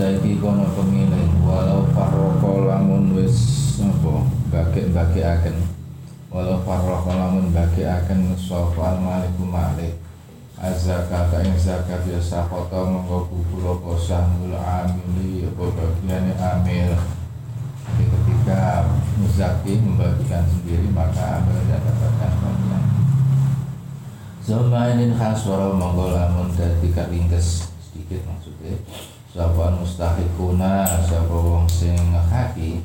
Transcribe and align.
daki 0.00 0.40
kono 0.40 0.64
pemilih 0.72 1.44
walau 1.44 1.84
farroko 1.92 2.64
lamun 2.64 3.12
wis 3.12 3.36
apa 3.84 4.24
bagi-bagiaken 4.48 5.60
walau 6.32 6.64
farroko 6.64 7.12
lamun 7.12 7.52
bagiaken 7.52 8.32
sapa 8.32 8.96
al 8.96 8.98
maliku 9.04 9.44
malik? 9.44 10.00
Azakat 10.56 11.44
ing 11.44 11.52
zakat 11.56 12.04
ya 12.08 12.16
sakota 12.16 12.80
monggo 12.88 13.28
gugur 13.28 13.76
apa 13.76 13.92
amili 14.84 15.44
apa 15.44 15.64
bagiane 15.68 16.32
amil. 16.36 16.96
Jadi 17.80 18.04
ketika 18.08 18.88
muzaki 19.20 19.84
membagikan 19.84 20.48
sendiri 20.48 20.88
maka 20.96 21.44
amil 21.44 21.60
tidak 21.64 21.80
dapatkan 21.84 22.32
bagian 22.40 22.84
Zamainin 24.40 25.12
khaswara 25.12 25.76
monggo 25.76 26.12
lamun 26.12 26.48
dadi 26.56 26.88
karingkes 26.88 27.68
sedikit 27.80 28.24
maksudnya 28.24 28.80
sapa 29.30 29.78
mustahikuna 29.78 31.06
sapa 31.06 31.36
wong 31.36 31.70
sing 31.70 31.94
ngehaki. 31.94 32.82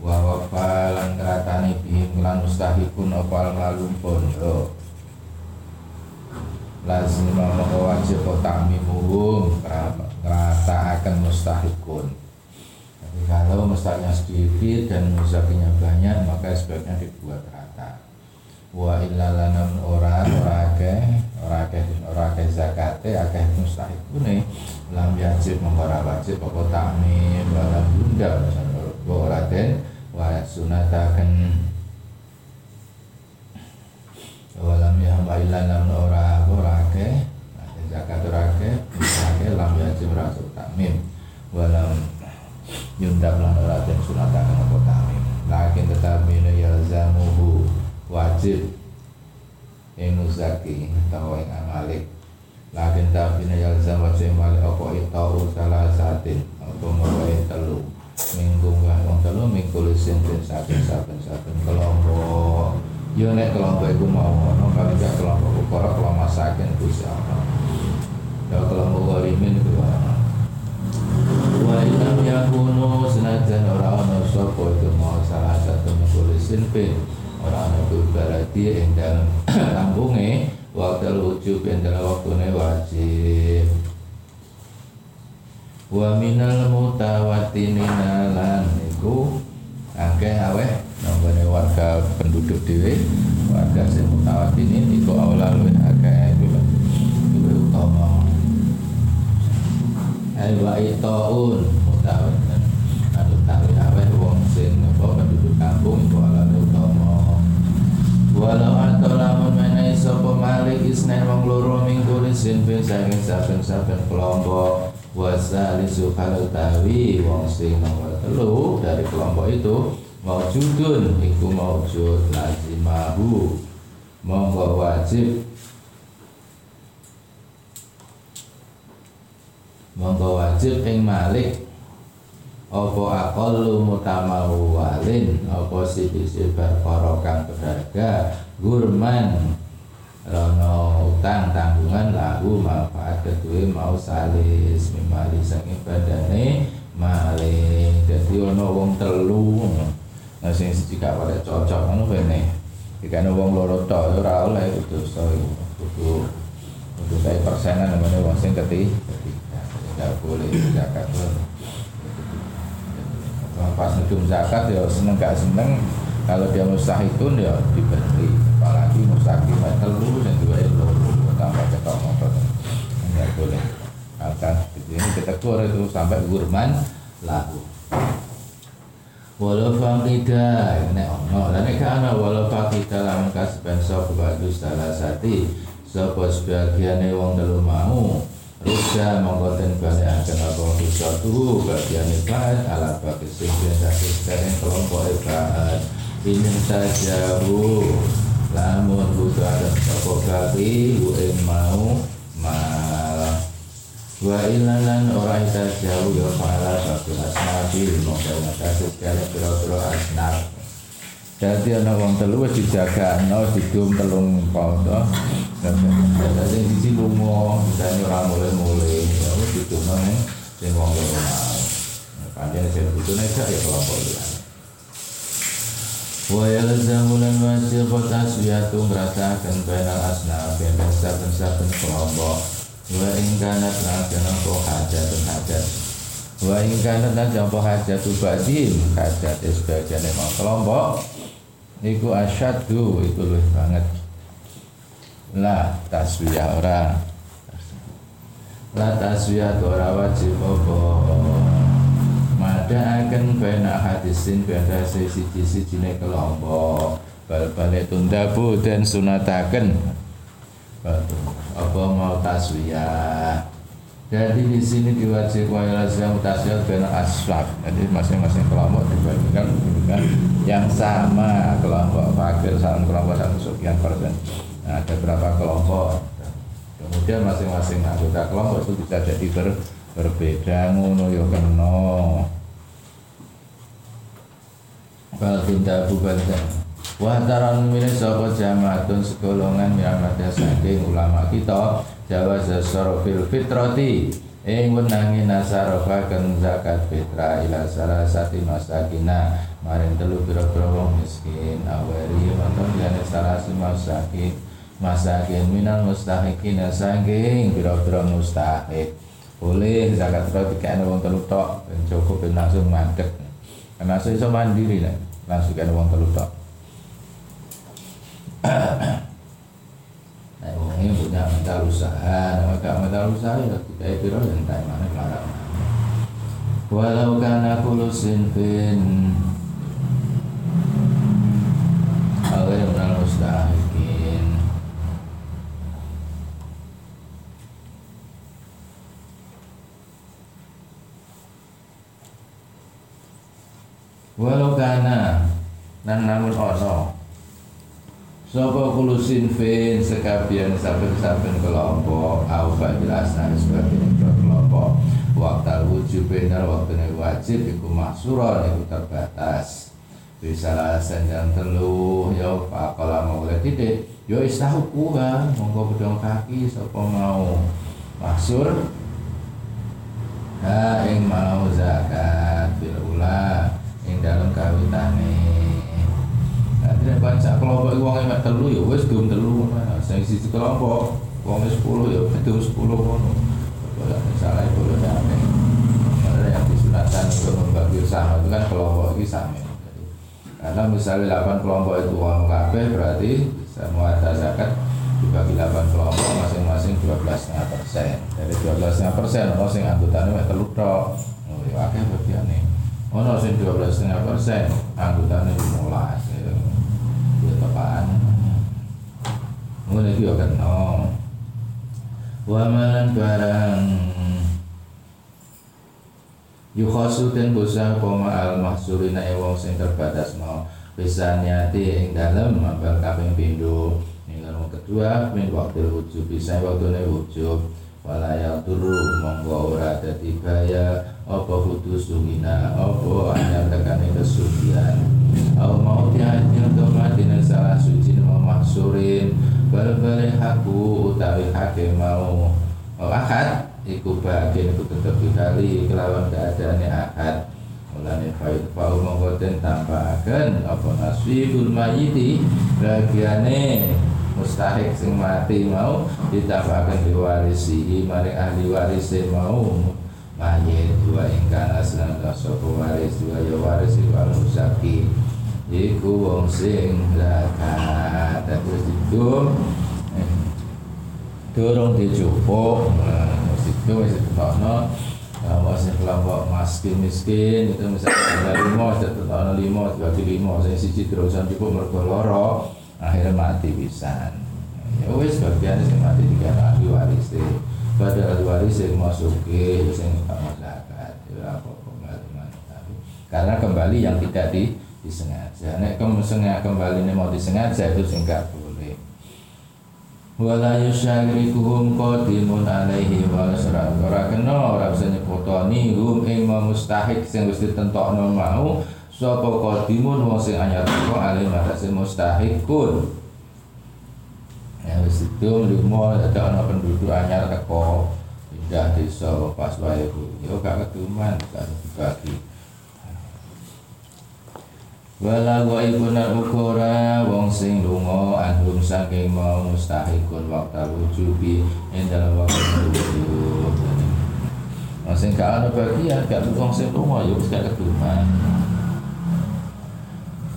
Wa 0.00 0.16
wafa 0.20 0.92
lan 0.92 1.20
kratani 1.20 1.76
bihim 1.84 2.24
lan 2.24 2.44
mustahikun 2.44 3.12
apa 3.12 3.52
malum 3.52 3.92
pondo 4.00 4.76
lazim 6.86 7.34
mongko 7.34 7.92
wajib 7.92 8.22
takmimuhum 8.40 9.58
ngerata 10.22 10.76
akan 11.00 11.14
mustahikun. 11.26 12.06
Jadi 13.00 13.20
kalau 13.28 13.68
mustahiknya 13.68 14.12
sedikit 14.12 14.92
dan 14.92 15.12
muzakinya 15.12 15.70
banyak 15.80 16.16
maka 16.28 16.56
sebaiknya 16.56 17.00
dibuat 17.00 17.42
wa 18.76 19.00
illa 19.00 19.32
lanam 19.32 19.80
ora 19.88 20.20
ora 20.20 20.68
akeh 20.68 21.00
ora 21.40 21.64
akeh 21.64 21.80
ora 22.12 22.28
akeh 22.28 22.44
zakate 22.52 23.16
akeh 23.16 23.40
mustahikune 23.56 24.44
lam 24.92 25.16
wajib 25.16 25.64
mengora 25.64 26.04
wajib 26.04 26.36
apa 26.44 26.60
takmim 26.68 27.56
wala 27.56 27.80
bunda 27.88 28.30
wa 29.08 29.14
ora 29.24 29.48
den 29.48 29.80
wa 30.12 30.28
sunataken. 30.44 31.56
Walam 34.56 34.96
ya 35.00 35.16
illa 35.20 35.60
lam 35.68 35.84
ora 35.88 36.44
ora 36.44 36.84
akeh 36.84 37.24
zakat 37.88 38.28
ora 38.28 38.52
akeh 38.52 38.76
akeh 39.00 39.56
lam 39.56 39.72
wajib 39.72 40.12
rasul 40.12 40.52
takmim 40.52 41.00
walam 41.48 41.96
yundab 43.00 43.40
lan 43.40 43.56
ora 43.56 43.88
den 43.88 43.96
sunataken 44.04 44.56
apa 44.68 44.76
takmim 44.84 45.24
lakin 45.48 45.84
tetapi 45.92 46.34
yalzamuhu 46.42 47.65
wajib 48.06 48.70
yang 49.96 50.20
zaki 50.28 50.92
atau 51.08 51.40
yang 51.40 51.50
amalik. 51.66 52.04
Lakin 52.76 53.08
tapi 53.08 53.48
yalzam 53.48 54.04
wajib 54.04 54.36
malik 54.36 54.60
apa 54.60 54.84
itu 54.92 55.40
salah 55.56 55.88
satin 55.96 56.44
apa 56.60 56.86
mawai 56.92 57.48
telu 57.48 57.80
minggu 58.36 58.68
gak 58.84 59.00
wong 59.08 59.18
telu 59.24 59.48
minggu 59.48 59.78
lisin 59.88 60.20
bin 60.28 60.44
saben 60.44 60.84
saben 60.84 61.16
saben 61.24 61.56
kelompok. 61.64 62.76
Yo 63.16 63.32
nek 63.32 63.56
kelompok 63.56 63.88
iku 63.88 64.04
mau 64.04 64.28
ono 64.28 64.68
kalau 64.76 64.92
gak 65.00 65.16
kelompok 65.16 65.50
ukara 65.64 65.88
kelompok 65.96 66.28
Gusti 66.76 67.08
Allah. 67.08 67.40
Ya 68.52 68.60
kelompok 68.60 69.02
galimin 69.08 69.56
itu 69.56 69.72
wa 71.66 71.80
ilam 71.82 72.18
yakunu 72.22 73.08
senajan 73.08 73.64
ora 73.72 74.04
ono 74.04 74.20
sapa 74.28 74.62
itu 74.76 74.88
mau 75.00 75.16
salah 75.24 75.56
satu 75.56 75.96
minggu 75.96 76.20
lisin 76.30 76.62
bin 76.70 76.92
ora 77.46 77.70
ana 77.70 77.80
berarti 78.10 78.62
ing 78.82 78.90
dalem 78.98 79.28
kampunge 79.46 80.50
waktu 80.78 81.14
ujub 81.14 81.62
ing 81.62 81.78
dalem 81.86 82.02
waktune 82.02 82.48
wajib. 82.50 83.66
Wa 85.86 86.18
minal 86.18 86.66
mutawatinina 86.66 88.34
lan 88.34 88.66
iku 88.90 89.38
akeh 89.94 90.34
aweh 90.34 90.82
nanggone 91.06 91.44
warga 91.46 92.02
penduduk 92.18 92.58
dhewe 92.66 92.98
warga 93.54 93.86
sing 93.94 94.10
mutawatinin 94.10 94.90
iku 94.98 95.14
aula 95.14 95.54
luwih 95.54 95.78
akeh 95.78 96.34
luwih 96.42 97.70
utama. 97.70 98.26
Ai 100.34 100.58
wa 100.58 100.74
itaun 100.82 101.70
mutawatin 101.86 102.62
anu 103.14 103.36
tawi 103.46 103.70
aweh 103.78 104.08
wong 104.18 104.42
sing 104.50 104.82
apa 104.82 105.06
penduduk 105.22 105.54
kampung 105.54 106.02
walau 108.36 108.76
atau 108.76 109.16
lamun 109.16 109.56
menehi 109.56 109.96
sapa 109.96 110.36
malik 110.36 110.84
isnen 110.84 111.24
wong 111.24 111.48
loro 111.48 111.88
minggu 111.88 112.20
lisin 112.22 112.62
bin 112.68 112.84
saking 112.84 113.20
saben-saben 113.24 114.00
kelompok. 114.06 114.92
Wasali 115.16 115.88
kalau 116.12 116.44
tawi 116.52 117.24
wong 117.24 117.48
sing 117.48 117.80
nomor 117.80 118.20
telu 118.20 118.84
dari 118.84 119.00
kelompok 119.08 119.48
itu 119.48 119.76
maujudun 120.20 121.16
iku 121.24 121.48
maujud 121.48 122.20
lazimahu. 122.30 123.56
Monggo 124.20 124.84
wajib. 124.84 125.40
Monggo 129.96 130.36
wajib 130.36 130.84
ing 130.84 131.00
malik 131.00 131.65
apa 132.76 133.04
aqallu 133.32 133.80
mutamawwalin? 133.80 135.48
Apa 135.48 135.78
perkara 136.52 137.12
kang 137.24 137.40
berharga 137.48 138.10
gurman. 138.60 139.56
Rono 140.26 141.06
utang 141.14 141.54
tanggungan 141.54 142.10
lagu 142.10 142.58
manfaat 142.58 143.22
kedua 143.22 143.70
mau 143.70 143.94
salis. 143.96 144.92
Mimali 144.92 145.40
saking 145.40 145.80
badane 145.86 146.68
maling. 146.98 148.04
Jadi 148.04 148.34
ono 148.36 148.66
wong 148.76 148.90
telu. 149.00 149.64
Nah 150.44 150.52
sing 150.52 150.70
gak 151.00 151.16
pada 151.16 151.36
cocok 151.42 151.80
ngono 151.88 152.04
kene 152.12 152.66
jika 153.04 153.20
ono 153.22 153.30
wong 153.36 153.50
loro 153.54 153.76
tok 153.84 154.18
ora 154.20 154.48
oleh 154.48 154.72
kudu 154.72 155.04
kudu 155.78 156.26
kudu 156.96 157.14
kayak 157.20 157.44
persenan 157.44 157.92
namanya 157.92 158.24
wong 158.24 158.36
sing 158.40 158.56
ketiga 158.56 158.94
tidak 159.96 160.16
boleh 160.24 160.48
zakat 160.72 161.06
pas 163.76 163.92
nujum 163.96 164.24
zakat 164.28 164.68
ya 164.72 164.84
seneng 164.88 165.16
gak 165.16 165.36
seneng. 165.36 165.80
Kalau 166.26 166.50
dia 166.50 166.66
mustahikun 166.66 167.38
ya 167.38 167.54
diberi. 167.72 168.28
Apalagi 168.58 169.00
mustahik 169.06 169.46
telu 169.78 170.10
dan 170.26 170.34
dua 170.42 170.56
elo 170.58 170.86
tambah 171.38 171.66
ketok 171.70 171.96
motor. 172.02 172.30
Enggak 173.06 173.28
boleh. 173.38 173.62
Akan 174.18 174.54
ini 174.74 175.08
kita 175.14 175.38
kur 175.38 175.62
itu 175.62 175.86
sampai 175.86 176.24
gurman 176.26 176.74
lagu. 177.22 177.62
Walau 179.36 179.76
fakida 179.76 180.80
ini 180.80 181.04
ono. 181.04 181.52
Dan 181.52 181.68
ini 181.68 181.76
kan 181.78 182.02
walau 182.16 182.48
fakida 182.48 183.04
lamun 183.04 183.30
kasben 183.30 183.78
sop 183.78 184.16
badu 184.16 184.48
salah 184.48 184.90
sati 184.90 185.46
sop 185.84 186.16
sebagian 186.26 187.04
wong 187.12 187.38
telu 187.38 187.60
mau 187.60 188.24
Rusa 188.66 189.22
mengkoten 189.22 189.78
balik 189.78 190.10
akan 190.10 190.38
apa 190.42 190.64
sesuatu 190.82 191.62
bagian 191.62 192.10
ibadah 192.18 192.66
ala 192.66 192.98
bagi 192.98 193.30
sing 193.30 193.46
biasa 193.46 193.94
sekarang 193.94 194.58
kelompok 194.58 195.06
ibadah 195.06 195.78
ini 196.26 196.50
saja 196.66 197.46
bu 197.46 197.86
lamun 198.50 199.06
butuh 199.14 199.46
ada 199.46 199.70
apa 199.70 200.12
kali 200.26 200.98
bu 200.98 201.14
mau 201.46 202.02
mal 202.42 203.38
wa 204.26 204.38
ilalan 204.50 205.14
orang 205.14 205.46
kita 205.46 205.70
jauh 205.86 206.10
ya 206.18 206.26
pala 206.34 206.74
bagi 206.90 207.14
asnafi 207.22 208.02
mongkana 208.02 208.50
kasih 208.58 208.90
sekali 208.98 209.22
pira-pira 209.30 209.78
asnaf 209.94 210.55
jadi 211.36 211.84
anak 211.84 212.00
wong 212.00 212.16
telu 212.16 212.48
wis 212.48 212.56
dijagakno 212.56 213.44
didum 213.52 213.92
telung 213.92 214.40
pondo 214.56 215.04
jadi 215.60 216.58
di 216.64 216.76
sini 216.80 216.96
lunga 216.96 217.60
dan 217.76 218.00
ora 218.08 218.24
mulai-mulai 218.24 219.04
ya 219.04 219.30
wis 219.36 219.68
ning 219.68 220.20
sing 220.56 220.72
wong 220.72 220.96
loro 220.96 221.20
mau 221.20 222.28
panjang 222.32 222.64
sing 222.72 222.88
butune 222.96 223.20
gak 223.36 223.52
ya 223.52 223.58
kelompok 223.60 224.00
liyan 224.00 224.28
wa 226.26 226.44
yalzamu 226.48 227.20
lan 227.20 227.36
wajib 227.44 227.92
taswiyatu 227.92 228.88
ngrasakaken 228.88 229.56
bainal 229.68 230.08
asnaf 230.08 230.56
ben 230.58 230.74
saben-saben 230.90 231.70
kelompok. 231.70 232.42
Wa 232.86 233.08
ing 233.14 233.38
kanat 233.38 233.76
lan 233.86 234.02
kenapa 234.10 234.52
hajatun 234.58 235.22
hajat. 235.22 235.64
Wa 236.42 236.58
ing 236.66 236.74
kanat 236.82 237.14
lan 237.14 237.30
jampo 237.30 237.62
hajatu 237.62 238.10
badim 238.18 238.74
hajat 238.98 239.38
sebagian 239.38 240.02
kelompok 240.34 241.15
Iku 241.84 242.08
asyadu 242.16 243.04
itu 243.04 243.20
lebih 243.20 243.52
banget. 243.52 243.84
La 245.36 245.76
taswiyah 245.92 246.56
ora. 246.56 246.96
La 248.72 248.96
taswiyah 248.96 249.60
ora 249.60 249.92
wajib 249.92 250.36
apa? 250.40 250.80
Mada 252.40 252.80
akan 253.04 253.40
bena 253.40 253.76
hadisin 253.76 254.48
Benda 254.48 254.80
sisi-sisi 254.88 255.68
kelompok. 256.00 257.00
Bal-balik 257.28 257.92
tundabu 257.92 258.56
dan 258.62 258.80
sunataken. 258.80 259.76
Apa 261.56 261.82
mau 261.92 262.22
taswiyah 262.24 263.55
jadi 264.06 264.38
di 264.38 264.62
sini 264.62 264.94
diwajibkan 265.02 265.66
lazim 265.74 266.14
mutasil 266.14 266.62
dengan 266.62 266.94
asfab. 266.94 267.42
Jadi 267.66 267.90
masing-masing 267.90 268.46
kelompok 268.46 268.86
dibagikan 268.86 269.50
dengan 269.50 270.02
yang 270.46 270.70
sama 270.70 271.58
kelompok 271.58 272.14
fakir 272.14 272.54
sama 272.54 272.86
kelompok 272.86 273.18
satu 273.18 273.38
sekian 273.42 273.74
persen. 273.82 274.14
Nah, 274.62 274.78
ada 274.78 274.94
berapa 275.02 275.28
kelompok? 275.42 276.06
Kemudian 276.78 277.26
masing-masing 277.26 277.82
anggota 277.82 278.30
kelompok 278.30 278.62
itu 278.62 278.72
bisa 278.86 279.02
jadi 279.02 279.26
ber, 279.34 279.46
berbeda 279.98 280.58
ngono 280.78 281.10
yo 281.10 281.26
ya 281.26 281.34
kena. 281.34 281.74
Kalau 285.18 285.40
tidak 285.50 285.80
bukan 285.90 286.16
Wah 286.96 287.18
taran 287.26 287.74
milik 287.74 287.92
sapa 287.92 288.30
jamaatun 288.32 289.02
segolongan 289.02 289.74
miramati 289.74 290.30
saking 290.32 290.80
ulama 290.86 291.28
kita 291.28 291.82
Jawa 292.06 292.38
fil 293.02 293.22
fitrati. 293.26 294.10
Ing 294.46 294.78
wenangi 294.78 295.26
nasarofaken 295.26 296.38
zakat 296.38 296.86
fitra 296.86 297.42
ila 297.42 297.66
salah 297.66 298.06
sati 298.06 298.38
masakina. 298.46 299.42
Maring 299.66 299.98
telu 299.98 300.22
pira-pira 300.22 300.70
wong 300.70 301.02
miskin 301.02 301.66
awari 301.66 302.30
maton 302.30 302.70
liyane 302.78 303.02
salah 303.02 303.42
si 303.42 303.50
masakin 303.50 304.30
masakin 304.78 305.50
minal 305.50 305.82
mustahikin 305.82 306.62
saking 306.70 307.58
pira-pira 307.58 308.06
mustahik. 308.06 308.94
Boleh 309.42 309.90
zakat 309.98 310.30
fitra 310.30 310.46
dikene 310.54 310.86
wong 310.86 311.02
telu 311.02 311.18
tok 311.26 311.66
ben 311.66 311.82
cukup 311.90 312.22
ben 312.22 312.38
langsung 312.38 312.70
mandek. 312.70 313.10
Langsung 313.82 314.14
iso 314.14 314.30
mandiri 314.30 314.78
lah 314.86 314.94
langsung 315.26 315.58
kene 315.58 315.74
wong 315.74 315.90
telu 315.90 316.06
tok 316.14 316.30
modal 321.46 321.70
usaha, 321.70 322.42
maka 322.42 322.74
modal 322.82 323.14
usaha 323.14 323.38
ya 323.38 323.54
tidak 323.54 324.02
itu 324.02 324.10
yang 324.10 324.42
tak 324.50 324.66
mana 324.66 324.86
kelarang. 324.90 325.30
Walau 326.74 327.22
karena 327.22 327.62
kulusin 327.62 328.34
fin. 328.34 329.14
Awal 332.26 332.66
menal 332.66 332.98
mustahikin 332.98 334.42
Walau 344.18 344.58
karena 344.58 345.30
nan 345.86 345.98
namun 346.10 346.34
ono 346.34 346.85
Sapa 348.36 348.68
kulusin 348.68 349.32
fin 349.32 349.80
sekabian 349.80 350.52
saben-saben 350.60 351.40
kelompok. 351.40 352.28
Au 352.28 352.52
fadil 352.60 352.92
asnan 352.92 353.32
sebagian 353.32 353.96
kelompok. 353.96 354.76
Waktu 355.16 355.64
wujud 355.72 356.04
benar 356.04 356.44
waktu 356.44 356.76
wajib 357.00 357.48
iku 357.48 357.64
mahsuron 357.72 358.44
iku 358.44 358.68
terbatas. 358.68 359.72
Bisa 360.20 360.52
alasan 360.52 361.08
yang 361.08 361.32
telu 361.32 362.12
ya 362.12 362.36
pakola 362.52 363.08
mau 363.08 363.24
yo 363.24 363.40
ya 364.04 364.18
istahu 364.20 364.68
kuha 364.68 365.32
monggo 365.40 365.72
bedong 365.72 365.96
kaki 365.96 366.44
sapa 366.44 366.76
mau. 366.76 367.40
Maksur 368.04 368.68
ha 370.44 370.84
ing 370.84 371.08
mau 371.08 371.48
zakat 371.56 372.52
bil 372.60 372.76
ula 372.84 373.48
ing 373.88 374.04
dalam 374.04 374.28
kawitane 374.36 375.45
Nek 376.86 377.02
baca 377.02 377.30
kelompok 377.42 377.74
iku 377.74 377.82
wong 377.82 377.96
emek 378.06 378.22
telu 378.22 378.46
ya 378.46 378.62
wis 378.62 378.86
dum 378.86 379.10
telu 379.10 379.42
ngono. 379.42 379.74
Sing 379.82 380.06
sisi 380.06 380.30
kelompok 380.30 381.02
wong 381.26 381.42
10 381.42 381.58
ya 381.90 382.00
dum 382.22 382.38
10 382.38 382.54
ngono. 382.54 383.10
Kalau 383.74 383.98
misalnya 384.06 384.54
boleh 384.54 384.78
damai. 384.78 385.18
Ada 386.06 386.26
yang 386.30 386.46
disunatkan 386.46 387.10
untuk 387.10 387.34
membagi 387.42 387.82
sama 387.82 388.22
itu 388.22 388.28
kan 388.30 388.42
kelompok 388.46 388.94
ini 388.94 389.02
sama. 389.02 389.34
Karena 390.38 390.62
misalnya 390.70 391.26
8 391.26 391.42
kelompok 391.42 391.74
itu 391.74 391.90
uang 391.98 392.30
kabeh 392.30 392.64
berarti 392.70 393.12
semua 393.50 393.98
zakat 393.98 394.54
dibagi 395.02 395.34
8 395.34 395.74
kelompok 395.74 396.08
masing-masing 396.22 396.78
12,5 396.86 397.50
persen. 397.50 397.98
Dari 398.14 398.34
12,5 398.46 398.94
persen, 398.94 399.34
ono 399.34 399.50
sing 399.50 399.66
anggotanya 399.66 400.22
telu 400.30 400.46
tok. 400.54 400.94
Oh, 401.26 401.42
ya 401.50 401.66
akeh 401.66 401.82
bagiane. 401.82 402.46
Ono 402.94 403.18
sing 403.18 403.34
12,5 403.42 404.06
persen, 404.06 404.46
anggotanya 404.78 405.34
15 405.34 406.15
apaan? 407.56 407.88
Ngono 409.72 409.88
iki 409.88 410.04
yo 410.04 410.12
kena 410.20 410.92
barang. 412.92 413.64
Yukhasu 416.56 417.12
dan 417.12 417.36
bosa 417.36 417.76
koma 417.80 418.08
al 418.12 418.40
mahsurina 418.40 419.04
e 419.04 419.12
wong 419.16 419.36
sing 419.36 419.60
terbatas 419.60 420.16
no 420.16 420.48
bisa 420.72 421.20
niati 421.20 421.68
ing 421.68 421.88
dalem 421.92 422.40
mabal 422.40 422.80
kaping 422.80 423.16
pindho. 423.16 423.80
Ing 424.08 424.24
kedua 424.52 425.12
min 425.16 425.32
waktu 425.32 425.68
wujud 425.68 426.08
bisa 426.08 426.40
waktu 426.40 426.88
wujud 426.88 427.40
walaya 427.84 428.40
turu 428.44 428.72
monggo 429.04 429.56
ora 429.56 429.80
dadi 429.84 430.16
bahaya 430.20 430.96
apa 431.04 431.34
kudu 431.44 431.76
sungina? 431.76 432.56
Apa 432.56 433.16
anyar 433.20 433.52
tekane 433.52 433.92
kesucian 433.92 434.76
au 435.36 435.60
mau 435.60 435.92
tihatin 435.92 436.56
suci 437.54 438.02
mahsurin 438.02 439.14
bal 439.54 439.78
balik 439.78 440.18
haku 440.18 440.90
utawi 440.90 441.30
hake 441.30 441.70
mau. 441.78 442.34
Oh, 442.76 442.90
akad 442.90 443.46
iku 443.62 444.02
bagian 444.02 444.52
iku 444.52 444.66
tetep 444.66 444.98
dikali. 444.98 445.70
Kelawan 445.70 446.10
keadaannya 446.10 446.68
akad 446.68 447.30
mulane 447.70 448.10
faid 448.18 448.42
fau 448.50 448.82
monggo 448.82 449.14
den 449.20 449.38
tambahaken 449.38 450.42
apa 450.42 450.68
nasibul 450.82 451.48
mayiti 451.52 452.24
bagiane 452.58 453.72
mustahik 454.16 454.72
sing 454.74 454.98
mati 454.98 455.46
mau 455.46 455.86
ditambahkan 456.10 456.82
diwarisi. 456.82 457.86
Maring 457.86 458.16
ahli 458.18 458.44
waris 458.50 458.90
mau. 459.14 459.54
Mayit 460.16 460.72
dua 460.88 461.12
ingkang 461.12 461.60
aslan 461.60 462.00
sapa 462.00 462.48
waris 462.56 462.96
dua 463.04 463.20
ya 463.20 463.36
waris 463.36 463.76
al-musaki 463.76 464.88
iku 465.50 465.90
wong 466.02 466.24
sing 466.26 466.80
zakat. 466.98 468.26
Terus 468.26 468.64
itu 468.66 469.08
eh, 469.98 470.12
dorong 471.34 471.78
dijupuk. 471.78 472.58
Terus 472.76 473.44
itu 473.50 473.72
wis 473.82 473.94
ditokno 474.00 474.56
masih 475.26 475.74
kelompok 475.82 476.30
miskin 476.30 476.78
miskin 476.86 477.42
itu 477.50 477.64
misalnya 477.66 478.30
ada 478.30 478.32
lima 478.46 478.66
ada 478.78 479.32
lima 479.34 479.74
dibagi 479.74 480.02
lima. 480.06 480.38
Saya 480.38 480.54
siji 480.54 480.86
terusan 480.86 481.26
cukup 481.30 481.66
mergo 481.66 482.54
akhirnya 482.76 483.12
mati 483.16 483.50
bisa 483.56 484.12
ya 484.82 484.92
wis 485.00 485.16
bagian 485.20 485.64
sing 485.64 485.80
mati 485.80 486.04
tiga 486.04 486.30
ahli 486.36 486.68
waris 486.68 487.16
pada 487.80 488.02
ahli 488.12 488.22
waris 488.24 488.60
yang 488.60 488.76
masuki 488.76 489.72
sing 489.72 490.04
gak 490.04 490.20
zakat 490.36 490.94
ya 491.16 491.40
apa 491.40 491.50
karena 493.06 493.34
kembali 493.40 493.76
yang 493.80 493.96
tidak 494.02 494.34
di 494.34 494.58
disengaja. 494.86 495.58
Nek 495.58 495.82
kamu 495.82 495.98
sengaja 495.98 496.46
kembali 496.46 496.86
mau 496.94 497.10
disengaja 497.10 497.74
itu 497.74 497.82
sing 497.82 498.06
gak 498.06 498.30
boleh. 498.30 498.78
Wala 500.16 500.62
yusyarikuhum 500.62 501.74
qadimun 501.74 502.46
alaihi 502.46 503.04
wa 503.10 503.28
lasra 503.28 503.68
ora 503.82 504.08
kena 504.08 504.56
ora 504.56 504.72
bisa 504.72 504.88
nyepotoni 504.88 505.76
hum 505.76 506.06
ing 506.06 506.24
mustahik 506.24 507.02
sing 507.02 507.26
wis 507.26 507.42
ditentokno 507.42 508.14
mau. 508.14 508.62
Sapa 508.94 509.28
qadimun 509.28 510.08
wong 510.08 510.16
sing 510.16 510.40
anyar 510.40 510.64
teko 510.64 510.96
alaihi 510.96 511.28
matase 511.28 511.68
mustahikun. 511.68 512.96
Ya 514.64 514.80
wis 514.86 515.04
itu 515.04 515.30
limo 515.50 515.92
ada 515.92 516.08
ana 516.14 516.46
penduduk 516.48 516.88
anyar 516.88 517.28
teko 517.28 517.92
pindah 518.32 518.78
desa 518.78 519.10
pas 519.34 519.58
wae 519.58 519.90
yo 520.22 520.38
gak 520.38 520.70
keduman 520.70 521.18
gak 521.34 521.44
dibagi 521.44 522.14
Wala 524.96 525.44
ghaibuna 525.44 526.08
ukura 526.16 527.04
wong 527.04 527.28
sing 527.28 527.60
lunga 527.60 528.16
anhum 528.16 528.56
saking 528.56 529.12
mau 529.12 529.44
mustahikun 529.44 530.24
waktu 530.32 530.64
wujubi 530.72 531.44
ing 531.68 531.84
dalam 531.92 532.16
waktu 532.16 532.72
wujub. 532.72 533.52
Wong 534.88 534.96
sing 534.96 535.12
gak 535.12 535.44
ana 535.44 535.48
bagian 535.52 536.00
gak 536.08 536.24
wong 536.32 536.48
sing 536.48 536.72
lunga 536.72 537.04
yo 537.04 537.20
wis 537.20 537.28
gak 537.28 537.44
keduman. 537.44 538.08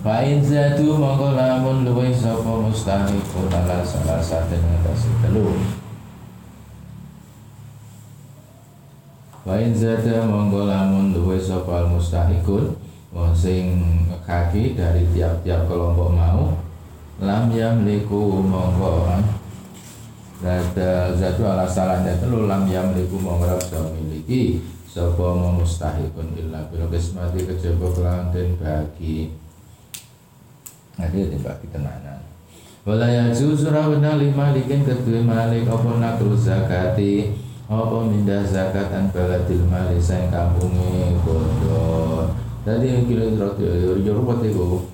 Fa 0.04 0.20
in 0.28 0.44
zatu 0.44 0.92
mongko 0.92 1.32
lamun 1.40 1.88
luwih 1.88 2.12
sapa 2.12 2.52
mustahikun 2.60 3.48
ala 3.48 3.80
salah 3.80 4.20
satu 4.20 4.60
ngatasi 4.60 5.08
telu. 5.24 5.56
Fa 9.40 9.56
in 9.56 9.72
zatu 9.72 10.20
mongko 10.28 10.68
lamun 10.68 11.16
luwih 11.16 11.40
sapa 11.40 11.88
mustahikun 11.88 12.89
wong 13.10 13.34
sing 13.34 13.78
kaki 14.22 14.78
dari 14.78 15.06
tiap-tiap 15.10 15.66
kelompok 15.66 16.14
mau 16.14 16.54
lam 17.18 17.50
liku 17.84 18.42
monggo 18.42 19.10
Dada 20.40 21.12
zatu 21.12 21.44
ala 21.44 21.68
salahnya 21.68 22.16
telu 22.16 22.48
lam 22.48 22.64
yang 22.64 22.96
meliku 22.96 23.20
mengrab 23.20 23.60
miliki 23.92 24.64
Sopo 24.88 25.36
memustahikun 25.36 26.32
illa 26.34 26.64
bil 26.72 26.88
kismati 26.90 27.46
kejaba 27.46 27.94
kelawan 27.94 28.34
den 28.34 28.58
bagi. 28.58 29.30
Nanti 30.98 31.30
dibagi 31.30 31.70
tenanan. 31.70 32.26
Wala 32.82 33.06
yaju 33.06 33.54
surah 33.54 33.86
lima 33.92 34.56
likin 34.56 34.88
kedua 34.88 35.20
malik 35.20 35.68
Apa 35.68 36.00
nakru 36.00 36.32
zakati 36.32 37.36
Apa 37.68 38.08
mindah 38.08 38.40
zakatan 38.40 39.12
baladil 39.12 39.68
malik 39.68 40.00
Sayang 40.00 40.32
kampungi 40.32 41.20
bodoh 41.20 42.39
Tadi 42.70 43.02
kira 43.02 43.26
roti 43.34 43.66
Yoruba 44.06 44.38
itu 44.46 44.86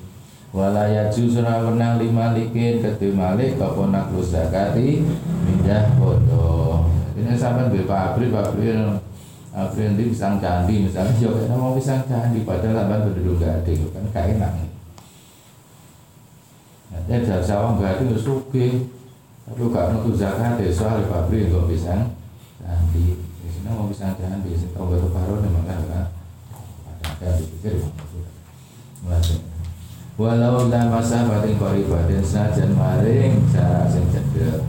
wala 0.49 0.89
yaju 0.89 1.23
surah 1.29 1.61
wenang 1.69 2.01
lima 2.01 2.33
likin 2.33 2.81
kedua 2.81 3.13
malik 3.13 3.61
apa 3.61 3.93
naklu 3.93 4.25
zakati 4.25 5.05
mindah 5.45 5.85
bodoh. 6.01 6.89
Ini 7.13 7.37
sampai 7.37 7.69
di 7.69 7.85
pabrik 7.85 8.33
pabrik 8.33 8.97
pabrik 9.53 9.93
nanti 9.93 10.09
pisang 10.09 10.41
candi 10.41 10.89
misalnya 10.89 11.21
yo 11.21 11.37
kena 11.37 11.53
mau 11.53 11.77
pisang 11.77 12.01
candi 12.09 12.49
padahal 12.49 12.81
sampai 12.81 13.13
berduduk 13.13 13.45
gak 13.45 13.61
ada 13.61 13.73
kan 13.93 14.05
gak 14.09 14.25
enak. 14.33 14.53
Nanti 16.97 17.13
ada 17.13 17.45
sawang 17.45 17.77
gak 17.77 18.01
ada 18.01 18.17
suki. 18.17 18.89
Tapi 19.45 19.61
gak 19.69 19.93
naklu 19.93 20.17
zakat 20.17 20.65
di 20.65 20.73
pabrik 21.13 21.53
kok 21.53 21.69
pisang 21.69 22.17
candi. 22.57 23.21
Di 23.21 23.49
mau 23.69 23.85
pisang 23.93 24.17
candi 24.17 24.57
sih 24.57 24.73
tahu 24.73 24.97
betul 24.97 25.13
baru 25.13 25.45
nih 25.45 26.16
ada 27.21 27.37
dipikir 27.41 27.81
mulai 29.05 29.37
walau 30.17 30.69
la 30.73 30.89
masa 30.89 31.29
batin 31.29 31.61
batin 31.61 32.21
sajan 32.25 32.73
maring 32.73 33.45
cara 33.53 33.85
sing 33.89 34.09
cedek. 34.09 34.65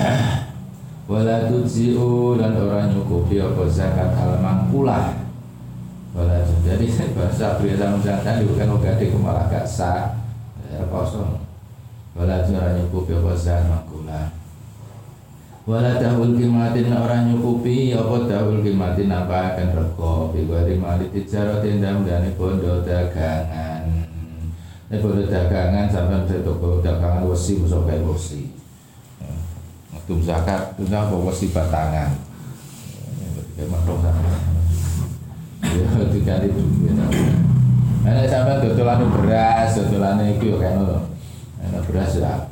Wala 1.10 1.50
tujiu 1.50 2.40
dan 2.40 2.56
orang 2.56 2.96
nyukupi 2.96 3.36
apa 3.36 3.68
zakat 3.68 4.16
al 4.16 4.40
mangkulah. 4.40 5.12
Wala 6.16 6.40
jadi 6.62 6.86
bahasa 7.18 7.60
biasa 7.60 7.84
misalkan 7.98 8.48
bukan 8.48 8.72
ogade 8.78 9.12
malah 9.20 9.50
gak 9.52 9.66
sah 9.68 10.16
ya 10.72 10.80
kosong 10.88 11.42
wala 12.16 12.40
orang 12.40 12.80
nyukupi 12.80 13.12
apa 13.12 13.32
zakat 13.36 13.68
mangkulah 13.68 14.26
wala 15.62 15.94
dahul 15.98 16.34
kimatin 16.34 16.90
orang 16.90 17.30
nyukupi 17.30 17.94
apa 17.94 18.26
dahul 18.26 18.62
kimatin 18.66 19.14
apa 19.14 19.54
akan 19.54 19.68
rego 19.78 20.34
bigwari 20.34 20.74
mali 20.74 21.06
tijaratin 21.14 21.78
dan 21.78 22.02
bondo 22.34 22.82
dagangan 22.82 23.82
ini 24.92 25.00
boleh 25.00 25.24
dagangan 25.24 25.88
sampai 25.88 26.28
bisa 26.28 26.44
toko 26.44 26.84
dagangan 26.84 27.24
wesi 27.24 27.56
musuh 27.56 27.80
kayak 27.88 28.04
wesi. 28.04 28.52
Itu 29.96 30.20
zakat 30.20 30.76
itu 30.76 30.92
apa 30.92 31.16
wesi 31.16 31.48
batangan. 31.48 32.12
Kayak 33.56 33.72
mentok 33.72 34.04
sama. 34.04 34.36
Ya 35.64 36.04
diganti 36.12 36.52
duit. 36.52 36.92
Enak 38.04 38.28
sampai 38.28 38.60
dodolan 38.60 39.08
beras, 39.08 39.80
dodolan 39.80 40.28
itu 40.28 40.60
ya 40.60 40.60
kan 40.60 40.84
beras 41.88 42.12
ya. 42.20 42.44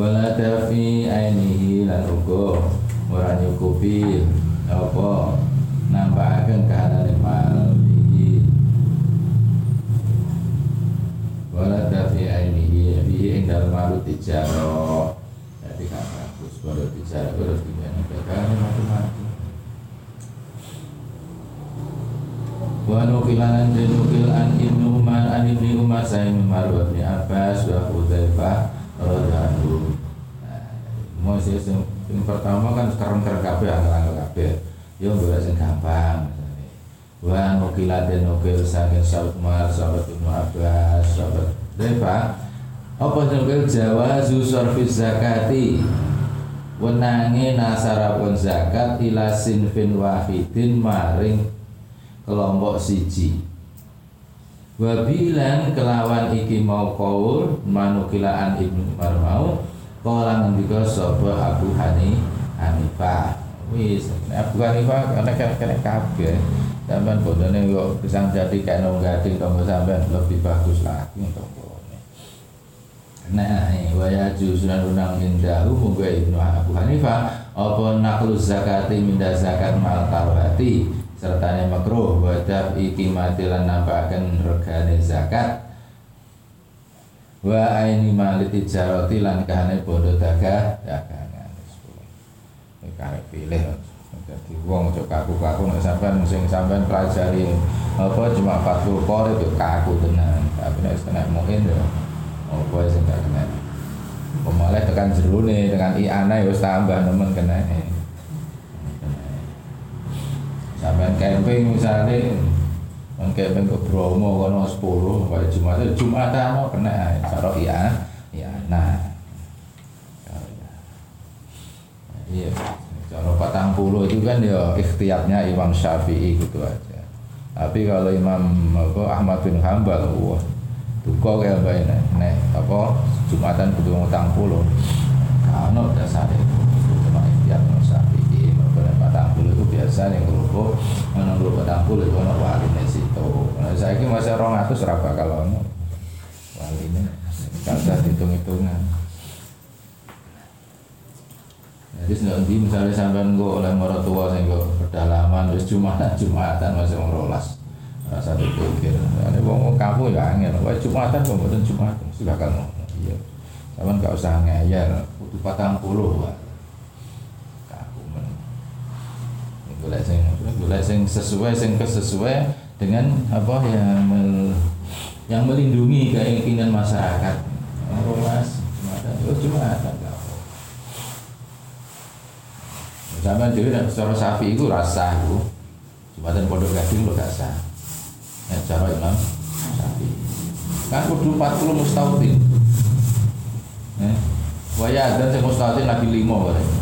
Wala 0.00 0.32
dafi 0.32 1.04
ainihi 1.12 1.84
lan 1.84 2.08
uga 2.08 2.56
ora 3.12 3.36
nyukupi 3.36 4.24
apa 4.64 5.36
nampakaken 5.92 6.64
kahanane 6.72 7.20
mal 7.20 7.76
wala 11.52 11.92
dafi 11.92 12.32
ainihi 12.32 13.04
bihi 13.04 13.28
ing 13.28 13.44
dalem 13.44 13.76
malu 13.76 14.00
tijaro 14.00 15.20
jadi 15.60 15.84
kan 15.92 16.04
bagus 16.16 16.54
kalau 16.64 16.88
tijaro 16.96 17.36
harus 17.36 17.60
di 17.60 17.72
mana 17.76 18.00
dagangan 18.08 18.56
mati-mati. 18.56 19.24
Wa 22.88 23.04
nukilan 23.04 23.76
dan 23.76 23.88
nukil 23.92 24.32
ibnu 24.64 24.96
umar 24.96 25.28
an 25.28 25.44
ibnu 25.44 25.84
umar 25.84 26.72
wa 26.72 26.88
ibni 26.88 27.04
abbas 27.04 27.68
wa 27.68 28.80
mau 31.30 31.38
sih 31.38 31.54
yang 31.62 32.26
pertama 32.26 32.74
kan 32.74 32.90
sekarang 32.90 33.22
kereng 33.22 33.38
kabeh 33.38 33.70
angel-angel 33.70 34.14
kabeh. 34.18 34.52
Yo 34.98 35.14
boleh 35.14 35.38
sing 35.38 35.54
gampang 35.54 36.26
wa 37.22 37.62
nukilat 37.62 38.10
dan 38.10 38.26
nukil 38.26 38.66
saking 38.66 39.04
sahabat 39.04 39.38
Umar, 39.38 39.70
sahabat 39.70 40.10
Ibnu 40.10 40.26
Abbas, 40.26 41.04
sahabat 41.14 41.48
Depa 41.78 42.18
apa 42.98 43.20
nukil 43.30 43.70
jawazu 43.70 44.42
sorfis 44.42 44.98
zakati. 44.98 45.78
Wenangi 46.80 47.60
nasarapun 47.60 48.34
zakat 48.34 48.98
ila 49.04 49.30
sinfin 49.30 50.00
wahidin 50.00 50.80
maring 50.82 51.46
kelompok 52.26 52.80
siji. 52.80 53.44
Wabilan 54.80 55.76
kelawan 55.76 56.32
iki 56.32 56.64
mau 56.64 56.96
kaul 56.96 57.60
manukilaan 57.68 58.56
Ibnu 58.64 58.96
Umar 58.96 59.12
mau 59.20 59.60
Kala 60.00 60.32
ngendika 60.44 60.80
sapa 60.80 61.28
Abu 61.28 61.76
Hani 61.76 62.20
Hanifah. 62.56 63.36
Wis 63.70 64.08
Abu 64.32 64.58
Hanifah 64.64 65.12
karena 65.12 65.32
kena 65.36 65.76
kabeh. 65.84 66.36
Sampean 66.90 67.22
bodone 67.22 67.70
kok 67.70 68.02
pisang 68.02 68.34
jadi 68.34 68.82
nong 68.82 68.98
gading 68.98 69.38
tonggo 69.38 69.62
sampean 69.62 70.02
lebih 70.10 70.42
bagus 70.42 70.82
lagi 70.82 71.22
untuk 71.22 71.60
Nah, 73.30 73.70
waya 73.94 74.34
juzunan 74.34 74.90
unang 74.90 75.14
indahu 75.22 75.70
munggu 75.70 76.02
ibnu 76.02 76.34
Abu 76.34 76.74
Hanifah 76.74 77.30
apa 77.54 77.86
naklu 78.02 78.34
zakati 78.34 78.98
minda 78.98 79.30
zakat 79.38 79.78
mal 79.78 80.10
tarwati 80.10 80.90
serta 81.14 81.62
makruh 81.70 82.18
wadab 82.18 82.74
iki 82.74 83.06
matilan 83.06 83.70
nampakan 83.70 84.42
regane 84.42 84.98
zakat 84.98 85.69
wa 87.40 87.62
aini 87.80 88.12
maliti 88.12 88.68
jaroti 88.68 89.24
lan 89.24 89.48
kahane 89.48 89.80
bondo 89.80 90.12
dagang 90.20 90.76
dagangan 90.84 91.48
karep 93.00 93.24
pilih. 93.32 93.64
Jadi 94.28 94.52
wong 94.68 94.94
cok 94.94 95.06
kaku-kaku 95.10 95.72
nek 95.72 95.82
sampean 95.82 96.22
sing 96.28 96.44
sampean 96.46 96.86
pelajari 96.86 97.50
apa 97.96 98.30
cuma 98.36 98.62
fatul 98.62 99.02
qori 99.08 99.34
itu 99.40 99.48
kaku 99.56 99.96
tenan. 100.04 100.44
Tapi 100.60 100.78
nek 100.84 101.00
kena 101.00 101.24
mungkin 101.32 101.64
ya 101.64 101.80
apa 102.52 102.76
sing 102.92 103.02
gak 103.08 103.18
kena. 103.24 103.42
Pemalih 104.40 104.82
tekan 104.86 105.10
jerune 105.16 105.72
dengan 105.72 105.96
iana 105.98 106.44
wis 106.44 106.62
tambah 106.62 107.08
nemen 107.08 107.32
kena 107.32 107.58
sampean 110.80 111.12
camping 111.20 111.76
misalnya 111.76 112.16
Kan 113.20 113.36
camping 113.36 113.68
ke 113.68 113.76
Bromo 113.84 114.48
kono 114.48 114.64
10 114.64 115.28
kaya 115.28 115.46
Jumat. 115.52 115.76
Jumatan 115.92 116.72
kena 116.72 117.20
cara 117.20 117.52
iya 117.60 117.80
iya 118.32 118.48
nah. 118.72 119.12
Iya 122.32 122.48
kalau 123.10 123.34
patang 123.34 123.74
puluh 123.74 124.06
itu 124.06 124.22
kan 124.22 124.38
ya 124.38 124.72
ikhtiarnya 124.78 125.50
Imam 125.50 125.74
Syafi'i 125.74 126.38
gitu 126.38 126.62
aja. 126.62 127.02
Tapi 127.58 127.84
kalau 127.90 128.08
Imam 128.14 128.70
apa, 128.78 129.18
Ahmad 129.18 129.42
bin 129.42 129.58
Hambal, 129.58 130.14
wah, 130.14 130.38
duka 131.02 131.42
kayak 131.42 131.58
apa 131.60 131.70
ini, 131.74 131.98
nek 132.22 132.38
apa 132.54 133.02
Jumatan 133.26 133.74
kudu 133.74 134.06
patang 134.06 134.30
puluh. 134.32 134.62
Kalau 135.50 135.90
dasar 135.98 136.30
itu 136.30 136.56
cuma 137.10 137.26
ikhtiar 137.26 137.58
Imam 137.66 137.82
Syafi'i, 137.82 138.54
kalau 138.54 138.94
patang 139.02 139.34
itu 140.08 140.16
biasa 140.16 140.16
yang 140.16 140.24
mana 141.12 141.36
kerupuk 141.36 141.60
patang 141.60 141.84
puluh 141.84 142.08
itu 142.08 142.16
orang 142.16 142.40
wali 142.40 142.66
di 142.72 142.88
situ. 142.88 143.28
Nah, 143.60 143.76
saya 143.76 144.00
ini 144.00 144.08
masih 144.08 144.32
orang 144.40 144.64
atus 144.64 144.80
serapa 144.80 145.12
kalau 145.12 145.44
wali 146.56 146.82
ini, 146.88 147.02
kalau 147.66 148.00
hitung-hitungan. 148.08 148.80
Jadi 152.00 152.26
nanti 152.26 152.54
misalnya 152.56 152.90
sampai 152.96 153.22
nggak 153.22 153.52
oleh 153.60 153.72
orang 153.76 154.02
tua 154.02 154.32
sing 154.32 154.48
pedalaman 154.88 155.52
wis 155.52 155.68
jumatan 155.68 156.16
jumatan 156.16 156.70
masih 156.74 156.96
orang 156.96 157.12
rolas. 157.12 157.60
Rasa 158.10 158.34
dipikir. 158.34 158.96
Ada 159.22 159.38
wong 159.44 159.78
kamu 159.78 160.16
ya 160.16 160.34
angin. 160.34 160.50
Wah 160.64 160.74
jumatan 160.80 161.22
mboten 161.22 161.62
jumatan 161.62 162.08
sudah 162.10 162.34
kan. 162.34 162.50
Iya. 162.98 163.14
Sampeyan 163.78 164.02
gak 164.02 164.16
usah 164.18 164.42
ngeyel. 164.42 164.90
Kudu 165.22 165.38
patang 165.44 165.78
puluh. 165.78 166.26
Kaku 167.70 168.02
men. 168.10 168.26
Golek 169.78 170.02
sing 170.02 170.18
golek 170.58 170.82
sing 170.82 170.99
sesuai 171.10 171.50
sing 171.50 171.74
kesesuai 171.74 172.54
dengan 172.78 173.10
apa 173.34 173.66
yang 173.66 174.06
mel, 174.06 174.54
yang 175.26 175.42
melindungi 175.42 176.14
keinginan 176.14 176.70
masyarakat. 176.70 177.42
Rolas 178.06 178.62
jumatan. 178.78 179.14
Oh 179.26 179.34
jumatan. 179.34 179.94
Zaman 183.20 183.52
dhewe 183.52 183.68
nek 183.68 183.90
cara 183.92 184.14
Safi 184.14 184.54
iku 184.54 184.70
rasa 184.70 185.18
iku. 185.20 185.44
Jumatan 186.16 186.46
pondok 186.46 186.72
gading 186.72 187.04
lo 187.04 187.12
gak 187.18 187.28
sah. 187.28 187.52
Nek 188.48 188.64
cara 188.64 188.86
Imam 188.88 189.12
Safi. 189.76 190.08
Kan 190.88 191.10
kudu 191.10 191.34
40 191.34 191.74
mustautin. 191.74 192.34
Waya 194.80 195.20
dan 195.20 195.28
sing 195.28 195.44
mustahil 195.44 195.84
Nabi 195.84 196.06
limo 196.08 196.48
kare. 196.48 196.79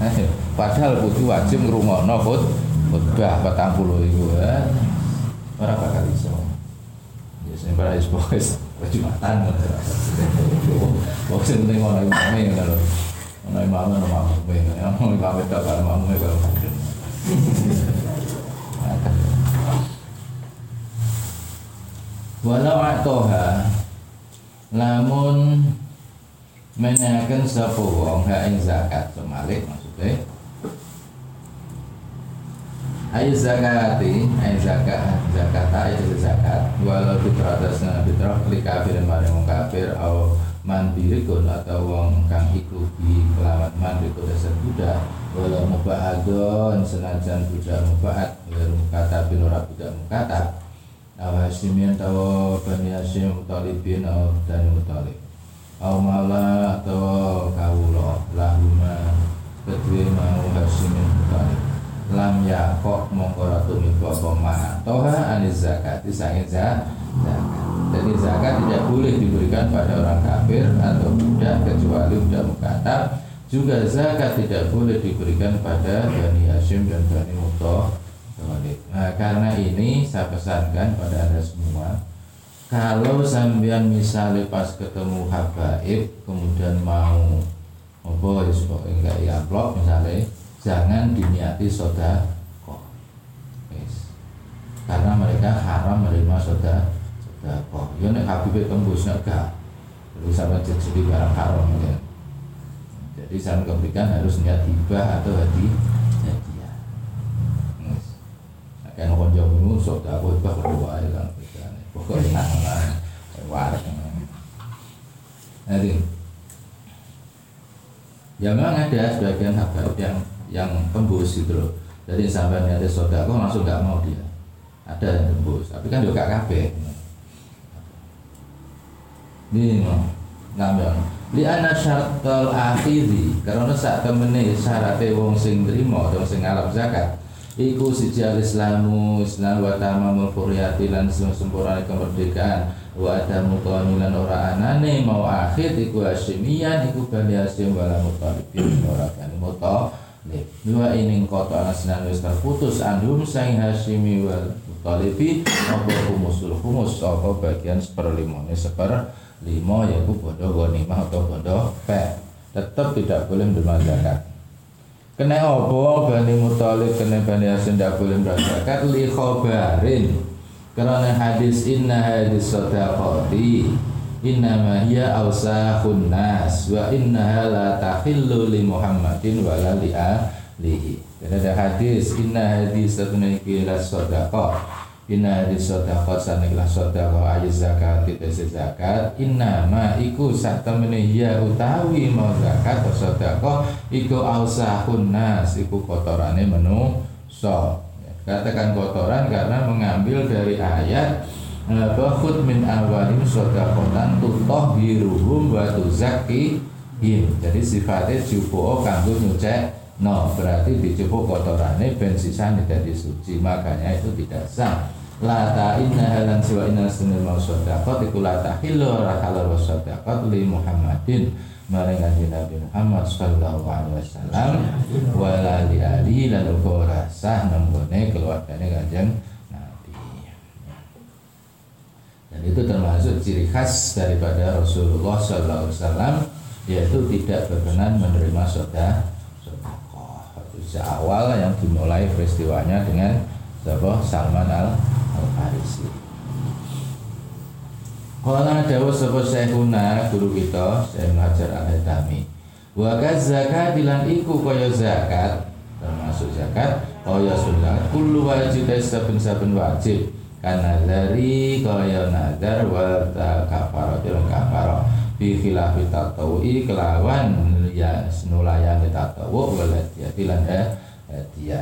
Eh, 0.00 0.24
padahal 0.56 0.96
kudu 1.04 1.28
wajib 1.28 1.60
ngrungokno 1.68 2.16
khut 2.24 2.42
khutbah 2.88 3.44
40 3.44 4.08
iku 4.08 4.24
ya. 4.40 4.64
Ora 5.60 5.76
bakal 5.76 6.08
iso. 6.16 6.32
Ya 7.44 7.54
sing 7.60 7.76
para 7.76 7.92
is 8.00 8.08
boys 8.08 8.56
Jumatan 8.88 9.44
Wong 11.28 11.42
sing 11.44 11.68
ning 11.68 11.84
ono 11.84 12.00
imame 12.00 12.48
ngono 12.48 12.64
lho. 12.72 12.76
Ono 13.52 13.58
imame 13.60 13.92
ono 14.00 14.06
makmume. 14.08 14.56
Ono 14.80 15.12
imame 15.12 15.42
tok 15.52 15.68
karo 15.68 15.80
makmume 15.84 16.16
karo 16.16 16.36
Walau 22.40 22.80
atoha 22.80 23.68
lamun 24.72 25.60
menaken 26.80 27.44
sapa 27.44 27.84
wong 27.84 28.24
ha 28.24 28.48
ing 28.48 28.56
zakat 28.64 29.12
semalik 29.12 29.68
maksudnya 30.00 30.24
ayo 33.10 33.32
zakati 33.36 34.12
ayo 34.40 34.58
zakat 34.62 35.02
zakat 35.34 35.68
ayo 35.74 36.16
zakat. 36.16 36.62
Walau 36.80 37.20
fitrah 37.20 37.60
atasna 37.60 38.06
fitrah 38.08 38.40
kli 38.48 38.64
kafir 38.64 38.96
maring 39.04 39.34
wong 39.36 39.44
kafir 39.44 39.92
au 40.00 40.38
man 40.64 40.96
birikun 40.96 41.44
atau 41.44 41.84
wong 41.84 42.24
kang 42.32 42.48
iku 42.56 42.88
bi 42.96 43.20
kelawan 43.36 43.72
man 43.76 44.00
birikun 44.00 44.24
dasar 44.30 44.54
budak 44.64 44.98
walau 45.36 45.68
mubahadon 45.68 46.80
senajan 46.86 47.44
budak 47.52 47.84
mubahat 47.84 48.40
walau 48.48 48.72
mukatabin 48.78 49.44
ora 49.44 49.60
budak 49.68 49.92
mukatab 49.92 50.46
Aw 51.20 51.36
Hashimian 51.36 52.00
atau 52.00 52.56
Bani 52.64 52.96
Hashim 52.96 53.28
Mutalibin 53.28 54.08
atau 54.08 54.32
Bani 54.48 54.72
Mutalib 54.72 55.20
Aw 55.76 56.00
Mala 56.00 56.80
atau 56.80 57.52
Kawulo 57.52 58.24
Lahuma 58.32 59.20
Kedua 59.70 60.02
mau 60.18 60.50
Hashimin 60.58 61.06
Mutalib 61.14 61.60
Lam 62.10 62.42
yakok 62.42 63.06
mongkoratu 63.14 63.78
miku 63.78 64.10
apa 64.10 64.30
ma 64.34 64.56
Toha 64.82 65.38
anis 65.38 65.62
zakat 65.62 66.02
Disangin 66.02 66.42
zakat 66.50 66.90
Jadi 67.94 68.10
zakat 68.18 68.66
tidak 68.66 68.82
boleh 68.90 69.14
diberikan 69.14 69.70
pada 69.70 69.92
orang 69.94 70.20
kafir 70.26 70.66
Atau 70.74 71.14
budak 71.14 71.62
kecuali 71.62 72.14
budak 72.18 72.42
mukatab 72.50 73.02
Juga 73.46 73.86
zakat 73.86 74.42
tidak 74.42 74.74
boleh 74.74 74.98
diberikan 74.98 75.54
pada 75.62 76.10
Bani 76.10 76.50
Hashim 76.50 76.90
dan 76.90 77.06
Bani 77.06 77.34
Mutalib 77.38 78.10
Nah, 78.90 79.12
karena 79.20 79.52
ini 79.54 80.08
saya 80.08 80.32
pesankan 80.32 80.96
pada 80.96 81.28
anda 81.28 81.44
semua, 81.44 82.00
kalau 82.70 83.20
sambian 83.20 83.90
misalnya 83.90 84.46
pas 84.48 84.72
ketemu 84.78 85.28
habaib 85.28 86.06
kemudian 86.22 86.78
mau 86.86 87.42
apa 88.00 88.28
ya 88.48 88.52
enggak 88.88 89.16
ya 89.22 89.32
amplop 89.40 89.76
misalnya 89.76 90.24
jangan 90.60 91.12
diniati 91.12 91.66
soda 91.68 92.26
kok 92.64 92.80
yes. 93.72 94.12
karena 94.88 95.16
mereka 95.16 95.50
haram 95.60 96.04
menerima 96.04 96.36
soda 96.40 96.92
soda 97.20 97.54
kok 97.68 97.86
ya 98.00 98.08
nek 98.12 98.24
habib 98.24 98.56
tembus 98.66 99.08
enggak 99.08 99.56
jadi 100.20 100.36
sama 100.36 100.60
jadi 100.60 101.00
barang 101.00 101.32
haram 101.32 101.64
ya. 101.80 101.96
Jadi 103.16 103.36
saya 103.40 103.64
keberikan 103.64 104.20
harus 104.20 104.44
niat 104.44 104.68
hibah 104.68 105.24
atau 105.24 105.32
hadiah 105.32 105.72
kan 109.00 109.16
konco 109.16 109.40
ngono 109.40 109.80
sok 109.80 110.04
tak 110.04 110.20
kowe 110.20 110.36
bah 110.44 110.60
wae 110.60 111.08
kan. 111.08 111.32
Pokoknya 111.96 112.36
lah 112.68 113.00
waras 113.48 113.80
jadi 115.64 115.96
ya 118.40 118.56
memang 118.56 118.74
ada 118.74 119.14
sebagian 119.14 119.54
habaib 119.54 119.94
yang 120.00 120.16
yang 120.50 120.70
tembus 120.90 121.38
gitu 121.44 121.52
loh. 121.54 121.70
Jadi 122.08 122.26
sampai 122.26 122.66
ada 122.66 122.88
sodako 122.88 123.38
langsung 123.38 123.62
nggak 123.62 123.84
mau 123.86 124.02
dia? 124.02 124.18
Ada 124.88 125.06
yang 125.06 125.26
tembus 125.36 125.68
tapi 125.70 125.86
kan 125.92 126.02
juga 126.02 126.26
kabeh. 126.26 126.74
Ini 129.54 129.84
ngambil. 130.56 130.90
Li 131.30 131.46
ana 131.46 131.70
syartul 131.70 132.50
akhiri 132.50 133.38
karena 133.46 133.70
saat 133.70 134.02
temene 134.02 134.50
syaratnya 134.50 135.14
wong 135.14 135.38
sing 135.38 135.62
trimo 135.62 136.10
atau 136.10 136.26
sing 136.26 136.42
ngalap 136.42 136.74
zakat 136.74 137.20
Iku 137.60 137.92
siji 137.92 138.24
al-islamu 138.24 139.20
Islam 139.20 139.60
wa 139.60 139.76
tamamul 139.76 140.32
lan 140.54 141.06
sempurna 141.12 141.82
kemerdekaan 141.84 142.72
wa 143.00 143.16
adamu 143.16 143.56
qamilan 143.64 144.12
ora 144.12 144.52
anane 144.52 145.00
mau 145.00 145.24
akhir 145.24 145.72
iku 145.80 146.04
hasyimian 146.04 146.92
iku 146.92 147.08
bani 147.08 147.32
hasyim 147.32 147.72
wala 147.72 147.96
mutalibin 148.04 148.84
ora 148.84 149.08
bani 149.16 149.36
mutalib 149.40 150.44
dua 150.60 150.92
ini 150.92 151.24
kota 151.24 151.64
anasnan 151.64 152.04
wis 152.12 152.20
terputus 152.20 152.84
anhum 152.84 153.24
sang 153.24 153.56
hasyimi 153.56 154.28
wal 154.28 154.52
mutalibi 154.68 155.40
apa 155.48 156.12
humusul 156.12 156.52
humus 156.60 157.00
apa 157.00 157.40
bagian 157.40 157.80
seperlimone 157.80 158.52
seper 158.52 159.16
lima 159.40 159.88
yaitu 159.88 160.12
bodoh 160.20 160.52
ghanimah 160.52 161.08
atau 161.08 161.24
bodoh 161.24 161.72
pe. 161.88 162.28
Tetap 162.50 162.98
tidak 162.98 163.30
boleh 163.30 163.46
zakat. 163.62 164.26
Kena 165.14 165.38
apa? 165.38 166.10
Bani 166.10 166.34
Muthalib 166.34 166.98
kena 166.98 167.22
Bani 167.22 167.46
Hasim 167.46 167.78
tidak 167.78 168.02
boleh 168.02 168.18
merasakan 168.18 168.90
li 168.90 169.06
khobarin 169.06 170.29
karena 170.80 171.12
hadis 171.12 171.68
inna 171.68 172.00
hadis 172.00 172.56
sadaqati 172.56 173.68
inna 174.24 174.64
ma 174.64 174.76
hiya 174.88 175.12
awsahun 175.12 176.08
nas 176.08 176.72
wa 176.72 176.88
inna 176.88 177.52
la 177.52 177.66
tahillu 177.76 178.48
li 178.48 178.64
Muhammadin 178.64 179.44
wa 179.44 179.60
la 179.60 179.76
li 179.76 179.92
alihi. 179.92 181.04
Dan 181.20 181.36
ada 181.36 181.52
hadis 181.52 182.16
inna 182.16 182.64
hadis 182.64 182.96
sadaqati 182.96 183.60
sadaqah 183.76 184.88
Inna 185.10 185.50
di 185.50 185.58
sodakot 185.58 186.22
saniklah 186.22 186.70
sodakot 186.70 187.26
ayi 187.26 187.50
zakat 187.50 188.06
kita 188.06 188.30
zakat 188.30 189.10
Inna 189.18 189.66
ma 189.66 189.98
iku 189.98 190.30
sak 190.30 190.62
temene 190.62 191.02
ya 191.02 191.42
utawi 191.42 192.14
mau 192.14 192.30
zakat 192.38 192.86
sodakot 192.94 193.66
Iku 193.90 194.22
ausahun 194.22 195.10
nas 195.10 195.58
iku 195.58 195.82
kotorane 195.82 196.46
menu 196.46 197.02
so 197.26 197.82
Katakan 198.28 198.76
kotoran 198.76 199.32
karena 199.32 199.64
mengambil 199.64 200.28
dari 200.28 200.60
ayat 200.60 201.24
Bahut 201.70 202.42
min 202.42 202.66
awalim 202.66 203.22
sodakotan 203.22 204.18
tutoh 204.18 204.74
biruhum 204.74 205.54
wa 205.54 205.64
him 206.98 207.22
Jadi 207.38 207.60
sifatnya 207.62 208.18
jupo 208.26 208.82
kanggo 208.82 209.14
nyucek. 209.16 209.78
No 210.00 210.32
berarti 210.32 210.80
dicukup 210.80 211.28
kotorannya 211.28 211.94
ben 212.00 212.16
sisanya 212.16 212.64
jadi 212.64 212.90
suci 212.90 213.38
Makanya 213.38 214.00
itu 214.00 214.10
tidak 214.16 214.48
sah. 214.48 214.88
La 215.20 215.52
ta 215.52 215.76
inna 215.76 216.08
halan 216.08 216.40
siwa 216.40 216.64
inna 216.64 216.88
sunil 216.88 217.20
mau 217.20 217.36
sodakot 217.36 218.08
iku 218.08 218.24
la 218.24 218.40
ta 218.40 218.56
hilo 218.64 219.04
halal 219.04 219.52
wa 219.52 219.58
sodakot 219.60 220.32
li 220.32 220.48
Muhammadin 220.48 221.28
maring 221.70 222.02
kanjeng 222.02 222.34
Nabi 222.34 222.58
Muhammad 222.58 223.06
sallallahu 223.06 223.62
alaihi 223.62 224.02
wasallam 224.02 224.50
wala 225.14 225.70
li 225.70 225.78
ali 225.78 226.26
lan 226.26 226.50
uga 226.50 226.70
ora 226.82 227.00
sah 227.06 227.46
keluargane 228.10 228.66
kanjeng 228.74 229.22
Nabi. 229.54 229.94
Dan 232.34 232.40
itu 232.42 232.60
termasuk 232.66 233.22
ciri 233.22 233.46
khas 233.46 233.94
daripada 233.94 234.58
Rasulullah 234.58 235.22
sallallahu 235.22 235.70
alaihi 235.70 235.76
wasallam 235.78 236.14
yaitu 236.66 236.98
tidak 237.06 237.46
berkenan 237.46 238.02
menerima 238.02 238.44
soda 238.50 239.06
itu 240.70 240.86
awal 241.02 241.34
yang 241.34 241.54
dimulai 241.58 242.06
peristiwanya 242.14 242.86
dengan 242.86 243.26
Salman 244.06 244.46
al 244.46 244.78
Al-Farisi 245.18 245.99
Kala 248.20 248.68
dawuh 248.68 248.92
sapa 248.92 249.24
Syekhuna 249.24 250.12
guru 250.12 250.36
kita 250.36 250.84
Syekh 250.92 251.16
Hajar 251.16 251.56
Al-Haytami 251.56 252.28
Wa 252.76 253.00
zakat 253.16 253.72
dilan 253.74 254.04
iku 254.12 254.44
kaya 254.44 254.68
zakat 254.68 255.48
termasuk 255.80 256.28
zakat 256.36 256.84
kaya 257.00 257.32
sunat. 257.32 257.88
Kullu 257.90 258.28
wajib 258.28 258.68
saben-saben 258.68 259.56
wajib. 259.56 260.12
Karena 260.40 260.80
dari 260.84 261.64
kaya 261.64 262.12
nazar 262.12 262.68
wa 262.68 263.08
kafarat 263.48 264.04
lan 264.04 264.24
kafarah. 264.28 264.84
Fi 265.16 265.36
khilafi 265.36 265.88
tatawi 265.92 266.64
kelawan 266.64 267.36
ya 267.72 268.08
senulayane 268.08 268.88
tatawu 268.88 269.52
wal 269.52 269.72
dilan 270.16 270.44
dia 271.36 271.60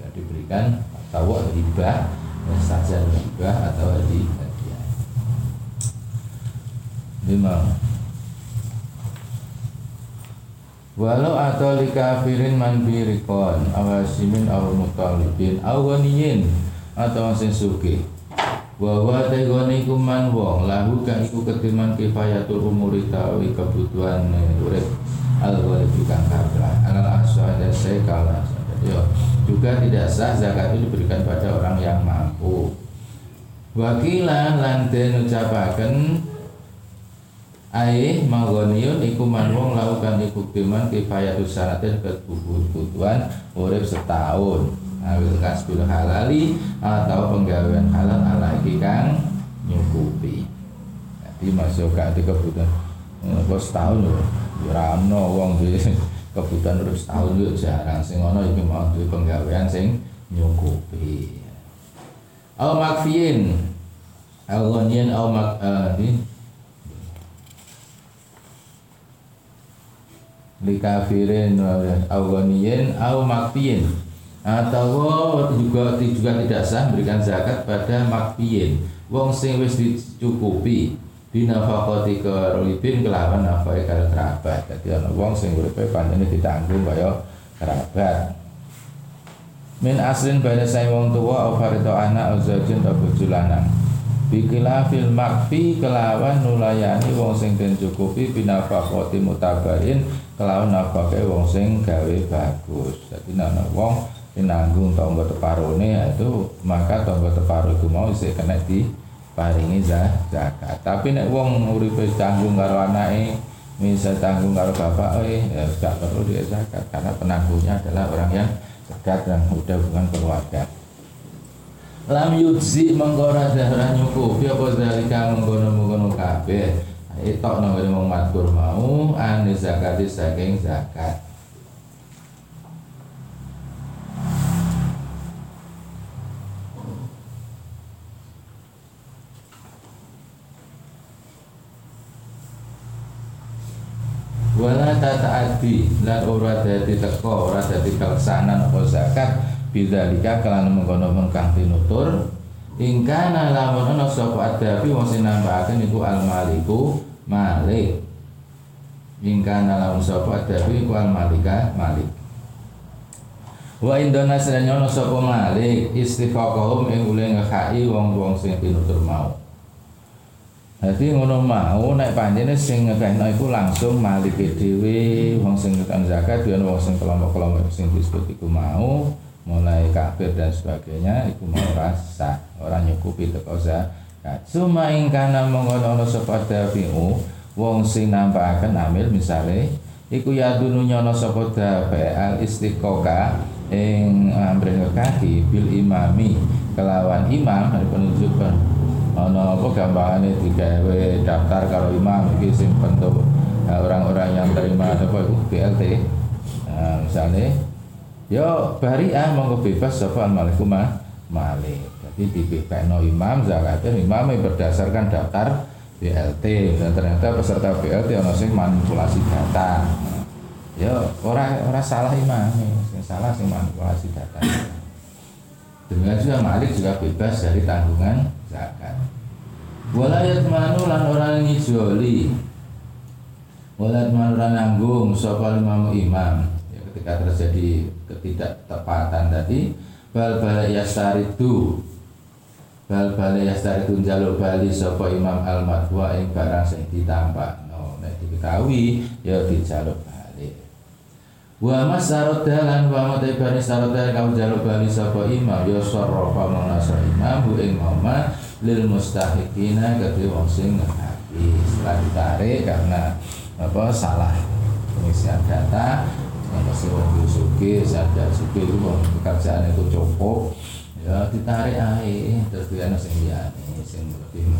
ya 0.00 0.06
diberikan 0.16 0.80
tawa 1.12 1.44
hibah 1.52 2.08
saja 2.56 3.04
hibah 3.04 3.68
atau 3.68 4.00
di 4.08 4.24
hadiah 4.24 4.49
memang 7.28 7.76
Walau 11.00 11.32
atau 11.32 11.80
li 11.80 11.88
kafirin 11.96 12.60
man 12.60 12.84
birikon 12.84 13.72
awasimin 13.72 14.44
aw 14.52 14.68
mutalibin 14.68 15.56
aw 15.64 15.80
atau 16.92 17.32
sing 17.32 17.48
suki 17.48 18.04
wa 18.76 19.08
wa 19.08 19.24
tegone 19.32 19.80
kuman 19.88 20.28
wong 20.28 20.68
lahu 20.68 21.00
kang 21.04 21.24
iku 21.24 21.40
ketiman 21.48 21.96
kifayatul 21.96 22.68
umuri 22.68 23.08
tawi 23.08 23.56
kebutuhan 23.56 24.28
urip 24.60 24.84
al 25.40 25.56
ghalib 25.56 25.94
kang 26.04 26.24
kabrah 26.28 26.84
alal 26.84 27.08
aswa 27.24 27.48
saya 27.72 28.04
kala 28.04 28.44
yo 28.84 29.00
juga 29.50 29.82
tidak 29.82 30.06
sah 30.06 30.38
zakat 30.38 30.78
itu 30.78 30.86
diberikan 30.86 31.26
pada 31.26 31.50
orang 31.50 31.76
yang 31.82 32.00
mampu. 32.06 32.70
Wakilan 33.74 34.62
lan 34.62 34.90
den 34.90 35.26
ucapaken 35.26 36.22
Aih 37.70 38.26
manggoniun 38.26 38.98
iku 38.98 39.22
man 39.22 39.54
wong 39.54 39.78
laukan 39.78 40.18
iku 40.26 40.42
kiman 40.50 40.90
kifayatus 40.90 41.54
sanatin 41.54 42.02
kebutuhan 42.02 43.30
urip 43.54 43.86
setahun. 43.86 44.74
Awil 45.06 45.38
kasbil 45.38 45.86
halali 45.86 46.58
atau 46.82 47.30
penggawean 47.30 47.86
halal 47.94 48.26
ala 48.26 48.58
kang 48.58 49.22
nyukupi. 49.70 50.50
Jadi 51.22 51.46
masuk 51.54 51.94
ke 51.94 52.26
kebutuhan. 52.26 52.66
Kok 53.22 53.62
setahun 53.62 54.02
lho? 54.02 54.18
Ya 54.66 54.74
ramno 54.74 55.38
wong 55.38 55.62
kebutuhan 56.34 56.82
urip 56.82 56.98
setahun 56.98 57.38
yo 57.38 57.54
jarang. 57.54 58.02
Sing 58.02 58.18
ana 58.18 58.50
iki 58.50 58.66
mau 58.66 58.90
duwe 58.90 59.06
penggawean 59.06 59.70
sing 59.70 60.02
nyukupi. 60.34 61.38
Au 62.58 62.82
makfiin. 62.82 63.62
Au 64.50 64.74
ghaniyan 64.74 65.14
au 65.14 65.30
mak 65.30 65.62
uh, 65.62 65.94
likafirin 70.60 71.56
au 72.08 72.22
ghaniyin 72.28 72.96
au 73.00 73.24
makfiin 73.24 73.88
atau 74.40 75.48
juga 75.56 75.96
juga 76.00 76.40
tidak 76.40 76.64
sah 76.64 76.88
memberikan 76.88 77.20
zakat 77.20 77.64
pada 77.68 78.08
makfiin 78.08 78.80
wong 79.10 79.34
sing 79.34 79.60
wis 79.60 79.76
dicukupi 79.76 80.96
binafaqati 81.30 82.26
karibin 82.26 83.06
kelawan 83.06 83.46
nafai 83.46 83.86
karo 83.86 84.06
kerabat. 84.10 84.66
Dadi 84.66 84.88
ana 84.90 85.10
wong 85.14 85.32
sing 85.34 85.54
uripe 85.54 85.86
panjene 85.94 86.26
ditanggung 86.26 86.82
kaya 86.82 87.22
kerabat. 87.58 88.34
Min 89.80 89.96
aslin 89.96 90.42
bane 90.44 90.66
sae 90.66 90.90
wong 90.90 91.14
tuwa 91.14 91.48
au 91.48 91.52
farito 91.56 91.94
anak 91.94 92.36
au 92.36 92.38
zaujin 92.42 92.82
au 92.84 92.94
bojo 92.98 93.26
lanang. 93.30 93.66
Fil 94.30 95.10
makfi 95.10 95.82
kelawan 95.82 96.38
nulayani 96.42 97.10
wong 97.18 97.34
sing 97.34 97.58
den 97.58 97.74
cukupi 97.78 98.30
binafaqati 98.30 99.18
mutabarin 99.18 100.06
kelawan 100.40 100.72
nafake 100.72 101.20
wong 101.28 101.44
sing 101.44 101.84
gawe 101.84 102.16
bagus. 102.32 102.96
Dadi 103.12 103.36
ana 103.36 103.60
wong 103.76 104.08
nanggung 104.40 104.96
tonggo 104.96 105.28
teparone 105.28 106.16
itu 106.16 106.48
maka 106.64 107.04
tonggo 107.04 107.28
teparo 107.28 107.76
itu 107.76 107.84
mau 107.92 108.08
isih 108.08 108.32
kena 108.32 108.56
di 108.64 108.88
paringi 109.36 109.84
zakat. 109.84 110.80
Tapi 110.80 111.12
nek 111.12 111.28
wong 111.28 111.76
uripe 111.76 112.08
tanggung 112.16 112.56
karo 112.56 112.88
anake 112.88 113.36
misal 113.76 114.16
tanggung 114.16 114.56
karo 114.56 114.72
bapak 114.72 115.28
eh 115.28 115.44
ya 115.44 115.68
tidak 115.76 116.08
perlu 116.08 116.24
dia 116.24 116.40
zakat. 116.48 116.88
Karena 116.88 117.12
penanggungnya 117.20 117.76
adalah 117.84 118.08
orang 118.08 118.32
yang 118.32 118.48
dekat 118.88 119.28
dan 119.28 119.44
udah 119.52 119.76
bukan 119.76 120.04
keluarga. 120.08 120.64
Lam 122.08 122.32
yudzi 122.40 122.96
menggora 122.96 123.52
dahra 123.52 123.92
nyukupi 123.92 124.48
apa 124.48 124.72
dalika 124.72 125.36
menggono-menggono 125.36 126.16
kabeh 126.16 126.89
itu 127.24 127.40
nang 127.42 127.76
wong 127.76 128.06
matur 128.08 128.48
mau 128.52 129.16
anis 129.16 129.64
zakat 129.64 130.00
saking 130.04 130.60
zakat. 130.60 131.20
Wala 144.60 144.92
tataati 145.00 146.04
lan 146.04 146.28
ora 146.28 146.60
dadi 146.60 147.00
teko 147.00 147.48
ora 147.48 147.64
dadi 147.64 147.96
kelaksanan 147.96 148.68
apa 148.68 148.84
zakat 148.84 149.40
bidzalika 149.72 150.44
kelan 150.44 150.76
mengkono 150.76 151.16
mengkang 151.16 151.56
tinutur. 151.56 152.28
Ingkana 152.80 153.52
lamun 153.52 153.92
ana 153.92 154.08
sapa 154.08 154.56
adabi 154.56 154.88
wong 154.88 155.04
sing 155.04 155.20
iku 155.84 156.00
al 156.00 156.24
maliku 156.24 157.09
malik. 157.30 158.02
Ingkana 159.22 159.78
lamun 159.78 160.02
sapa 160.02 160.42
adabi 160.42 160.82
iku 160.82 160.98
al 160.98 161.14
malika 161.14 161.70
malik. 161.78 162.08
Wa 163.78 163.94
indona 163.96 164.34
sedanya 164.34 164.82
ana 164.82 164.88
sapa 164.90 165.14
malik 165.22 165.94
istifaqahum 165.94 166.90
ing 166.90 167.06
ule 167.06 167.38
ngekai 167.38 167.86
wong-wong 167.86 168.34
sing 168.34 168.58
tinutur 168.58 168.98
mau. 169.06 169.38
Jadi 170.80 171.12
ngono 171.12 171.44
mau 171.44 171.92
naik 171.92 172.16
panjene 172.16 172.56
sing 172.56 172.88
ngekehno 172.88 173.28
iku 173.36 173.52
langsung 173.52 174.00
malike 174.00 174.56
dhewe 174.56 175.36
wong 175.44 175.52
sing 175.52 175.76
ngekang 175.76 176.08
zakat 176.08 176.40
yen 176.48 176.64
wong 176.64 176.80
sing 176.80 176.96
kelompok-kelompok 176.96 177.68
sing 177.68 177.92
disebut 177.92 178.24
iku 178.32 178.48
mau 178.48 179.12
mulai 179.44 179.92
kafir 179.92 180.32
dan 180.32 180.48
sebagainya 180.48 181.28
iku 181.36 181.44
mau 181.44 181.68
rasa 181.76 182.40
orang 182.56 182.88
nyukupi 182.88 183.28
teko 183.28 183.60
zakat 183.60 183.99
suma 184.44 184.92
ing 184.92 185.08
kana 185.08 185.48
mongko 185.48 185.80
ana 185.80 186.04
sapa 186.04 186.44
dafi'u 186.44 187.16
wong 187.56 187.80
sing 187.80 188.12
nampahaken 188.12 188.76
amil 188.76 189.08
misale 189.08 189.72
iku 190.12 190.36
ya 190.36 190.60
dunu 190.60 190.84
nyono 190.84 191.14
sapa 191.14 191.48
dafe 191.56 192.12
al 192.12 192.36
istiqoka 192.44 193.40
ing 193.72 194.28
amrih 194.34 194.92
kaki 194.92 195.46
bil 195.48 195.68
imami 195.72 196.36
kelawan 196.74 197.26
imam 197.30 197.70
hari 197.70 197.86
penunjukan. 197.90 198.54
Ana 199.20 199.58
apa 199.58 199.66
gampangane 199.74 200.32
digawe 200.38 201.00
daftar 201.26 201.66
kalau 201.66 201.90
imam 201.92 202.30
iki 202.38 202.54
sing 202.54 202.70
bentuk 202.78 203.20
nah, 203.66 203.82
orang-orang 203.82 204.38
yang 204.38 204.48
terima 204.54 204.94
apa 204.94 205.02
itu 205.02 205.34
BLT 205.50 205.82
nah, 206.70 206.96
misalnya 207.04 207.46
yo 208.30 208.78
bariah 208.78 209.34
monggo 209.34 209.60
bebas 209.60 209.98
sapa 209.98 210.30
alaikum 210.30 210.70
malik 211.28 211.89
jadi 212.28 212.60
imam 213.08 213.36
zakatnya 213.48 213.90
imam 213.96 214.28
berdasarkan 214.44 215.08
daftar 215.08 215.64
BLT 216.00 216.44
dan 216.80 216.92
ternyata 216.92 217.36
peserta 217.36 217.72
BLT 217.80 218.20
ono 218.20 218.32
sing 218.36 218.52
manipulasi 218.52 219.20
data 219.24 219.88
yo 220.76 221.12
orang 221.24 221.64
orang 221.68 221.84
salah 221.84 222.12
imam 222.12 222.52
yang 222.92 223.04
salah 223.04 223.32
sing 223.32 223.48
manipulasi 223.48 224.08
data 224.12 224.40
Demikian 225.90 226.22
juga 226.22 226.36
Malik 226.38 226.70
juga 226.78 227.02
bebas 227.02 227.34
dari 227.42 227.66
tanggungan 227.66 228.30
zakat. 228.46 228.94
Walayat 229.90 230.46
manu 230.46 230.86
lan 230.86 231.02
orang 231.10 231.42
ngijoli. 231.42 232.30
Walayat 233.74 234.14
manu 234.14 234.38
lan 234.38 234.54
nanggung 234.54 235.10
sapa 235.18 235.58
imam 235.58 235.90
imam. 235.90 236.46
Ya, 236.70 236.78
ketika 236.86 237.26
terjadi 237.26 237.90
ketidaktepatan 238.06 239.34
tadi 239.34 239.74
bal 240.14 240.38
bala 240.38 240.62
yastaridu 240.70 241.82
bal 242.90 243.14
bala 243.14 243.38
yastaridu 243.38 244.02
jaluk 244.02 244.42
bali 244.42 244.66
sapa 244.66 245.06
imam 245.14 245.46
al 245.46 245.62
madwa 245.62 246.10
ing 246.18 246.34
barang 246.34 246.66
sing 246.66 246.82
ditambah. 246.90 247.70
No, 247.70 248.02
nek 248.02 248.18
diketahui 248.18 249.06
ya 249.22 249.46
dijaluk 249.46 250.02
Wa 251.60 251.84
masaroda 251.84 252.64
lan 252.64 252.88
wa 252.88 253.14
matibani 253.14 253.60
saroda 253.60 254.16
kau 254.16 254.32
jaluk 254.32 254.64
bali 254.64 254.88
sapa 254.88 255.28
imam 255.28 255.68
ya 255.68 255.76
sarrafa 255.76 256.48
manasa 256.48 256.96
imam 257.04 257.44
bu 257.46 257.60
ing 257.60 257.76
mama 257.76 258.32
lil 258.64 258.88
mustahiqina 258.88 260.00
kedhe 260.00 260.24
wong 260.26 260.48
sing 260.48 260.80
ngakhi 260.80 261.52
setelah 261.68 262.00
ditarik 262.00 262.66
karena 262.66 263.14
apa 263.60 263.92
salah. 263.94 264.34
Pengisian 264.96 265.38
data 265.46 266.08
yang 266.50 266.64
pasti 266.66 266.88
wong 266.90 267.28
suki 267.28 267.84
sadar 267.84 268.32
suki 268.32 268.64
itu 268.64 268.74
pekerjaan 269.20 269.70
itu 269.70 269.84
cukup 269.92 270.56
ditarik 271.30 271.78
ae. 271.78 272.42
Terus 272.50 272.66
dia 272.70 272.86
sing 272.94 273.14
liyane 273.26 273.82
sing 273.82 274.10
lebih 274.10 274.54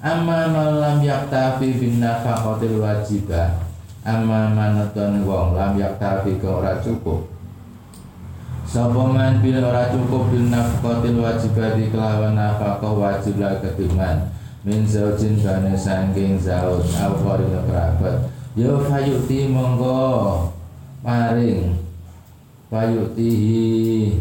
Amma 0.00 0.48
malam 0.48 1.04
yaktafi 1.04 1.76
bin 1.76 2.00
nafaqatil 2.00 2.80
wajibah 2.80 3.60
amma 4.00 4.48
manatan 4.48 5.28
wong 5.28 5.52
lam 5.52 5.76
yaktafi 5.76 6.40
ke 6.40 6.48
ora 6.48 6.80
cukup. 6.80 7.28
Sapa 8.64 9.02
man 9.12 9.44
bil 9.44 9.60
ora 9.60 9.92
cukup 9.92 10.32
bil 10.32 10.48
nafqatil 10.48 11.20
wajibati 11.20 11.92
kelawan 11.92 12.32
nafkah 12.32 12.80
wajib 12.80 13.36
la 13.36 13.60
ketiman 13.60 14.32
min 14.64 14.88
zaujin 14.88 15.36
bane 15.40 15.76
sangking 15.76 16.40
zauj 16.40 16.84
au 17.00 17.12
kerabat. 17.20 18.28
Yo 18.56 18.80
fayuti 18.88 19.52
monggo. 19.52 20.52
Paring. 21.00 21.80
Fayutihi 22.70 24.20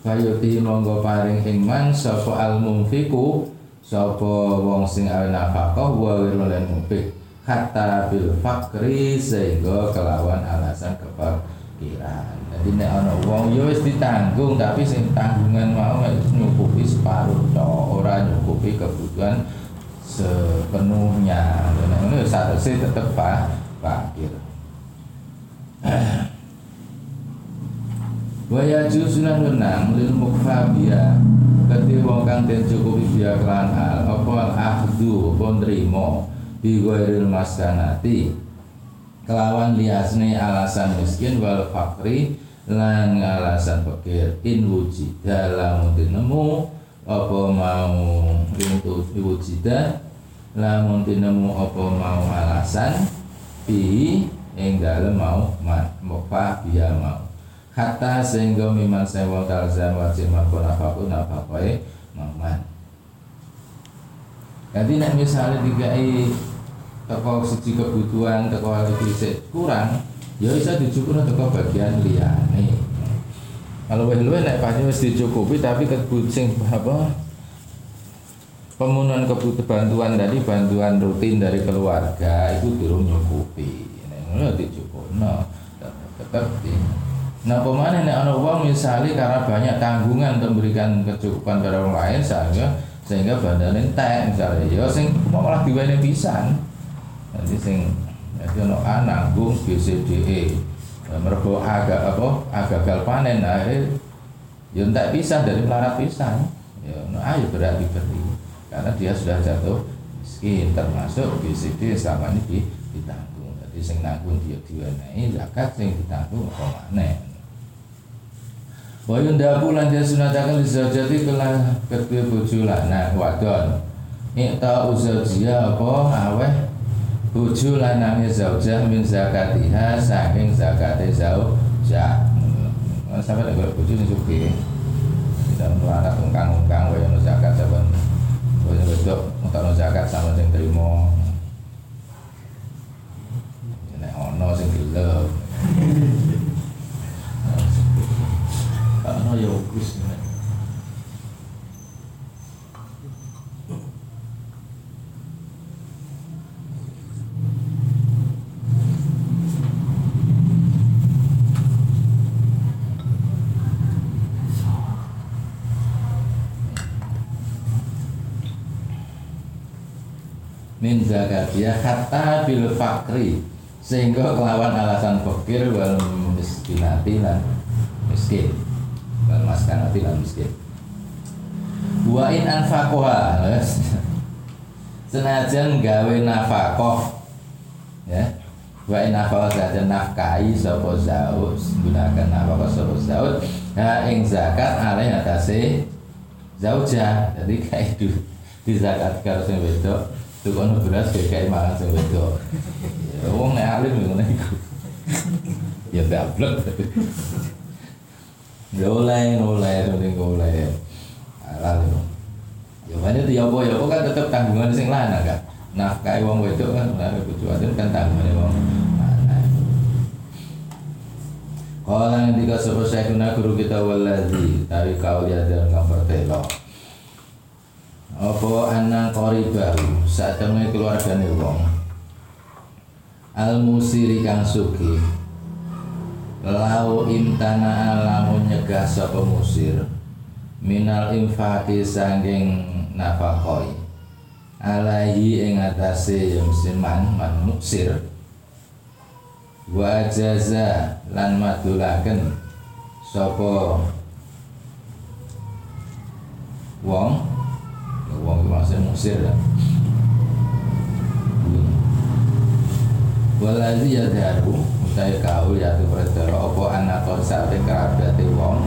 Kayuti 0.00 0.56
monggo 0.64 1.04
paring 1.04 1.44
ing 1.44 1.68
man 1.68 1.92
sapa 1.92 2.32
al 2.32 2.56
mumfiku 2.56 3.52
sapa 3.84 4.56
wong 4.56 4.88
sing 4.88 5.12
al 5.12 5.28
nafkah 5.28 5.92
wa 5.92 6.24
wirul 6.24 6.48
mufik 6.72 7.12
hatta 7.44 8.08
bil 8.08 8.32
fakri 8.40 9.20
sehingga 9.20 9.92
kelawan 9.92 10.40
alasan 10.40 10.96
kefakiran. 10.96 12.32
Jadi 12.48 12.80
nek 12.80 12.88
ana 12.96 13.12
wong 13.28 13.52
ya 13.52 13.68
wis 13.68 13.84
ditanggung 13.84 14.56
tapi 14.56 14.88
sing 14.88 15.12
tanggungan 15.12 15.76
mau 15.76 16.00
nyukupi 16.32 16.80
separuh 16.80 17.52
tok, 17.52 18.00
ora 18.00 18.24
nyukupi 18.24 18.80
kebutuhan 18.80 19.44
sepenuhnya. 20.08 21.76
Nek 21.76 21.98
ngono 22.08 22.24
ya 22.24 22.56
sih 22.56 22.80
tetep 22.80 23.12
pak 23.12 23.52
fakir. 23.84 24.32
Waya 28.50 28.90
jusulan 28.90 29.46
wenang 29.46 29.94
lil 29.94 30.10
mukfabia 30.10 31.22
Keti 31.70 32.02
wong 32.02 32.26
kang 32.26 32.50
den 32.50 32.66
cukupi 32.66 33.06
biya 33.14 33.38
kelan 33.38 33.70
hal 33.70 34.02
Apa 34.02 34.58
ahdu 34.58 35.38
apa 35.38 35.62
nrimo 35.62 36.26
Bi 36.58 36.82
ghairil 36.82 37.30
maskanati 37.30 38.34
Kelawan 39.22 39.78
liasne 39.78 40.34
alasan 40.34 40.98
miskin 40.98 41.38
wal 41.38 41.70
fakri 41.70 42.42
Lan 42.66 43.22
alasan 43.22 43.86
fakir. 43.86 44.42
In 44.42 44.66
wujida 44.66 45.54
lamun 45.54 45.94
nemu 45.94 46.74
Apa 47.06 47.40
mau 47.54 48.34
Rintu 48.58 49.06
wujida 49.14 50.02
Lamun 50.58 51.06
nemu 51.06 51.54
apa 51.54 51.82
mau 51.86 52.22
alasan 52.26 52.98
Bi 53.62 54.26
Yang 54.58 54.74
dalam 54.82 55.14
mau 55.14 55.54
Mukfabia 56.02 56.90
mau 56.98 57.29
hatta 57.74 58.18
sehingga 58.24 58.74
miman 58.74 59.06
sewa 59.06 59.46
talzam 59.46 59.94
wajib 59.94 60.30
mampu 60.30 60.58
nafaku 60.58 61.06
nafakoe 61.06 61.82
maman 62.14 62.58
jadi 64.70 64.92
nek 64.98 65.14
misalnya 65.18 65.62
dikai 65.62 66.30
teko 67.10 67.42
siji 67.42 67.74
kebutuhan 67.74 68.50
teko 68.50 68.70
lagi 68.70 68.94
kurang 69.50 70.02
ya 70.38 70.50
bisa 70.54 70.78
dicukupi 70.78 71.22
teko 71.26 71.50
bagian 71.50 72.02
liane 72.02 72.74
kalau 73.90 74.06
weh 74.06 74.22
luwe 74.22 74.38
nek 74.46 74.62
pasti 74.62 74.86
wis 74.86 75.02
dicukupi 75.02 75.58
tapi 75.58 75.90
kebutuhan 75.90 76.54
apa 76.70 77.10
pemenuhan 78.78 79.26
kebutuhan 79.26 79.66
bantuan 79.66 80.14
tadi 80.14 80.38
bantuan 80.46 81.02
rutin 81.02 81.42
dari 81.42 81.60
keluarga 81.66 82.54
itu 82.56 82.80
durung 82.80 83.04
nyukupi. 83.04 83.90
Nek 84.08 84.20
ngono 84.30 84.46
dicukupi 84.54 85.18
no 85.18 85.44
tetap 86.16 86.46
Nah 87.40 87.64
pemana 87.64 88.04
ini 88.04 88.12
ana 88.12 88.36
uang 88.36 88.68
misalnya 88.68 89.16
karena 89.16 89.38
banyak 89.48 89.76
tanggungan 89.80 90.36
untuk 90.36 90.60
memberikan 90.60 91.00
kecukupan 91.08 91.64
pada 91.64 91.80
orang 91.80 91.96
lain 91.96 92.20
sehingga 92.20 92.66
sehingga 93.00 93.40
badan 93.40 93.80
entek 93.80 94.28
misalnya 94.28 94.68
ya 94.68 94.84
sing 94.84 95.08
malah 95.32 95.64
diwene 95.64 95.96
pisan. 96.04 96.60
Nanti 97.32 97.56
sing 97.56 97.96
jadi 98.36 98.68
ono 98.68 98.84
nanggung 98.84 99.56
BCDE 99.64 100.52
mergo 101.24 101.64
agak 101.64 102.12
apa 102.12 102.28
agak 102.52 103.08
panen 103.08 103.40
akhirnya 103.40 103.88
ya 104.76 104.84
entek 104.84 105.16
pisah 105.16 105.40
dari 105.40 105.64
melarat 105.64 105.96
pisan. 105.96 106.44
Ya 106.84 107.00
ayo 107.24 107.48
berarti 107.48 107.88
beri 107.88 108.20
karena 108.68 108.92
dia 109.00 109.16
sudah 109.16 109.40
jatuh 109.40 109.80
miskin 110.20 110.76
termasuk 110.76 111.40
BCD 111.40 111.96
selama 111.96 112.36
ini 112.36 112.68
ditanggung. 112.92 113.56
Jadi 113.64 113.80
sing 113.80 114.04
nanggung 114.04 114.36
dia 114.44 114.60
diwenehi 114.68 115.32
zakat 115.32 115.72
sing 115.72 115.96
ditanggung 116.04 116.52
apa 116.52 116.84
maneh. 116.92 117.29
Wa 119.10 119.18
yundabu 119.18 119.74
lan 119.74 119.90
dia 119.90 120.06
sunatakan 120.06 120.62
li 120.62 120.70
zaujati 120.70 121.26
kelah 121.26 121.82
kedua 121.90 122.30
bojo 122.30 122.62
lanang 122.62 123.18
wadon. 123.18 123.82
Ikta 124.38 124.86
uzawjiyah 124.86 125.74
apa 125.74 125.90
aweh 126.30 126.70
bojo 127.34 127.82
lanange 127.82 128.30
zaujah 128.30 128.86
min 128.86 129.02
zakatiha 129.02 129.98
saking 129.98 130.54
zakate 130.54 131.10
zaujah. 131.10 132.22
Sampai 133.18 133.50
nek 133.50 133.74
bojo 133.74 133.98
sing 133.98 134.06
sugih. 134.06 134.54
Tidak 135.58 135.74
melarat 135.82 136.14
ungkang-ungkang 136.14 136.94
ono 136.94 137.18
zakat 137.18 137.58
saben. 137.58 137.90
Wae 138.62 138.78
wedok 138.78 139.26
utawa 139.42 139.74
zakat 139.74 140.06
sama 140.06 140.38
sing 140.38 140.54
trimo. 140.54 141.10
Nek 143.98 144.14
ono 144.14 144.54
sing 144.54 144.70
gelem. 144.70 145.26
Karena 149.00 149.32
ya 149.40 149.48
wis 149.72 149.96
min 170.80 171.04
zakatiyah 171.04 171.76
kata 171.84 172.48
bil 172.48 172.72
fakri 172.72 173.44
sehingga 173.84 174.32
kelawan 174.32 174.72
alasan 174.72 175.20
fakir 175.20 175.68
wal 175.76 176.00
miskinati 176.32 177.20
lan 177.20 177.44
miskin 178.08 178.69
wal 179.30 179.46
maskanati 179.46 180.02
lan 180.02 180.18
miskin 180.18 180.50
wa 182.10 182.26
in 182.34 182.42
anfaqoha 182.42 183.46
senajan 185.10 185.82
gawe 185.82 186.14
nafkah 186.22 187.02
ya. 188.06 188.22
Wa 188.90 189.06
in 189.06 189.14
nafaqah 189.14 189.50
saja 189.54 189.86
nafkahi 189.86 190.50
sapa 190.54 190.98
zaud 190.98 191.54
gunakan 191.82 192.26
nafkah 192.26 192.66
sapa 192.66 192.94
zaud. 192.98 193.38
Ha 193.78 194.10
ing 194.10 194.26
zakat 194.26 194.82
alih 194.82 195.14
atase 195.14 195.86
zauja 196.58 197.30
jadi 197.38 197.54
kayak 197.70 198.02
di 198.02 198.10
di 198.66 198.72
zakat 198.74 199.22
kalau 199.22 199.46
sing 199.46 199.62
wedok 199.62 200.10
kono 200.42 200.82
beras 200.82 201.14
kayak 201.14 201.50
mangan 201.50 201.78
sing 201.78 201.90
ya 201.90 203.28
wong 203.30 203.54
nek 203.54 203.78
alim 203.78 203.94
ngono 203.94 204.22
iku. 204.26 204.54
Ya 205.94 206.02
dablek 206.06 206.66
oleh 208.78 209.34
oleh 209.34 209.76
penting 209.90 210.14
oleh 210.14 210.70
halal 211.42 211.82
itu 211.82 212.00
ya 212.86 212.96
mana 213.02 213.18
itu 213.18 213.32
ya 213.34 213.42
apa 213.50 213.56
ya 213.66 213.74
apa 213.74 213.86
kan 213.90 214.00
tetap 214.06 214.26
tanggungan 214.30 214.70
sing 214.70 214.86
lanang 214.86 215.26
kan 215.26 215.38
nafkah 215.74 216.22
wong 216.22 216.46
wedok 216.46 216.70
kan 216.78 216.86
bojo 216.94 217.44
wadon 217.50 217.72
kan 217.74 217.88
tanggungan 217.90 218.34
wong 218.38 218.54
Kala 221.90 222.54
sapa 222.54 222.86
saya 222.86 223.10
guru 223.34 223.58
kita 223.58 223.82
waladhi 223.82 224.62
Tapi 224.70 224.94
kau 225.02 225.26
lihat 225.26 225.50
dalam 225.50 225.74
gambar 225.74 226.06
telo 226.06 226.38
Apa 228.14 228.50
anak 228.78 229.10
baru 229.10 229.98
Saat 230.06 230.38
temen 230.38 230.70
keluarga 230.70 231.18
nih 231.18 231.34
wong. 231.34 231.66
Al 233.34 233.58
musiri 233.58 234.22
kang 234.22 234.46
suki 234.46 235.19
lau 236.44 237.04
imtana 237.04 238.00
lamun 238.04 238.48
nyegah 238.48 238.88
sapa 238.88 239.20
musir. 239.20 239.84
Minal 240.60 241.16
infaki 241.16 241.80
sanging 241.80 242.68
nafakoi 242.92 243.72
alaihi 244.60 245.48
ing 245.48 245.54
atase 245.56 246.36
musliman 246.44 247.16
man 247.16 247.48
muksir. 247.48 247.96
Wa 249.72 250.04
jaza 250.12 251.00
lan 251.08 251.40
madulaken 251.40 252.36
sapa 253.08 253.80
wong. 256.84 257.24
Wong 258.20 258.40
maksud 258.52 258.84
musir 258.84 259.16
ya 259.22 259.32
walazi 263.40 263.96
yadharu 263.96 264.60
saya 264.92 265.16
kau 265.24 265.56
ya 265.56 265.80
tuh 265.80 265.88
predara 265.88 266.36
apa 266.36 266.62
anak 266.76 266.98
kau 267.08 267.16
sate 267.24 267.56
kerabate 267.64 268.26
wong? 268.36 268.60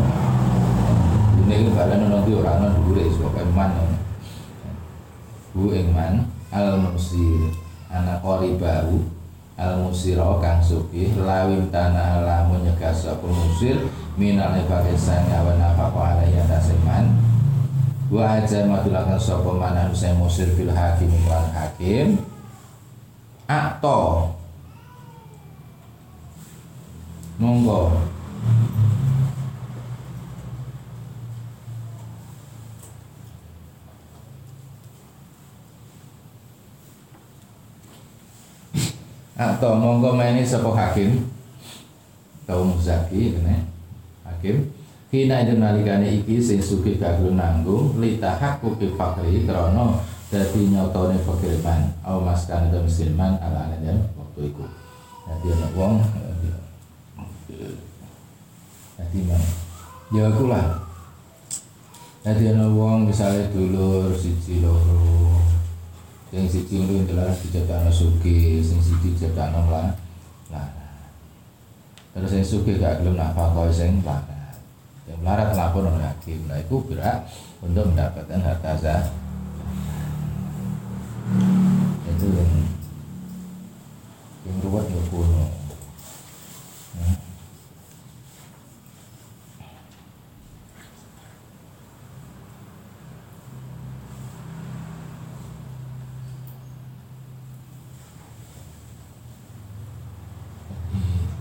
Ini 1.45 1.69
badan 1.77 2.09
nanti 2.09 2.31
orang 2.33 2.57
nang 2.63 2.73
dhuwure 2.81 3.05
sebab 3.13 3.37
iman. 3.53 3.71
Bu 5.53 5.69
iman 5.77 6.25
al 6.49 6.81
musir 6.81 7.53
anak 7.93 8.25
kori 8.25 8.57
baru 8.57 8.97
al 9.61 9.85
musiro 9.85 10.41
kang 10.41 10.57
suki 10.57 11.13
lawim 11.13 11.69
tanah 11.69 12.25
lamun 12.25 12.65
nyegah 12.65 12.89
sapa 12.89 13.29
musir 13.29 13.77
minal 14.17 14.57
ibadah 14.57 14.97
sanga 14.97 15.45
wa 15.45 15.53
nafaqo 15.53 15.99
alaihi 16.01 16.41
tasiman 16.49 17.13
wa 18.09 18.41
aja 18.41 18.65
madulakan 18.65 19.21
sapa 19.21 19.53
saya 19.93 20.17
musir 20.17 20.49
fil 20.57 20.73
hakim 20.73 21.13
lan 21.29 21.45
hakim. 21.53 22.17
Atau 23.43 24.33
monggo. 27.37 27.97
Atau 39.33 39.73
monggo 39.81 40.13
maini 40.13 40.45
sapa 40.45 40.69
hakim? 40.71 41.25
Kaum 42.45 42.77
muzaki 42.77 43.33
ini 43.33 43.65
hakim. 44.27 44.69
Kina 45.13 45.45
itu 45.45 45.61
nalikane 45.61 46.09
iki 46.21 46.41
sing 46.41 46.57
sugih 46.57 46.97
gak 46.97 47.21
gelem 47.21 47.37
nanggung 47.37 48.01
litahaqquqi 48.01 48.97
fakri 48.97 49.45
krana 49.45 50.01
dadi 50.33 50.73
nyotone 50.73 51.21
fakirman 51.21 51.93
au 52.01 52.25
maskan 52.25 52.73
itu 52.73 52.81
musliman 52.81 53.37
ala 53.37 53.69
dan 53.77 54.09
waktu 54.17 54.49
itu 54.49 54.65
dadi 55.29 55.47
ana 55.53 55.67
wong 55.77 56.01
man 59.21 59.43
ya 60.09 60.33
aku 60.33 60.49
lah. 60.49 60.81
Dadi 62.25 62.49
ana 62.49 62.71
wong 62.71 63.11
misalnya 63.11 63.51
dulur 63.53 64.15
siji 64.17 64.65
loro. 64.65 65.37
Sing 66.33 66.49
siji 66.49 66.81
ngono 66.81 67.05
jelas 67.05 67.37
dicetakno 67.45 67.93
sugih 67.93 68.65
sing 68.65 68.81
siji 68.81 69.13
dicetakno 69.13 69.69
lah 69.69 69.93
lah 70.49 70.69
terus 72.13 72.29
sing 72.33 72.41
sugih 72.41 72.81
gak 72.81 73.01
gelem 73.01 73.17
nafkah 73.17 73.69
sing 73.69 74.01
lah 74.01 74.21
yang 75.05 75.19
melarat 75.21 75.53
lapor 75.53 75.85
oleh 75.85 76.01
hakim. 76.01 76.49
Nah 76.49 76.57
itu 76.57 76.81
gerak 76.89 77.29
untuk 77.61 77.85
mendapatkan 77.91 78.41
harta 78.41 78.73
zakat 78.81 79.23
itu 82.23 82.27
yang 82.39 82.51
yang 84.47 84.57
ruwet 84.63 84.85
ya 84.87 85.01
nah. 85.03 85.51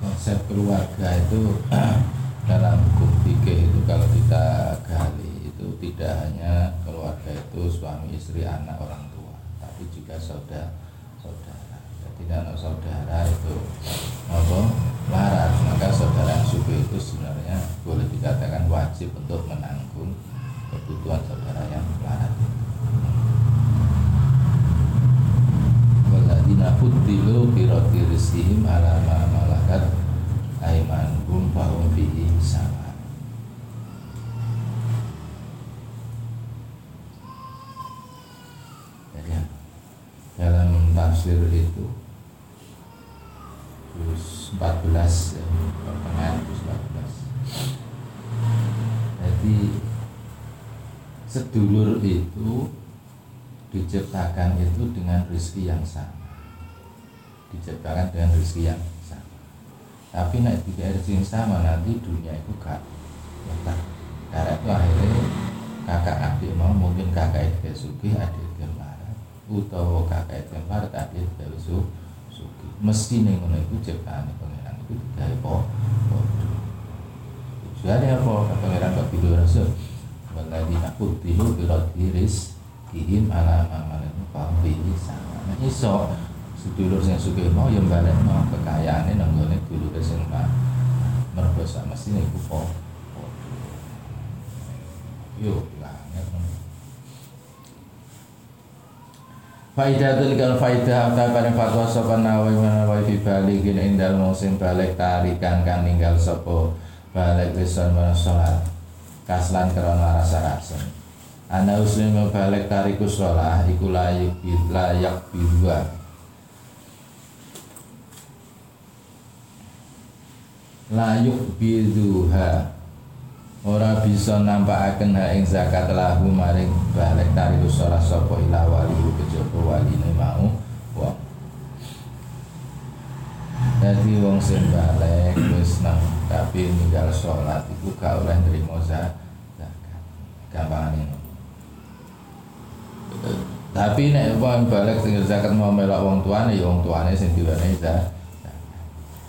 konsep 0.03 0.42
keluarga 0.53 1.09
itu 1.17 1.57
dalam 2.51 2.77
hukum 2.77 3.11
fikih 3.25 3.73
itu 3.73 3.79
kalau 3.89 4.05
kita 4.13 4.77
gali 4.85 5.49
itu 5.49 5.67
tidak 5.81 6.13
hanya 6.29 6.77
keluarga 6.85 7.33
itu 7.33 7.73
suami 7.73 8.13
istri 8.13 8.45
anak 8.45 8.77
orang 8.77 9.09
tua 9.17 9.33
tapi 9.57 9.89
juga 9.89 10.21
saudara 10.21 10.69
saudara. 11.17 11.81
Jadi 12.05 12.23
kalau 12.29 12.53
saudara 12.53 13.25
itu 13.25 13.57
apa 14.29 14.61
larat 15.09 15.53
maka 15.73 15.89
saudara 15.89 16.45
suku 16.45 16.85
itu 16.85 17.01
sebenarnya 17.01 17.57
boleh 17.89 18.05
dikatakan 18.13 18.69
wajib 18.69 19.09
untuk 19.17 19.49
menanggung 19.49 20.13
kebutuhan 20.69 21.21
saudara 21.25 21.65
yang 21.73 21.87
larat. 22.05 22.33
Waladina 26.13 26.77
futilu 26.77 27.49
biroti 27.57 28.05
rizkihim 28.13 28.69
ala 28.69 29.01
malakat 29.33 30.02
aimanhum 30.63 31.51
bahum 31.51 31.91
fihi 31.93 32.31
sama. 32.39 32.95
Jadi 39.19 39.43
dalam 40.39 40.95
tafsir 40.95 41.43
itu 41.51 41.87
terus 43.93 44.57
14 44.57 45.37
ya, 45.37 45.45
pertengahan 45.85 46.41
terus 46.47 46.61
14 46.65 47.83
jadi 49.43 49.75
sedulur 51.27 51.99
itu 52.05 52.69
diciptakan 53.73 54.61
itu 54.61 54.93
dengan 54.95 55.25
rezeki 55.33 55.73
yang 55.73 55.83
sama. 55.83 56.15
Diciptakan 57.51 58.13
dengan 58.13 58.37
rezeki 58.37 58.63
yang 58.71 58.81
tapi 60.13 60.45
naik 60.45 60.61
tiga 60.69 60.93
rezeki 60.93 61.25
sama 61.25 61.65
nanti 61.65 61.97
dunia 62.05 62.37
itu 62.37 62.53
gak 62.61 62.85
letak 63.49 63.81
karena 64.29 64.53
itu 64.61 64.69
akhirnya 64.69 65.23
kakak 65.89 66.17
adik 66.21 66.53
mau 66.55 66.73
mungkin 66.77 67.09
kakak 67.17 67.49
itu 67.49 67.73
suki 67.89 68.13
adik 68.13 68.45
itu 68.45 68.65
marah 68.77 69.17
utawa 69.49 70.05
kakak 70.05 70.45
itu 70.45 70.57
marah 70.69 70.93
adik 70.93 71.25
itu 71.25 71.45
su 71.57 71.77
suki. 72.29 72.69
Mesti 72.85 73.25
nih 73.25 73.41
ngono 73.41 73.57
itu 73.57 73.75
ciptaan 73.81 74.29
pangeran 74.37 74.77
itu 74.85 74.95
tidak 75.17 75.33
apa 75.41 75.55
tujuannya 77.73 78.15
apa? 78.15 78.33
Kata 78.53 78.55
pangeran 78.61 78.97
kok 79.01 79.09
tidur 79.11 79.35
rasul 79.41 79.69
Waladi 80.33 80.77
nakut 80.81 81.21
tilu 81.21 81.57
birot 81.57 81.93
diris 81.93 82.57
kihim 82.93 83.29
ala 83.29 83.69
amalan 83.69 84.13
paham 84.33 84.61
sama 84.97 85.45
nah 85.49 85.57
iso 85.61 86.09
sedulur 86.63 87.03
sing 87.03 87.19
sugih 87.19 87.51
mau 87.51 87.67
yang 87.67 87.91
balekno 87.91 88.47
kekayaane 88.55 89.19
nang 89.19 89.35
gone 89.35 89.59
dulure 89.67 89.99
sing 89.99 90.23
mah 90.31 90.47
mergo 91.35 91.67
sak 91.67 91.91
mestine 91.91 92.23
iku 92.23 92.39
po 92.47 92.59
yo 95.43 95.67
banget 95.83 96.27
Faidatun 99.73 100.37
kal 100.37 100.61
faidah 100.61 101.17
ta 101.17 101.33
paring 101.33 101.57
fatwa 101.57 101.89
sapa 101.89 102.21
nawawi 102.21 102.61
menawi 102.61 103.09
fi 103.09 103.15
baligin 103.25 103.81
indal 103.81 104.21
musim 104.21 104.61
balik 104.61 105.01
tarikan 105.01 105.65
kan 105.65 105.83
ninggal 105.83 106.13
sapa 106.15 106.77
balik 107.11 107.57
wisan 107.57 107.97
salat 108.13 108.69
kaslan 109.25 109.73
krana 109.73 110.21
rasa 110.21 110.45
rasa 110.45 110.79
Ana 111.49 111.81
uslim 111.81 112.17
balik 112.29 112.69
tariku 112.69 113.09
sholah 113.09 113.65
iku 113.65 113.89
layak 113.93 114.37
layak 114.69 115.17
bidua 115.33 116.02
layuk 120.93 121.57
biduha 121.57 122.69
ora 123.65 124.05
bisa 124.05 124.45
nampakaken 124.45 125.17
ha 125.17 125.33
ing 125.33 125.49
zakat 125.49 125.89
lahu 125.89 126.29
maring 126.29 126.69
balik 126.93 127.33
tariku 127.33 127.65
salah 127.73 128.03
sapa 128.03 128.37
ila 128.37 128.69
wali 128.69 128.95
kejaba 129.17 129.59
waline 129.65 130.11
mau. 130.13 130.53
Wong 130.93 131.17
Dadi 133.81 134.15
wong 134.21 134.39
sing 134.39 134.69
balik 134.69 135.35
wis 135.57 135.81
nang 135.81 135.99
tapi 136.29 136.69
ninggal 136.69 137.09
salat 137.11 137.65
iku 137.73 137.95
gak 137.97 138.21
oleh 138.23 138.37
nrimo 138.45 138.77
zakat. 138.85 139.73
Gampangane. 140.53 141.09
Tapi 143.73 144.13
nek 144.13 144.37
wong 144.37 144.69
balik 144.69 145.01
sing 145.01 145.17
zakat 145.25 145.57
mau 145.57 145.73
melok 145.73 146.05
wong 146.05 146.19
tuane 146.21 146.53
ya 146.53 146.69
wong 146.69 146.85
tuane 146.85 147.17
sing 147.17 147.33
diwenehi 147.33 147.81
zakat 147.81 148.22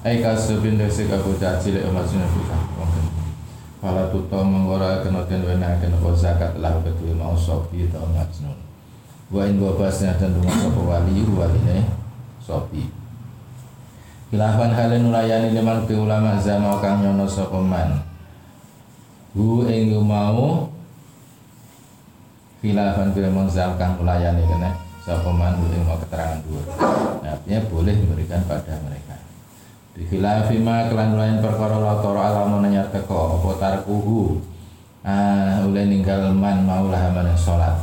Ai 0.04 0.20
kasubin 0.20 0.76
desi 0.76 1.08
kaku 1.08 1.40
caci 1.40 1.72
lek 1.72 1.88
umat 1.88 2.04
sunnah 2.04 2.28
kita 2.28 2.60
mungkin. 2.76 3.08
Fala 3.80 4.12
tuto 4.12 4.40
menggora 4.44 5.00
kena 5.00 5.24
den 5.24 5.48
wena 5.48 5.80
kena 5.80 5.96
zakat 6.12 6.60
lah 6.60 6.76
betul 6.84 7.16
mau 7.16 7.32
sopi 7.40 7.88
ta 7.88 8.04
majnun. 8.04 8.60
Wa 9.32 9.48
in 9.48 9.64
basnya 9.64 10.12
dan 10.20 10.36
rumah 10.36 10.60
sapa 10.60 10.82
wali 10.84 11.24
waline 11.24 11.88
sopi. 12.44 12.92
Khilafan 14.28 14.76
halen 14.76 15.08
nulayani 15.08 15.56
liman 15.56 15.88
ke 15.88 15.96
ulama 15.96 16.36
zaman 16.36 16.84
kang 16.84 17.00
nyono 17.00 17.24
sapa 17.24 17.64
man. 17.64 18.04
Hu 19.32 19.64
ing 19.72 19.96
mau 20.04 20.68
khilafan 22.60 23.16
bil 23.16 23.32
mangzal 23.32 23.76
kang 23.80 23.96
nulayani 23.96 24.44
kena 24.52 24.76
sapa 25.04 25.32
man 25.32 25.60
hu 25.60 25.68
ing 25.72 25.84
mau 25.88 25.96
keterangan 25.96 26.40
dua. 26.44 26.64
Artinya 27.24 27.60
boleh 27.68 27.96
memberikan 28.00 28.44
pada 28.48 28.80
mereka. 28.84 29.03
Dikhilafi 29.94 30.58
ma 30.58 30.90
kelan 30.90 31.14
lain 31.14 31.38
perkara 31.38 31.78
la 31.78 32.02
tara 32.02 32.34
alamun 32.34 32.66
nyar 32.66 32.90
teko 32.90 33.38
apa 33.38 33.50
tarkuhu. 33.62 34.42
Ah, 35.06 35.62
oleh 35.62 35.86
ninggal 35.86 36.34
man 36.34 36.66
maulah 36.66 37.14
mana 37.14 37.38
salat. 37.38 37.78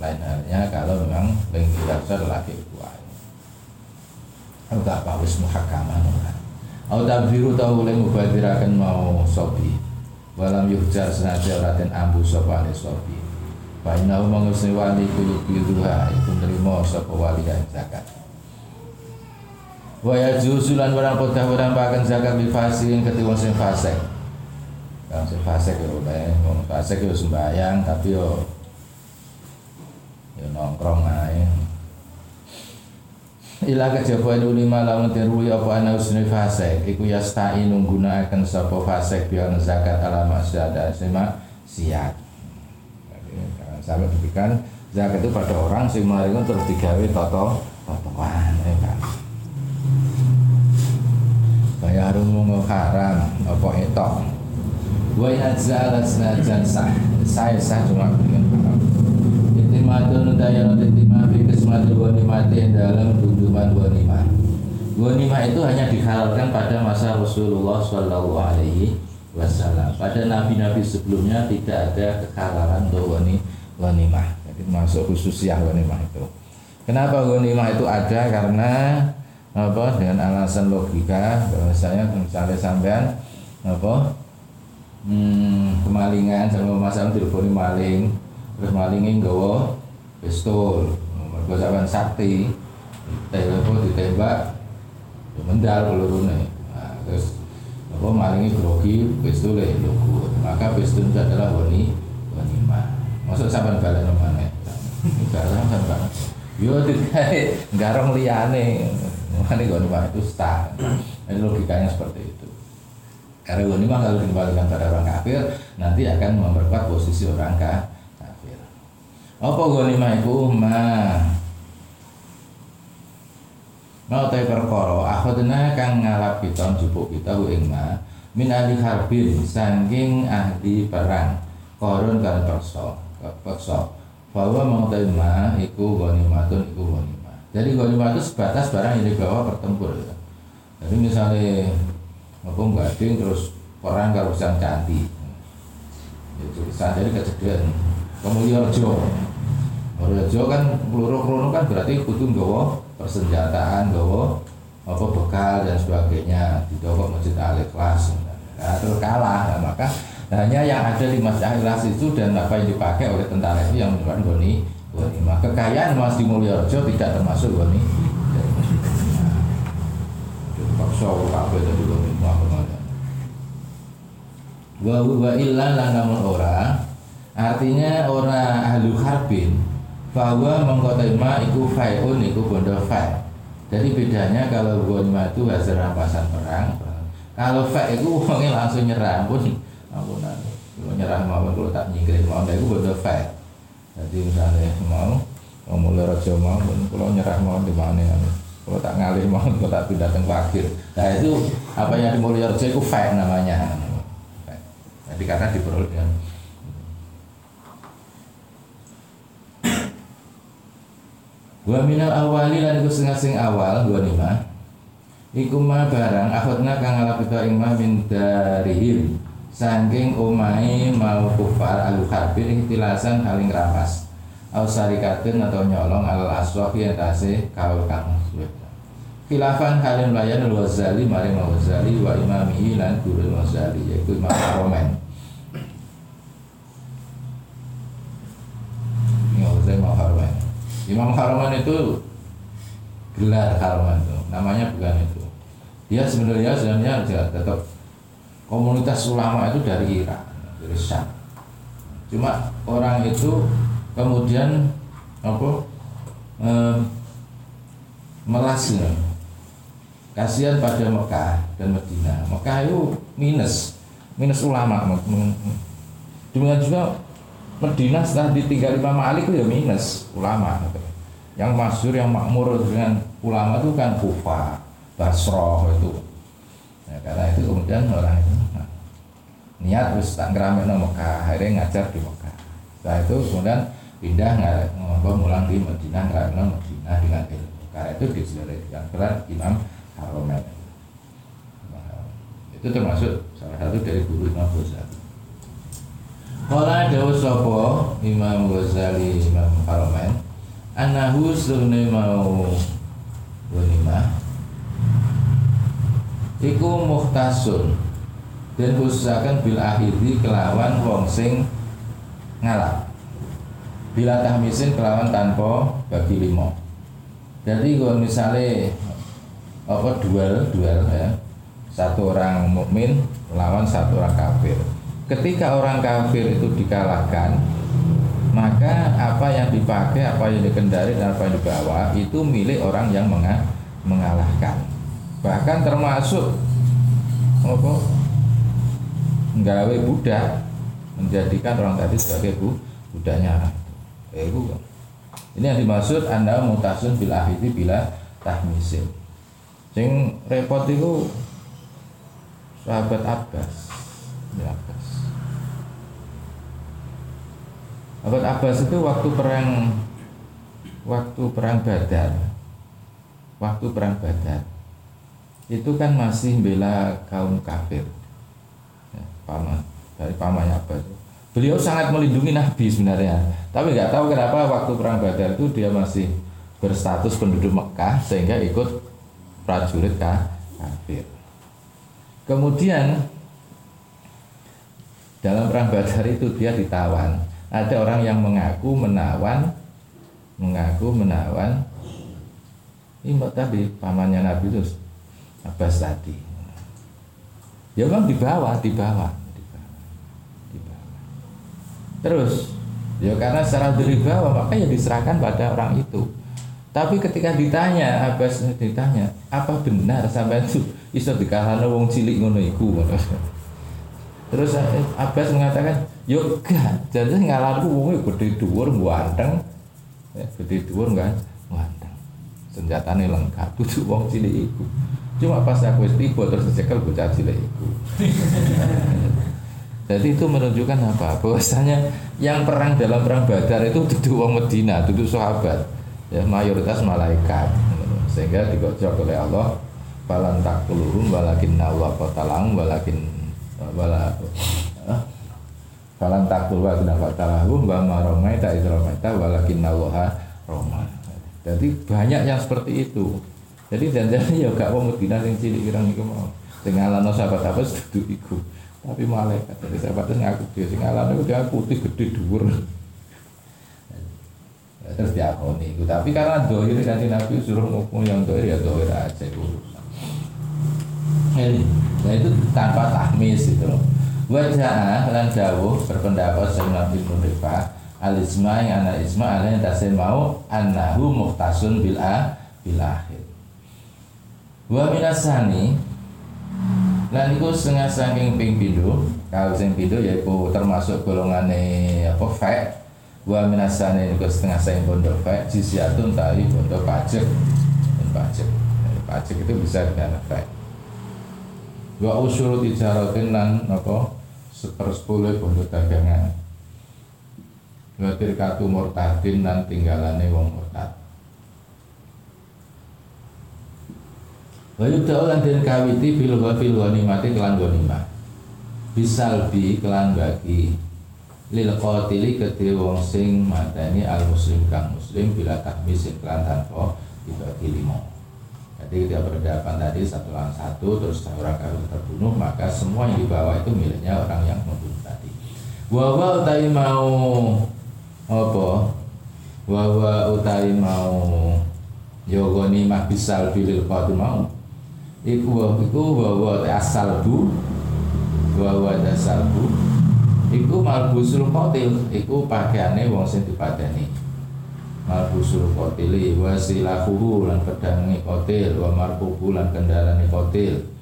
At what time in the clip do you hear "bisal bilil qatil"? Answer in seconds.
543.08-544.14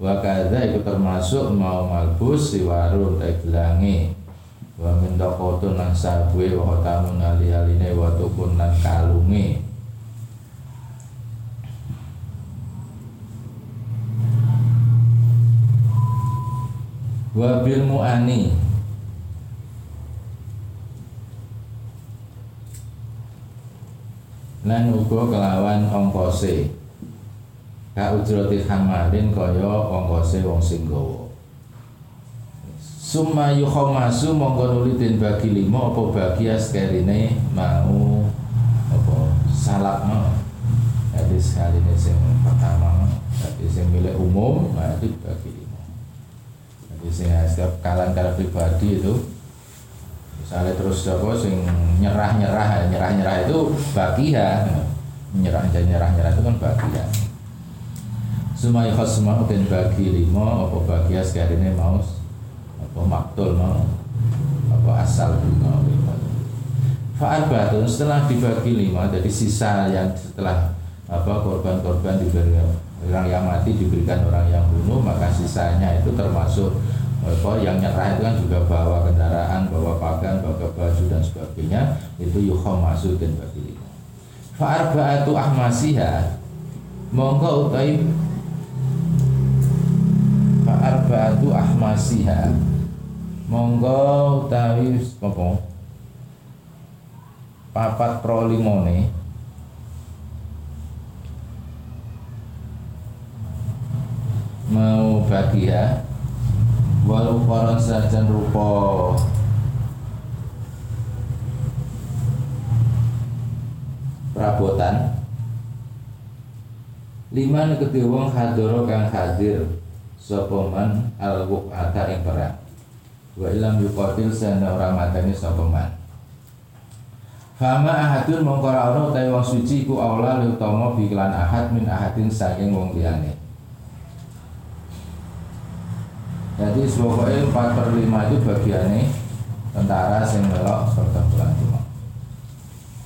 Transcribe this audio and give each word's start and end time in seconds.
Wa 0.00 0.24
kadza 0.24 0.72
itu 0.72 0.80
termasuk 0.80 1.52
mau 1.52 1.84
malbus 1.84 2.56
siwarun 2.56 3.20
ta 3.20 3.28
gelangi. 3.44 4.16
Wa 4.80 4.96
min 5.04 5.20
daqotun 5.20 5.76
lan 5.76 5.92
sabwe 5.92 6.56
wa 6.56 6.80
tamun 6.80 7.20
ali-aline 7.20 7.92
wa 7.92 8.08
tukun 8.16 8.56
lan 8.56 8.72
kalungi 8.80 9.65
wa 17.36 17.60
bil 17.60 17.84
muani. 17.84 18.56
Lan 24.66 24.90
uga 24.90 25.30
kelawan 25.30 25.86
ongkose. 25.86 26.72
Ka 27.92 28.16
ujrati 28.16 28.64
hamalin 28.64 29.30
kaya 29.30 29.68
ongkose 29.68 30.42
wong 30.42 30.58
sing 30.58 30.88
gawa. 30.88 31.28
Summa 32.82 33.54
yukhamasu 33.54 34.34
monggo 34.34 34.82
nuli 34.82 34.98
bagi 35.14 35.54
lima 35.54 35.94
apa 35.94 36.02
bagi 36.10 36.50
askerine 36.50 37.38
mau 37.54 38.26
apa 38.90 39.16
salak 39.54 40.02
mau. 40.10 40.34
Jadi 41.14 41.38
sekali 41.38 41.80
ini 41.80 41.94
sing 41.96 42.18
pertama 42.44 43.08
jadi 43.40 43.66
sing 43.72 43.86
milik 43.88 44.16
umum 44.20 44.72
nah 44.76 44.96
itu 44.96 45.16
bagi 45.20 45.50
lima 45.52 45.65
sing 47.08 47.28
setiap 47.46 47.80
kalan 47.80 48.12
kala 48.16 48.34
pribadi 48.34 49.00
itu 49.00 49.14
misalnya 50.42 50.72
terus 50.78 51.06
apa 51.10 51.28
sing 51.38 51.64
nyerah 51.98 52.38
nyerah 52.38 52.68
nyerah 52.90 53.10
nyerah 53.16 53.36
itu 53.48 53.58
bagian. 53.96 54.62
Nyerah 55.36 55.68
nyerah 55.68 56.10
nyerah 56.16 56.32
itu 56.32 56.42
kan 56.42 56.56
bagian. 56.56 57.08
Semua 58.56 58.88
khasma 58.88 59.44
dan 59.44 59.68
bagi 59.68 60.06
lima 60.08 60.64
apa 60.64 60.78
bagia 60.88 61.20
sekarang 61.20 61.60
ini 61.60 61.76
mau 61.76 62.00
apa 62.80 63.00
maktul 63.04 63.52
mau 63.52 63.84
apa 64.72 64.90
asal 65.04 65.36
mau 65.60 65.84
Fa'al 67.16 67.48
batun 67.48 67.88
setelah 67.88 68.28
dibagi 68.28 68.76
lima 68.76 69.08
jadi 69.08 69.28
sisa 69.32 69.88
yang 69.88 70.12
setelah 70.12 70.76
apa 71.08 71.32
korban-korban 71.40 72.20
diberi 72.20 72.60
orang 73.10 73.26
yang 73.30 73.44
mati 73.46 73.70
diberikan 73.74 74.26
orang 74.26 74.46
yang 74.50 74.64
bunuh 74.70 75.00
maka 75.02 75.30
sisanya 75.30 76.02
itu 76.02 76.10
termasuk 76.14 76.74
apa 77.26 77.50
yang 77.58 77.82
nyerah 77.82 78.14
itu 78.14 78.22
kan 78.22 78.34
juga 78.38 78.58
bawa 78.70 79.02
kendaraan, 79.02 79.66
bawa 79.66 79.98
pakaian, 79.98 80.38
bawa 80.46 80.70
baju 80.70 81.04
dan 81.10 81.18
sebagainya 81.18 81.98
itu 82.22 82.38
yukhom 82.38 82.86
masuk 82.86 83.18
dan 83.18 83.34
bagi 83.34 83.74
Fa'arba'atu 84.56 85.36
ahmasiha 85.36 86.40
monggo 87.12 87.68
utai. 87.68 88.00
Fa'arba'atu 90.64 91.52
ahmasiha 91.52 92.56
monggo 93.52 94.48
utawi 94.48 94.96
apa? 95.20 95.48
Papat 97.76 98.12
pro 98.24 98.48
mau 104.66 105.22
bahagia 105.30 106.02
walau 107.06 107.38
koron 107.46 107.78
sajan 107.78 108.26
rupa 108.26 109.14
perabotan. 114.34 115.14
Lima 117.30 117.70
neketi 117.70 118.02
wong 118.02 118.34
hadoro 118.34 118.86
kang 118.86 119.06
hadir. 119.10 119.62
Sapa 120.18 120.58
man 120.66 121.14
al 121.22 121.46
wuqata 121.46 122.10
ing 122.10 122.26
perang. 122.26 122.58
Wa 123.38 123.46
ilam 123.46 123.78
yuqatil 123.78 124.34
sana 124.34 124.74
ora 124.74 124.90
mateni 124.90 125.30
sapa 125.30 125.62
man. 125.62 125.94
Fama 127.54 127.94
ahadun 127.94 128.42
mongko 128.42 128.66
ora 128.68 128.90
ana 128.90 129.00
utawi 129.06 129.30
wong 129.30 129.46
suci 129.46 129.86
ku 129.86 130.02
aula 130.02 130.42
utama 130.42 130.98
bi 130.98 131.08
ahad 131.14 131.70
min 131.70 131.86
ahadin 131.86 132.26
saking 132.28 132.74
wong 132.74 132.92
liyane 132.92 133.45
jadi 136.56 136.80
pokoknya 136.88 137.52
4 137.52 137.76
per 137.76 137.86
5 137.92 138.00
itu 138.00 138.36
bagiannya 138.40 139.02
tentara 139.76 140.24
yang 140.24 140.44
melok 140.48 140.80
pertempuran 140.96 141.52
cuma. 141.60 141.80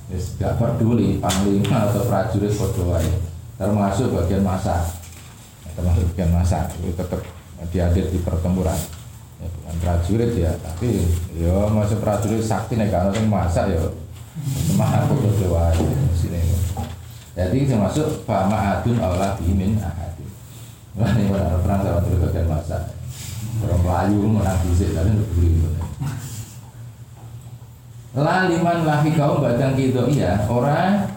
Yes, 0.07 0.39
gak 0.39 0.55
peduli 0.55 1.19
panglima 1.19 1.91
atau 1.91 2.07
prajurit 2.07 2.55
podo 2.55 2.95
termasuk 3.59 4.15
bagian 4.15 4.43
masak 4.47 4.95
termasuk 5.75 6.03
bagian 6.15 6.31
masak 6.31 6.71
itu 6.79 6.95
tetap 6.95 7.19
dihadir 7.75 8.07
di 8.07 8.19
pertempuran. 8.23 8.75
Ya, 9.43 9.47
bukan 9.51 9.75
prajurit 9.83 10.31
ya 10.39 10.55
tapi 10.63 11.03
ya 11.35 11.67
masuk 11.75 11.99
prajurit 11.99 12.47
sakti 12.47 12.79
nih 12.79 12.87
kalau 12.87 13.11
yang 13.11 13.27
masak 13.27 13.67
ya. 13.67 13.83
Semangat 14.63 15.11
podo 15.11 15.27
wae 15.27 15.75
sini. 16.15 16.39
Jadi 17.35 17.67
termasuk 17.67 18.23
fama 18.23 18.79
adun 18.79 18.95
Allah 19.03 19.35
bimin 19.43 19.75
ahadin. 19.75 20.31
Wah 20.95 21.11
ini 21.19 21.27
perang 21.35 21.83
sama 21.83 21.99
bagian 21.99 22.47
masak 22.47 23.00
Orang 23.59 23.81
Melayu 23.83 24.19
menang 24.31 24.59
bisik 24.63 24.95
tapi 24.95 25.11
untuk 25.11 25.29
beli 25.35 25.59
Laliman 28.11 28.83
lahi 28.83 29.11
kaum 29.15 29.39
batang 29.39 29.75
gitu 29.79 30.07
iya. 30.11 30.43
Orang 30.47 31.07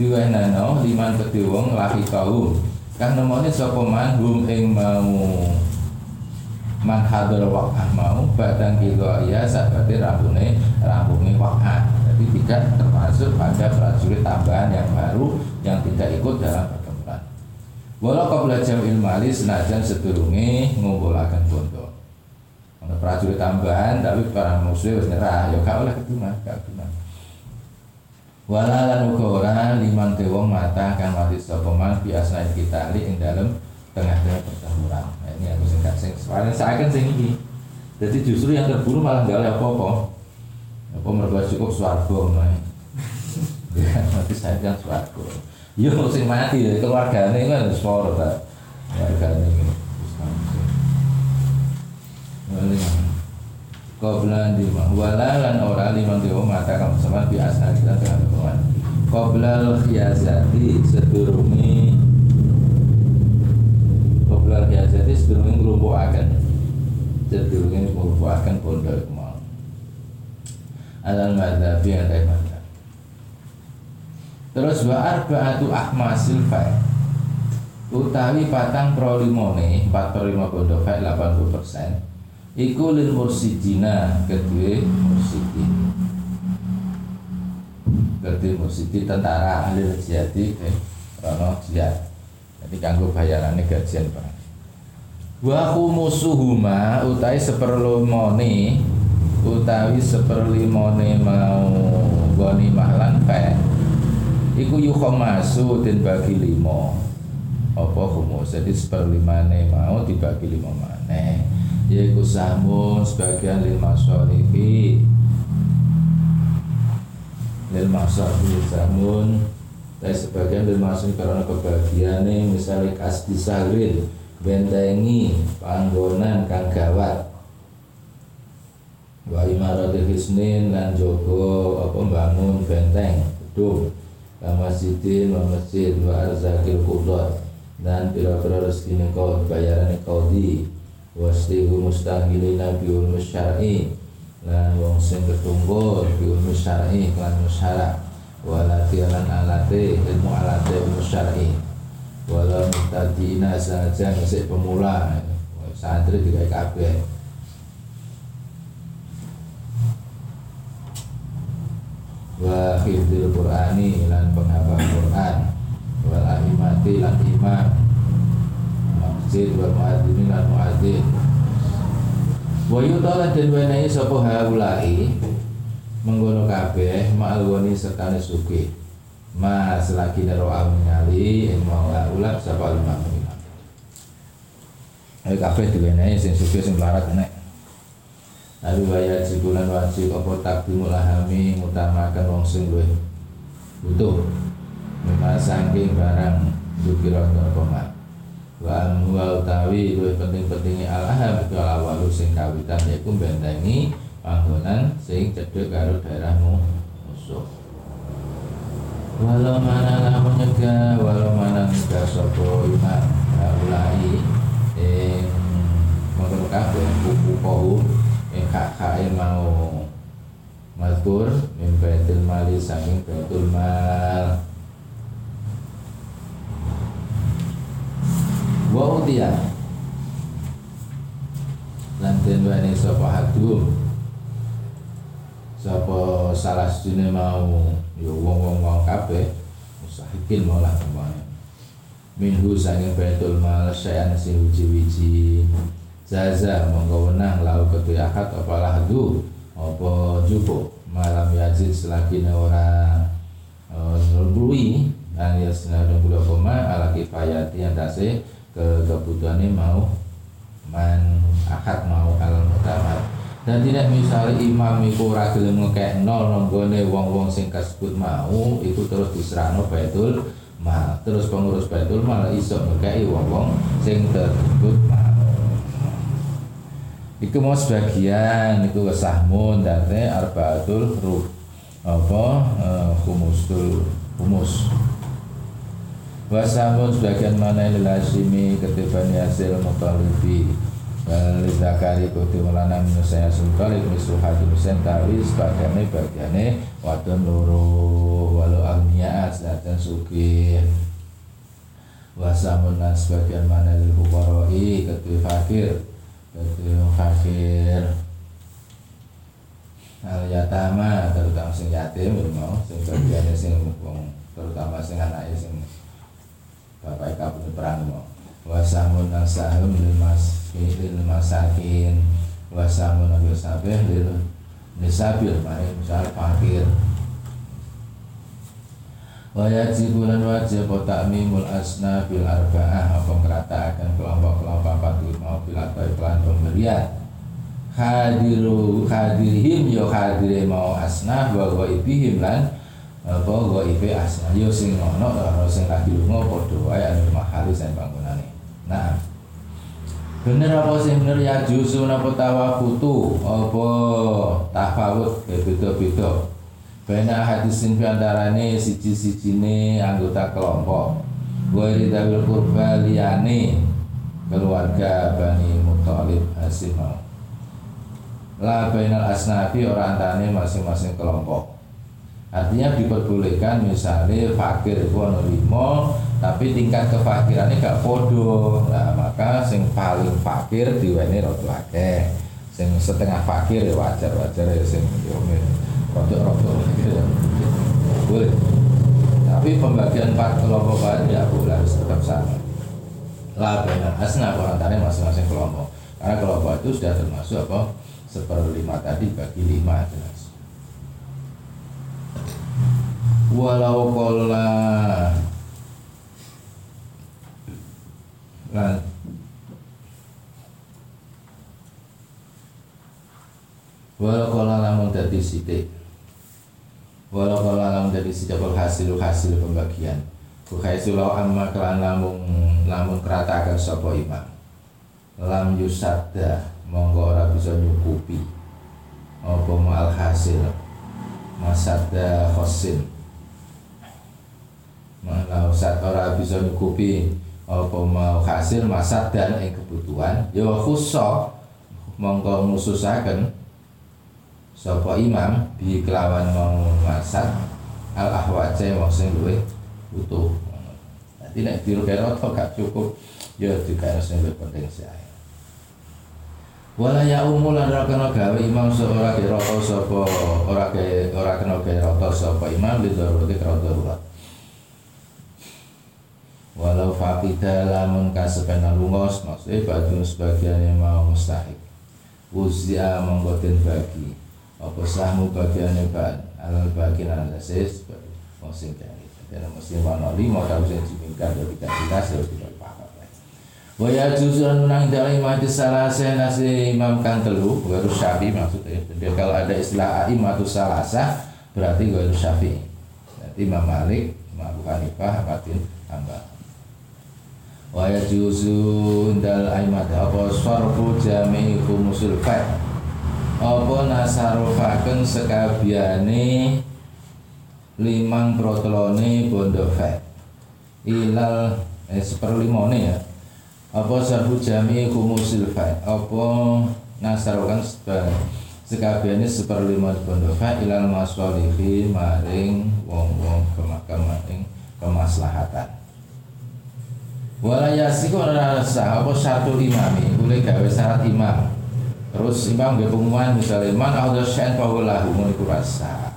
nano 0.00 0.80
liman 0.80 1.20
kedhe 1.20 1.44
wong 1.44 1.76
lahi 1.76 2.00
kaum. 2.08 2.56
Kan 2.96 3.20
nemone 3.20 3.52
sapa 3.52 3.84
man? 3.84 4.16
Hum 4.16 4.48
ing 4.48 4.72
mau. 4.72 5.12
Man 6.80 7.04
hadar 7.04 7.44
wakah 7.52 7.88
mau 7.92 8.24
batang 8.32 8.80
gitu 8.80 9.04
iya 9.28 9.44
sabate 9.44 10.00
rambune 10.00 10.56
rambune 10.80 11.36
wakah. 11.36 11.84
Tapi 12.08 12.24
tidak 12.32 12.80
termasuk 12.80 13.36
pada 13.36 13.68
prajurit 13.68 14.24
tambahan 14.24 14.72
yang 14.72 14.88
baru 14.96 15.36
yang 15.62 15.78
tidak 15.86 16.18
ikut 16.18 16.42
dalam 16.42 16.66
pertempuran 16.66 17.20
Walau 18.02 18.26
kau 18.26 18.42
belajar 18.50 18.82
ilmu 18.82 19.06
alis 19.06 19.46
senajan 19.46 19.82
sedurunge 19.82 20.74
ngumpulaken 20.82 21.42
bondo 21.46 21.77
prajurit 22.98 23.38
tambahan 23.38 24.02
tapi 24.04 24.30
para 24.34 24.62
musuh 24.62 24.98
wis 24.98 25.08
nyerah. 25.10 25.50
Ya 25.54 25.58
gak 25.62 25.86
oleh 25.86 25.94
keduman 25.96 26.34
gak 26.44 26.58
keduman 26.62 26.90
walalan 28.48 29.12
uga 29.12 29.26
ora 29.44 29.76
liman 29.76 30.16
wong 30.16 30.48
mata 30.48 30.96
kan 30.96 31.12
mati 31.12 31.36
sapa 31.36 31.68
man 31.68 32.00
biasa 32.00 32.56
kita 32.56 32.96
li 32.96 33.04
ing 33.04 33.20
dalem 33.20 33.60
tengah-tengah 33.92 34.40
pertempuran. 34.40 35.04
Nah, 35.20 35.30
ini 35.36 35.52
aku 35.52 35.64
sing 35.68 35.84
sing 36.00 36.12
saya 36.56 36.80
kan 36.80 36.88
sing 36.88 37.12
iki 37.12 37.36
jadi 38.00 38.16
justru 38.24 38.56
yang 38.56 38.64
terburu 38.64 39.04
malah 39.04 39.28
gak 39.28 39.44
oleh 39.44 39.52
apa-apa. 39.52 40.16
Apa 40.96 41.08
mergo 41.12 41.44
cukup 41.44 41.68
swarga 41.68 42.18
nah 42.32 42.48
ya 43.76 44.00
mati 44.16 44.32
saya 44.32 44.56
kan 44.64 44.80
swarga. 44.80 45.24
Yo 45.76 45.92
sing 46.08 46.24
mati 46.24 46.80
keluargane 46.80 47.44
kan 47.44 47.68
suara 47.68 48.16
ta 48.16 48.28
keluargane 48.96 49.76
Qabla 53.98 54.54
lima 54.56 54.88
wala 54.94 55.42
lan 55.42 55.58
ora 55.60 55.92
lima 55.92 56.22
dewa 56.22 56.46
mata 56.46 56.80
kamu 56.80 56.96
sama 56.96 57.28
bi 57.28 57.36
asal 57.36 57.74
kita 57.76 57.98
dengan 58.00 58.24
Tuhan. 58.30 58.58
Qabla 59.12 59.74
khiyazati 59.84 60.80
sedurungi 60.86 61.98
Qabla 64.30 64.70
khiyazati 64.70 65.12
sedurungi 65.12 65.60
nglumpukaken. 65.60 66.28
Sedurungi 67.28 67.92
nglumpukaken 67.92 68.56
pondok 68.64 69.02
mau. 69.12 69.36
Alal 71.04 71.36
madhabi 71.36 71.90
yang 71.92 72.08
madzhab. 72.08 72.64
Terus 74.56 74.78
wa 74.88 74.96
arba'atu 75.04 75.68
ahmasil 75.68 76.48
fa'i 76.48 76.72
utawi 77.88 78.46
patang 78.46 78.94
pro 78.94 79.18
limone 79.20 79.90
4 79.90 80.14
per 80.14 80.22
5 80.22 80.52
pondok 80.54 80.80
fa'i 80.86 81.02
80 81.02 81.52
persen 81.52 82.07
Iku 82.58 82.90
lil 82.90 83.14
mursidina 83.14 84.26
kedua 84.26 84.82
mursidin. 84.82 85.94
Kedua 88.18 88.52
mursidin 88.58 89.06
tentara 89.06 89.70
ahli 89.70 89.86
jihadi 90.02 90.58
eh, 90.58 90.74
Rono 91.22 91.54
jihad. 91.62 92.10
Jadi 92.58 92.76
kanggo 92.82 93.14
bayarannya 93.14 93.62
gajian 93.62 94.10
perang 94.10 94.34
Wa 95.38 95.70
khumusuhuma 95.70 97.06
utai 97.06 97.38
seperlimone 97.38 98.82
utawi 99.46 100.02
seperlimone 100.02 101.22
mau 101.22 101.70
goni 102.34 102.74
mahlan 102.74 103.22
fe 103.22 103.54
iku 104.58 104.82
yukhomasu 104.82 105.86
dan 105.86 106.02
bagi 106.02 106.34
limo 106.34 106.98
apa 107.78 108.02
humus 108.10 108.50
jadi 108.50 108.74
seperlimane 108.74 109.70
mau 109.70 110.02
dibagi 110.02 110.58
limo 110.58 110.74
maneh 110.74 111.57
yaitu 111.88 112.20
samun 112.20 113.00
sebagian 113.00 113.64
lil 113.64 113.80
masyarifi 113.80 115.00
lil 117.72 117.88
masyarifi 117.88 118.60
samun 118.68 119.48
dan 119.98 120.12
sebagian 120.12 120.68
lil 120.68 120.76
masyarifi 120.76 121.16
karena 121.16 121.42
kebagiannya 121.48 122.52
misalnya 122.52 122.92
kasdi 122.92 123.34
sahrin 123.34 124.04
bentengi 124.38 125.34
panggonan 125.58 126.46
kang 126.46 126.70
gawat. 126.70 127.26
Wa 129.28 129.44
imarati 129.44 130.08
hisnin 130.08 130.72
lan 130.72 130.96
jogo 130.96 131.84
apa 131.84 132.00
bangun 132.00 132.64
benteng 132.64 133.28
gedung 133.44 133.92
wa 134.40 134.64
masjidin 134.64 135.36
wa 135.36 135.52
masjid 135.52 135.92
wa 136.00 136.16
arzakil 136.24 136.80
qudrat 136.80 137.36
dan 137.84 138.08
pira-pira 138.16 138.64
rezeki 138.64 139.12
kau 139.12 139.44
bayaran 139.44 140.00
kau 140.08 140.32
di 140.32 140.64
waslihu 141.18 141.90
mustahilina 141.90 142.78
bi 142.78 142.94
ulum 142.94 143.18
syar'i 143.18 143.90
lan 144.46 144.78
wong 144.78 145.02
sing 145.02 145.26
ketunggul 145.26 146.06
bi 146.14 146.30
ulum 146.30 146.54
syar'i 146.54 147.10
lan 147.18 147.34
musyara. 147.42 148.06
Walati 148.46 149.02
lan 149.02 149.26
alate 149.26 149.98
ilmu 149.98 150.30
alate 150.30 150.78
ilmu 150.78 151.02
syar'i 151.02 151.58
wala 152.30 152.70
mutadina 152.70 153.58
saja 153.58 154.14
masih 154.14 154.46
pemula. 154.46 155.18
Santri 155.74 156.22
juga 156.22 156.46
kabeh. 156.46 157.02
Wa 162.38 162.78
qur'ani 162.86 164.06
lan 164.06 164.30
penghafal 164.38 164.78
Quran. 164.78 165.36
Wal 166.06 166.24
ahimati 166.24 167.02
lan 167.02 167.18
imam 167.26 167.87
masjid 169.28 169.52
wa 169.60 169.68
muadzin 169.76 170.24
lan 170.24 170.44
muadzin 170.48 171.04
wa 172.72 172.80
yutala 172.80 173.28
den 173.36 173.52
wenehi 173.52 173.84
sapa 173.84 174.24
haulai 174.24 175.12
menggono 176.00 176.48
kabeh 176.48 177.12
ma'al 177.12 177.44
wani 177.44 177.76
sertane 177.76 178.16
suki 178.16 178.72
ma 179.36 179.76
selagi 179.84 180.24
nero 180.24 180.48
ningali 180.48 181.52
ing 181.52 181.60
mau 181.60 181.92
haula 181.92 182.40
sapa 182.40 182.72
lima 182.72 182.96
menina 183.04 183.36
ayo 185.28 185.36
kabeh 185.36 185.76
diwenehi 185.76 186.16
sing 186.16 186.32
suki 186.32 186.64
sing 186.64 186.80
larat 186.80 187.12
nek 187.12 187.28
Nabi 188.64 188.88
wajib 188.88 189.44
bulan 189.44 189.68
wajib 189.68 190.08
apa 190.08 190.40
takdimul 190.40 190.88
lahami 190.88 191.60
ngutamakan 191.60 192.32
wong 192.32 192.44
sing 192.48 192.72
butuh 193.84 194.24
Memang 195.04 195.36
saking 195.36 195.94
barang 195.94 196.48
Dukira 196.82 197.22
apa 197.28 197.97
wa 198.58 198.98
wa 199.14 199.38
utawi 199.38 199.94
luwih 199.94 200.18
penting-pentinge 200.18 200.90
al-aham 200.90 201.46
iku 201.46 201.62
awalu 201.62 202.10
sing 202.10 202.34
kawitan 202.34 202.82
yaiku 202.90 203.14
bentengi 203.14 203.94
panggonan 204.18 204.98
sing 204.98 205.30
cedhek 205.30 205.70
karo 205.70 206.02
daerahmu. 206.02 206.58
Musuh 207.06 207.46
walau 209.18 209.58
mana 209.58 210.10
lah 210.10 210.16
menyegah 210.22 210.94
walau 210.98 211.34
mana 211.34 211.66
nyegah 211.66 212.06
sapa 212.06 212.66
iman 212.70 213.02
ulai 213.66 214.22
ing 214.78 215.26
mengkono 216.14 216.46
kabeh 216.46 216.86
buku 217.02 217.32
kau 217.42 217.82
ing 218.30 218.46
kak 218.54 218.78
mau 219.18 219.82
mazkur 220.78 221.26
min 221.58 221.74
baitul 221.82 222.22
mali 222.22 222.62
saking 222.62 223.02
baitul 223.02 223.50
mal 223.50 224.46
wa 228.78 229.02
utia 229.02 229.34
lan 231.98 232.14
den 232.22 232.46
wani 232.46 232.70
sapa 232.78 233.10
hadum 233.10 233.74
sapa 235.58 236.30
salah 236.30 236.70
sedune 236.70 237.10
mau? 237.10 237.74
Ya 237.98 238.14
wong-wong 238.14 238.62
mau 238.62 238.86
kabeh 238.86 239.34
musahikin 239.82 240.46
maulah 240.46 240.70
ke 240.78 240.86
mana 240.94 241.26
minhu 242.14 242.54
saking 242.54 242.94
baitul 242.94 243.42
mal 243.42 243.74
sayan 243.74 244.14
sing 244.14 244.38
wiji-wiji. 244.46 245.42
Zaza 246.06 246.70
monggo 246.70 247.10
wenang 247.10 247.42
lau 247.42 247.66
ketu 247.74 247.98
akad 247.98 248.32
apa 248.32 248.54
lahdu 248.62 249.26
apa 249.58 250.22
jupo 250.30 250.78
malam 250.88 251.34
yazid 251.34 251.74
selagi 251.74 252.22
ora 252.24 253.02
nulbului 254.14 254.94
dan 255.18 255.42
ya 255.42 255.50
senadong 255.50 256.00
bulu 256.06 256.22
koma 256.22 256.54
ala 256.54 256.94
kifayati 256.94 257.60
yang 257.60 257.74
dasi 257.74 258.22
ke 258.22 258.37
kebutuhannya 258.58 259.54
mau 259.54 259.94
man 260.68 261.22
akad 261.46 261.86
mau 261.86 262.18
al 262.18 262.44
mutamad 262.50 263.00
dan 263.48 263.64
tidak 263.64 263.88
misalnya 263.88 264.36
imam 264.36 264.84
iku 264.84 265.16
ora 265.16 265.32
gelem 265.32 265.64
ngekek 265.64 266.04
nol 266.04 266.28
nanggone 266.28 266.84
wong-wong 266.84 267.32
sing 267.32 267.48
kasebut 267.48 267.96
mau 267.96 268.60
iku 268.60 268.84
terus 268.84 269.08
diserahno 269.16 269.64
baitul 269.72 270.20
mal. 270.60 271.00
Terus 271.06 271.30
pengurus 271.30 271.70
baitul 271.70 272.04
mal 272.04 272.28
iso 272.34 272.60
ngekeki 272.60 273.08
wong-wong 273.08 273.56
sing 273.80 274.10
tersebut 274.12 274.76
mal 274.90 275.16
Iku 277.18 277.42
mau 277.42 277.56
sebagian 277.56 278.62
iku 278.70 278.86
kesahmun 278.86 279.66
date 279.66 280.06
arbaatul 280.06 280.94
ruh. 281.02 281.24
Apa 281.82 282.24
uh, 282.62 282.92
humusul 283.02 283.82
humus 284.20 284.70
Wasamun 286.28 286.92
sebagian 286.92 287.40
mana 287.40 287.72
ini 287.72 287.80
lasimi 287.80 288.60
ketiban 288.60 289.08
yasil 289.16 289.64
mutalibi 289.64 290.52
Lidakari 291.40 292.12
kuti 292.12 292.44
mulana 292.44 292.84
minusaya 292.84 293.32
sultalik 293.32 293.80
misru 293.88 294.20
hadim 294.20 294.52
sentawi 294.52 295.24
sebagiannya 295.24 295.88
bagiannya 295.88 296.60
wadon 296.84 297.24
loro 297.24 297.64
walau 298.36 298.60
agniat 298.60 299.32
dan 299.40 299.80
suki 299.80 300.60
Wasamun 302.18 302.82
dan 302.82 302.92
sebagian 302.92 303.46
mana 303.46 303.78
lil 303.78 303.94
hukaroi 303.94 304.90
ketua 304.90 305.22
fakir. 305.22 305.86
Jadi 306.34 306.74
fakir. 306.98 307.82
Al 310.02 310.26
yatama 310.26 311.14
terutama 311.14 311.54
sing 311.54 311.70
yatim 311.70 312.18
ya 312.18 312.26
mau. 312.34 312.58
Sing 312.66 312.82
bagiannya 312.82 313.32
sing 313.38 313.54
terutama 314.34 314.82
sing 314.82 314.98
anaknya 314.98 315.30
sing 315.38 315.62
bapak 316.88 317.20
kabut 317.20 317.52
perang 317.52 317.84
mau 317.84 318.08
wasamun 318.48 319.12
nasahum 319.12 319.76
lil 319.76 319.92
mas 320.00 320.48
lil 320.56 321.04
masakin. 321.04 322.00
Wasamun 322.48 323.12
nabil 323.12 323.36
sabeh 323.36 323.76
lil 323.92 324.24
nisabil 324.80 325.36
mari 325.44 325.68
misal 325.76 326.00
fakir 326.16 326.64
Wajib 329.36 329.92
bulan 329.92 330.24
wajib 330.24 330.64
takmimul 330.88 331.44
asna 331.44 332.08
bil 332.08 332.24
arba'ah. 332.24 333.04
Apa 333.04 333.12
akan 333.44 333.88
kelompok-kelompok 334.00 334.72
empat 334.80 334.94
lima 335.04 335.44
bil 335.44 335.54
atau 335.60 335.84
iklan 335.84 336.18
pemberian 336.24 336.98
hadiru 337.78 338.82
hadirihim 338.90 339.70
yo 339.70 339.86
hadire 339.86 340.42
mau 340.42 340.74
asna 340.74 341.30
wa 341.30 341.62
ibihim 341.62 342.18
lan 342.18 342.50
apa 343.08 343.64
ibe 343.64 343.88
asna 343.96 344.36
yo 344.36 344.52
sing 344.52 344.76
ono 344.76 345.08
ora 345.08 345.48
sing 345.48 345.64
lagi 345.64 345.96
lunga 345.96 346.28
padha 346.28 346.56
wae 346.68 346.82
anu 346.84 347.08
mahali 347.08 347.52
sing 347.56 347.72
bangunane. 347.72 348.28
Nah. 348.68 349.00
Bener 350.28 350.52
apa 350.52 350.76
sing 350.76 351.00
bener 351.00 351.24
ya 351.24 351.40
jusu 351.48 351.88
napa 351.88 352.12
tawafutu? 352.12 353.16
Apa 353.24 353.68
tafawut? 354.52 355.24
Beda-beda. 355.24 356.28
Bena 356.84 357.24
hadisin 357.24 357.80
ini 357.80 358.60
siji 358.60 358.92
ini 359.24 359.80
anggota 359.80 360.36
kelompok. 360.36 361.00
Gue 361.48 361.88
dawil 361.88 362.28
kurba 362.28 362.84
liyane 362.84 363.56
keluarga 364.28 365.16
Bani 365.16 365.64
Muttalib 365.64 366.28
Hasim 366.36 366.76
La 368.36 368.68
bainal 368.68 369.08
asnafi 369.08 369.64
orang 369.64 369.96
antane 369.96 370.28
masing-masing 370.28 370.92
kelompok 371.00 371.47
Artinya 372.28 372.76
diperbolehkan 372.76 373.64
misalnya 373.64 374.36
fakir 374.36 374.84
ono 374.92 375.24
limo 375.24 375.96
tapi 376.20 376.52
tingkat 376.52 376.92
kefakirannya 376.92 377.56
gak 377.56 377.80
podo. 377.80 378.68
Nah 378.68 378.92
maka 378.92 379.40
sing 379.48 379.64
paling 379.72 380.12
fakir 380.20 380.68
diweni 380.76 381.24
rodo 381.24 381.48
akeh. 381.48 382.12
Sing 382.52 382.68
setengah 382.76 383.24
fakir 383.24 383.64
ya 383.64 383.72
wajar 383.72 384.12
wajar 384.12 384.44
ya 384.44 384.60
sing 384.60 384.84
yo 385.08 385.16
gitu 386.76 386.90
ya 386.92 387.04
boleh. 388.08 388.32
Tapi 389.24 389.48
pembagian 389.56 390.12
empat 390.12 390.44
kelompok 390.44 390.84
baru 390.84 391.04
ya 391.08 391.24
boleh 391.32 391.54
harus 391.56 391.80
tetap 391.80 392.00
sama. 392.04 392.36
Lah 393.40 393.64
benar 393.64 393.96
asna 393.96 394.36
tanya 394.60 394.76
masing-masing 394.84 395.24
kelompok. 395.32 395.72
Karena 395.96 396.20
kelompok 396.20 396.60
itu 396.60 396.76
sudah 396.76 396.92
termasuk 396.92 397.48
apa? 397.48 397.72
Seperlima 398.08 398.84
tadi 398.84 399.12
bagi 399.16 399.42
lima 399.48 399.84
jelas 399.88 400.17
walau 403.32 403.92
kola 403.92 404.46
walau 413.98 414.26
kola 414.32 414.54
lamun 414.64 414.88
dadi 414.94 415.20
sidik 415.20 415.78
walau 417.08 417.40
kalau 417.40 417.56
lamun 417.56 417.90
dari 417.92 418.12
sejabal 418.12 418.52
hasil 418.52 419.00
hasil 419.00 419.40
pembagian. 419.40 419.96
Bukhaisu 420.48 420.96
lau 420.96 421.12
amma 421.12 421.52
kelan 421.52 421.80
lamun 421.80 422.20
lamun 422.68 423.00
keratakan 423.00 423.56
sopo 423.56 423.92
imam. 423.96 424.24
Lam 425.18 425.56
yusada 425.56 426.44
monggo 426.68 427.12
ora 427.12 427.32
bisa 427.32 427.56
nyukupi. 427.56 428.20
Apa 429.24 429.52
mal 429.56 429.88
hasil? 429.92 430.40
Masada 431.38 432.28
khosin 432.34 432.97
Mau 435.08 435.48
saat 435.48 435.80
ora 435.80 436.12
bisa 436.20 436.36
nyukupi 436.44 437.16
apa 437.48 437.78
mau 437.80 438.20
hasil 438.20 438.68
masad 438.68 439.08
dan 439.08 439.40
kebutuhan. 439.40 440.28
Ya 440.36 440.44
khusok 440.44 441.32
monggo 441.96 442.52
ngususaken. 442.52 443.32
Sapa 444.52 444.98
imam 445.00 445.48
bi 445.56 445.80
kelawan 445.86 446.34
mau 446.34 446.74
masak 446.82 447.30
al 447.94 448.10
ahwace 448.10 448.74
wong 448.74 448.90
sing 448.90 449.14
butuh 449.94 450.34
Nanti 451.18 451.46
nek 451.46 451.62
biru 451.62 451.86
kaya 451.86 452.10
gak 452.18 452.58
cukup 452.58 452.98
ya 453.38 453.54
dikaya 453.62 454.02
sing 454.02 454.18
luwih 454.22 454.34
penting 454.34 454.66
sih 454.66 454.86
Wala 456.78 457.02
ya 457.02 457.26
umul 457.26 457.58
lan 457.58 457.74
ora 457.74 457.90
kena 457.90 458.14
gawe 458.14 458.38
imam 458.38 458.70
seorang 458.70 459.18
ke 459.18 459.26
rata 459.26 459.58
sapa 459.58 460.06
ora 460.46 460.70
ora 461.10 461.32
kena 461.34 461.58
gawe 461.58 461.74
rata 461.82 462.08
sapa 462.14 462.46
imam 462.54 462.86
di 462.86 462.94
darurat 462.94 463.34
karo 463.34 463.58
darurat. 463.58 463.98
Walau 466.58 466.90
fakida 466.90 467.70
lamun 467.70 468.10
kasepena 468.10 468.74
lungos 468.74 469.22
maksudnya 469.22 469.62
bagi 469.62 470.02
sebagian 470.02 470.58
yang 470.58 470.82
mau 470.82 471.06
mustahik. 471.06 471.54
Uzia 472.34 472.98
menggotin 472.98 473.62
bagi. 473.62 474.18
Apa 474.58 474.82
sahmu 474.82 475.30
bagiannya 475.30 475.94
ban 475.94 476.18
alal 476.42 476.66
bagian 476.74 477.14
analisis 477.14 477.86
sing 478.48 478.72
kene 478.80 479.04
dan 479.28 479.44
mesti 479.52 479.76
ono 479.84 480.16
lima 480.16 480.48
tau 480.48 480.64
sing 480.64 480.80
dimingkat 480.80 481.36
dari 481.36 481.52
tiga 481.52 481.68
belas 481.68 482.06
ya 482.16 482.20
tidak 482.24 482.52
apa-apa 482.56 482.84
Waya 483.78 484.16
juzuan 484.18 484.66
menang 484.66 484.90
dari 484.90 485.22
majlis 485.22 485.54
salasa 485.54 486.18
nasi 486.18 486.74
imam 486.74 486.98
kang 486.98 487.22
telu 487.22 487.62
harus 487.70 487.94
syafi 487.94 488.34
maksudnya. 488.34 488.82
Jadi 488.90 489.06
kalau 489.14 489.36
ada 489.38 489.54
istilah 489.54 490.10
imam 490.10 490.42
salasa 490.42 491.28
berarti 491.54 491.92
harus 491.94 492.18
syafi 492.18 492.58
Imam 493.38 493.62
Malik 493.62 494.18
Imam 494.34 494.50
Abu 494.50 494.66
Hanifah 494.66 495.22
Habatin 495.22 495.62
Hamba 495.86 496.27
Waya 497.78 498.02
juzun 498.10 499.22
dal 499.22 499.46
aimat 499.54 499.86
apa 499.94 500.26
sarfu 500.34 500.98
jami'i 500.98 501.62
khumusul 501.62 502.18
fat? 502.18 502.58
Apa 503.38 503.86
nasarofaken 503.86 505.06
sekabiane 505.06 506.58
limang 507.78 508.34
protolone 508.34 509.30
bondo 509.30 509.70
fat? 509.78 510.02
Ilal 510.82 511.54
eh 511.86 512.02
seperlimone 512.02 512.78
ya. 512.82 512.98
Apa 513.70 514.02
sarfu 514.02 514.42
jami 514.42 514.90
kumusil 514.90 515.46
fat? 515.54 515.78
Apa 515.86 516.26
nasarokan 516.98 517.62
sekabehane 518.66 519.22
seperlima 519.22 519.94
pondokan 520.02 520.66
ilal 520.66 520.90
masolihi 520.90 521.94
maring 521.94 522.74
wong-wong 522.90 523.46
kemarin 523.54 524.42
kemaslahatan 524.82 525.77
wala 527.38 527.70
yasiku 527.70 528.18
ora 528.18 528.58
sah 528.62 529.02
apa 529.02 529.14
satu 529.14 529.58
imami 529.62 530.18
boleh 530.18 530.42
gawe 530.42 530.66
syarat 530.66 531.06
imam. 531.06 531.54
Terus 532.08 532.50
imam 532.50 532.80
nggih 532.80 532.90
pengumuman 532.90 533.36
misalnya 533.38 533.70
man 533.76 533.94
auda 533.94 534.24
syai'an 534.24 534.58
fa 534.58 534.66
lahu 534.66 535.28
iku 535.30 535.44
rasa. 535.46 536.16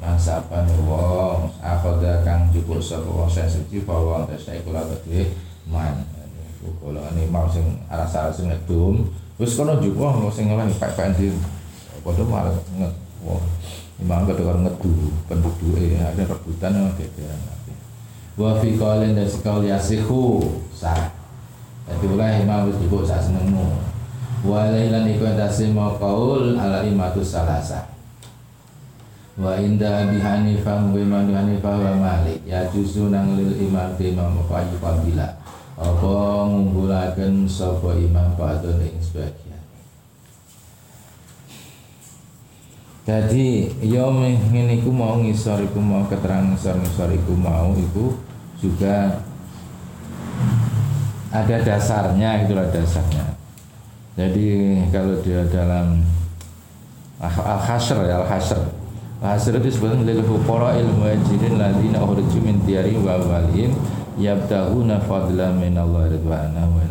Man 0.00 0.16
sapa 0.16 0.64
wong 0.86 1.50
akhadha 1.60 2.24
kang 2.24 2.48
jupuk 2.54 2.80
sapa 2.80 3.04
wong 3.04 3.28
sing 3.28 3.44
suci 3.50 3.84
fa 3.84 3.96
wong 3.96 4.24
tesai 4.30 4.64
kula 4.64 4.80
kedhe 4.86 5.34
man. 5.68 6.06
Ini 6.66 7.30
mau 7.30 7.46
sing 7.46 7.62
arah-arah 7.86 8.34
sing 8.34 8.50
ngedum 8.50 9.06
wis 9.38 9.54
kono 9.54 9.78
jupuk 9.78 10.32
sing 10.34 10.50
ngene 10.50 10.74
pek-pek 10.78 11.14
Padha 12.06 12.22
malah 12.22 12.54
wah 13.26 13.42
imam 13.98 14.22
kada 14.30 14.42
karo 14.46 14.58
ngedu 14.62 14.94
penduduke 15.26 15.98
ada 15.98 16.22
rebutan 16.22 16.94
gegeran 16.94 17.55
wa 18.36 18.60
fi 18.60 18.76
qaulin 18.76 19.16
dan 19.16 19.28
sekal 19.28 19.64
yasihu 19.64 20.44
sah. 20.76 21.12
Jadi 21.88 22.04
mulai 22.12 22.44
imam 22.44 22.68
wis 22.68 22.76
jebuk 22.82 23.08
sak 23.08 23.24
senengmu. 23.24 23.72
Wa 24.44 24.68
lailan 24.70 25.08
iku 25.10 25.26
tasih 25.32 25.72
mau 25.72 25.96
qaul 25.96 26.54
ala 26.54 26.84
imatu 26.84 27.24
salasa 27.24 27.96
wa 29.36 29.52
inda 29.60 30.08
Abi 30.08 30.16
Hanifah 30.16 30.88
wa 30.88 30.96
Imam 30.96 31.28
Hanifah 31.28 31.76
wa 31.76 31.92
Malik. 32.00 32.40
Ya 32.48 32.64
juzu 32.72 33.12
nang 33.12 33.36
lil 33.36 33.52
imam 33.60 33.92
imam 33.96 34.40
apa 34.44 35.00
bila. 35.04 35.28
Apa 35.76 36.16
ngumpulaken 36.48 37.44
sapa 37.44 38.00
imam 38.00 38.32
padha 38.32 38.80
ing 38.80 38.96
sebagian. 38.96 39.60
Jadi 43.06 43.70
yo 43.84 44.08
ya 44.08 44.34
ngene 44.50 44.82
iku 44.82 44.90
mau 44.90 45.20
ngisor 45.20 45.62
iku 45.68 45.78
mau 45.78 46.08
keterangan 46.08 46.56
ngisor 46.56 46.80
ngisor 46.80 47.12
iku 47.12 47.36
mau 47.36 47.76
iku 47.76 48.16
juga 48.60 49.20
ada 51.32 51.56
dasarnya 51.60 52.46
itulah 52.46 52.66
dasarnya. 52.72 53.36
Jadi 54.16 54.48
kalau 54.88 55.20
dia 55.20 55.44
dalam 55.52 56.00
al-hasr 57.20 58.00
ya 58.08 58.24
al-hasr 58.24 58.60
al-hasr 59.20 59.60
itu 59.60 59.76
sebenarnya 59.76 60.16
lil 60.16 60.24
fuqara 60.24 60.76
il 60.80 60.88
muhajirin 60.88 61.60
ladina 61.60 62.00
ukhriju 62.00 62.40
min 62.40 62.56
diyari 62.64 62.96
wa 62.96 63.20
walihim 63.20 63.76
yabtahuna 64.16 65.00
fadlan 65.04 65.60
min 65.60 65.76
Allah 65.76 66.08
ridwana 66.08 66.64
wa 66.64 66.84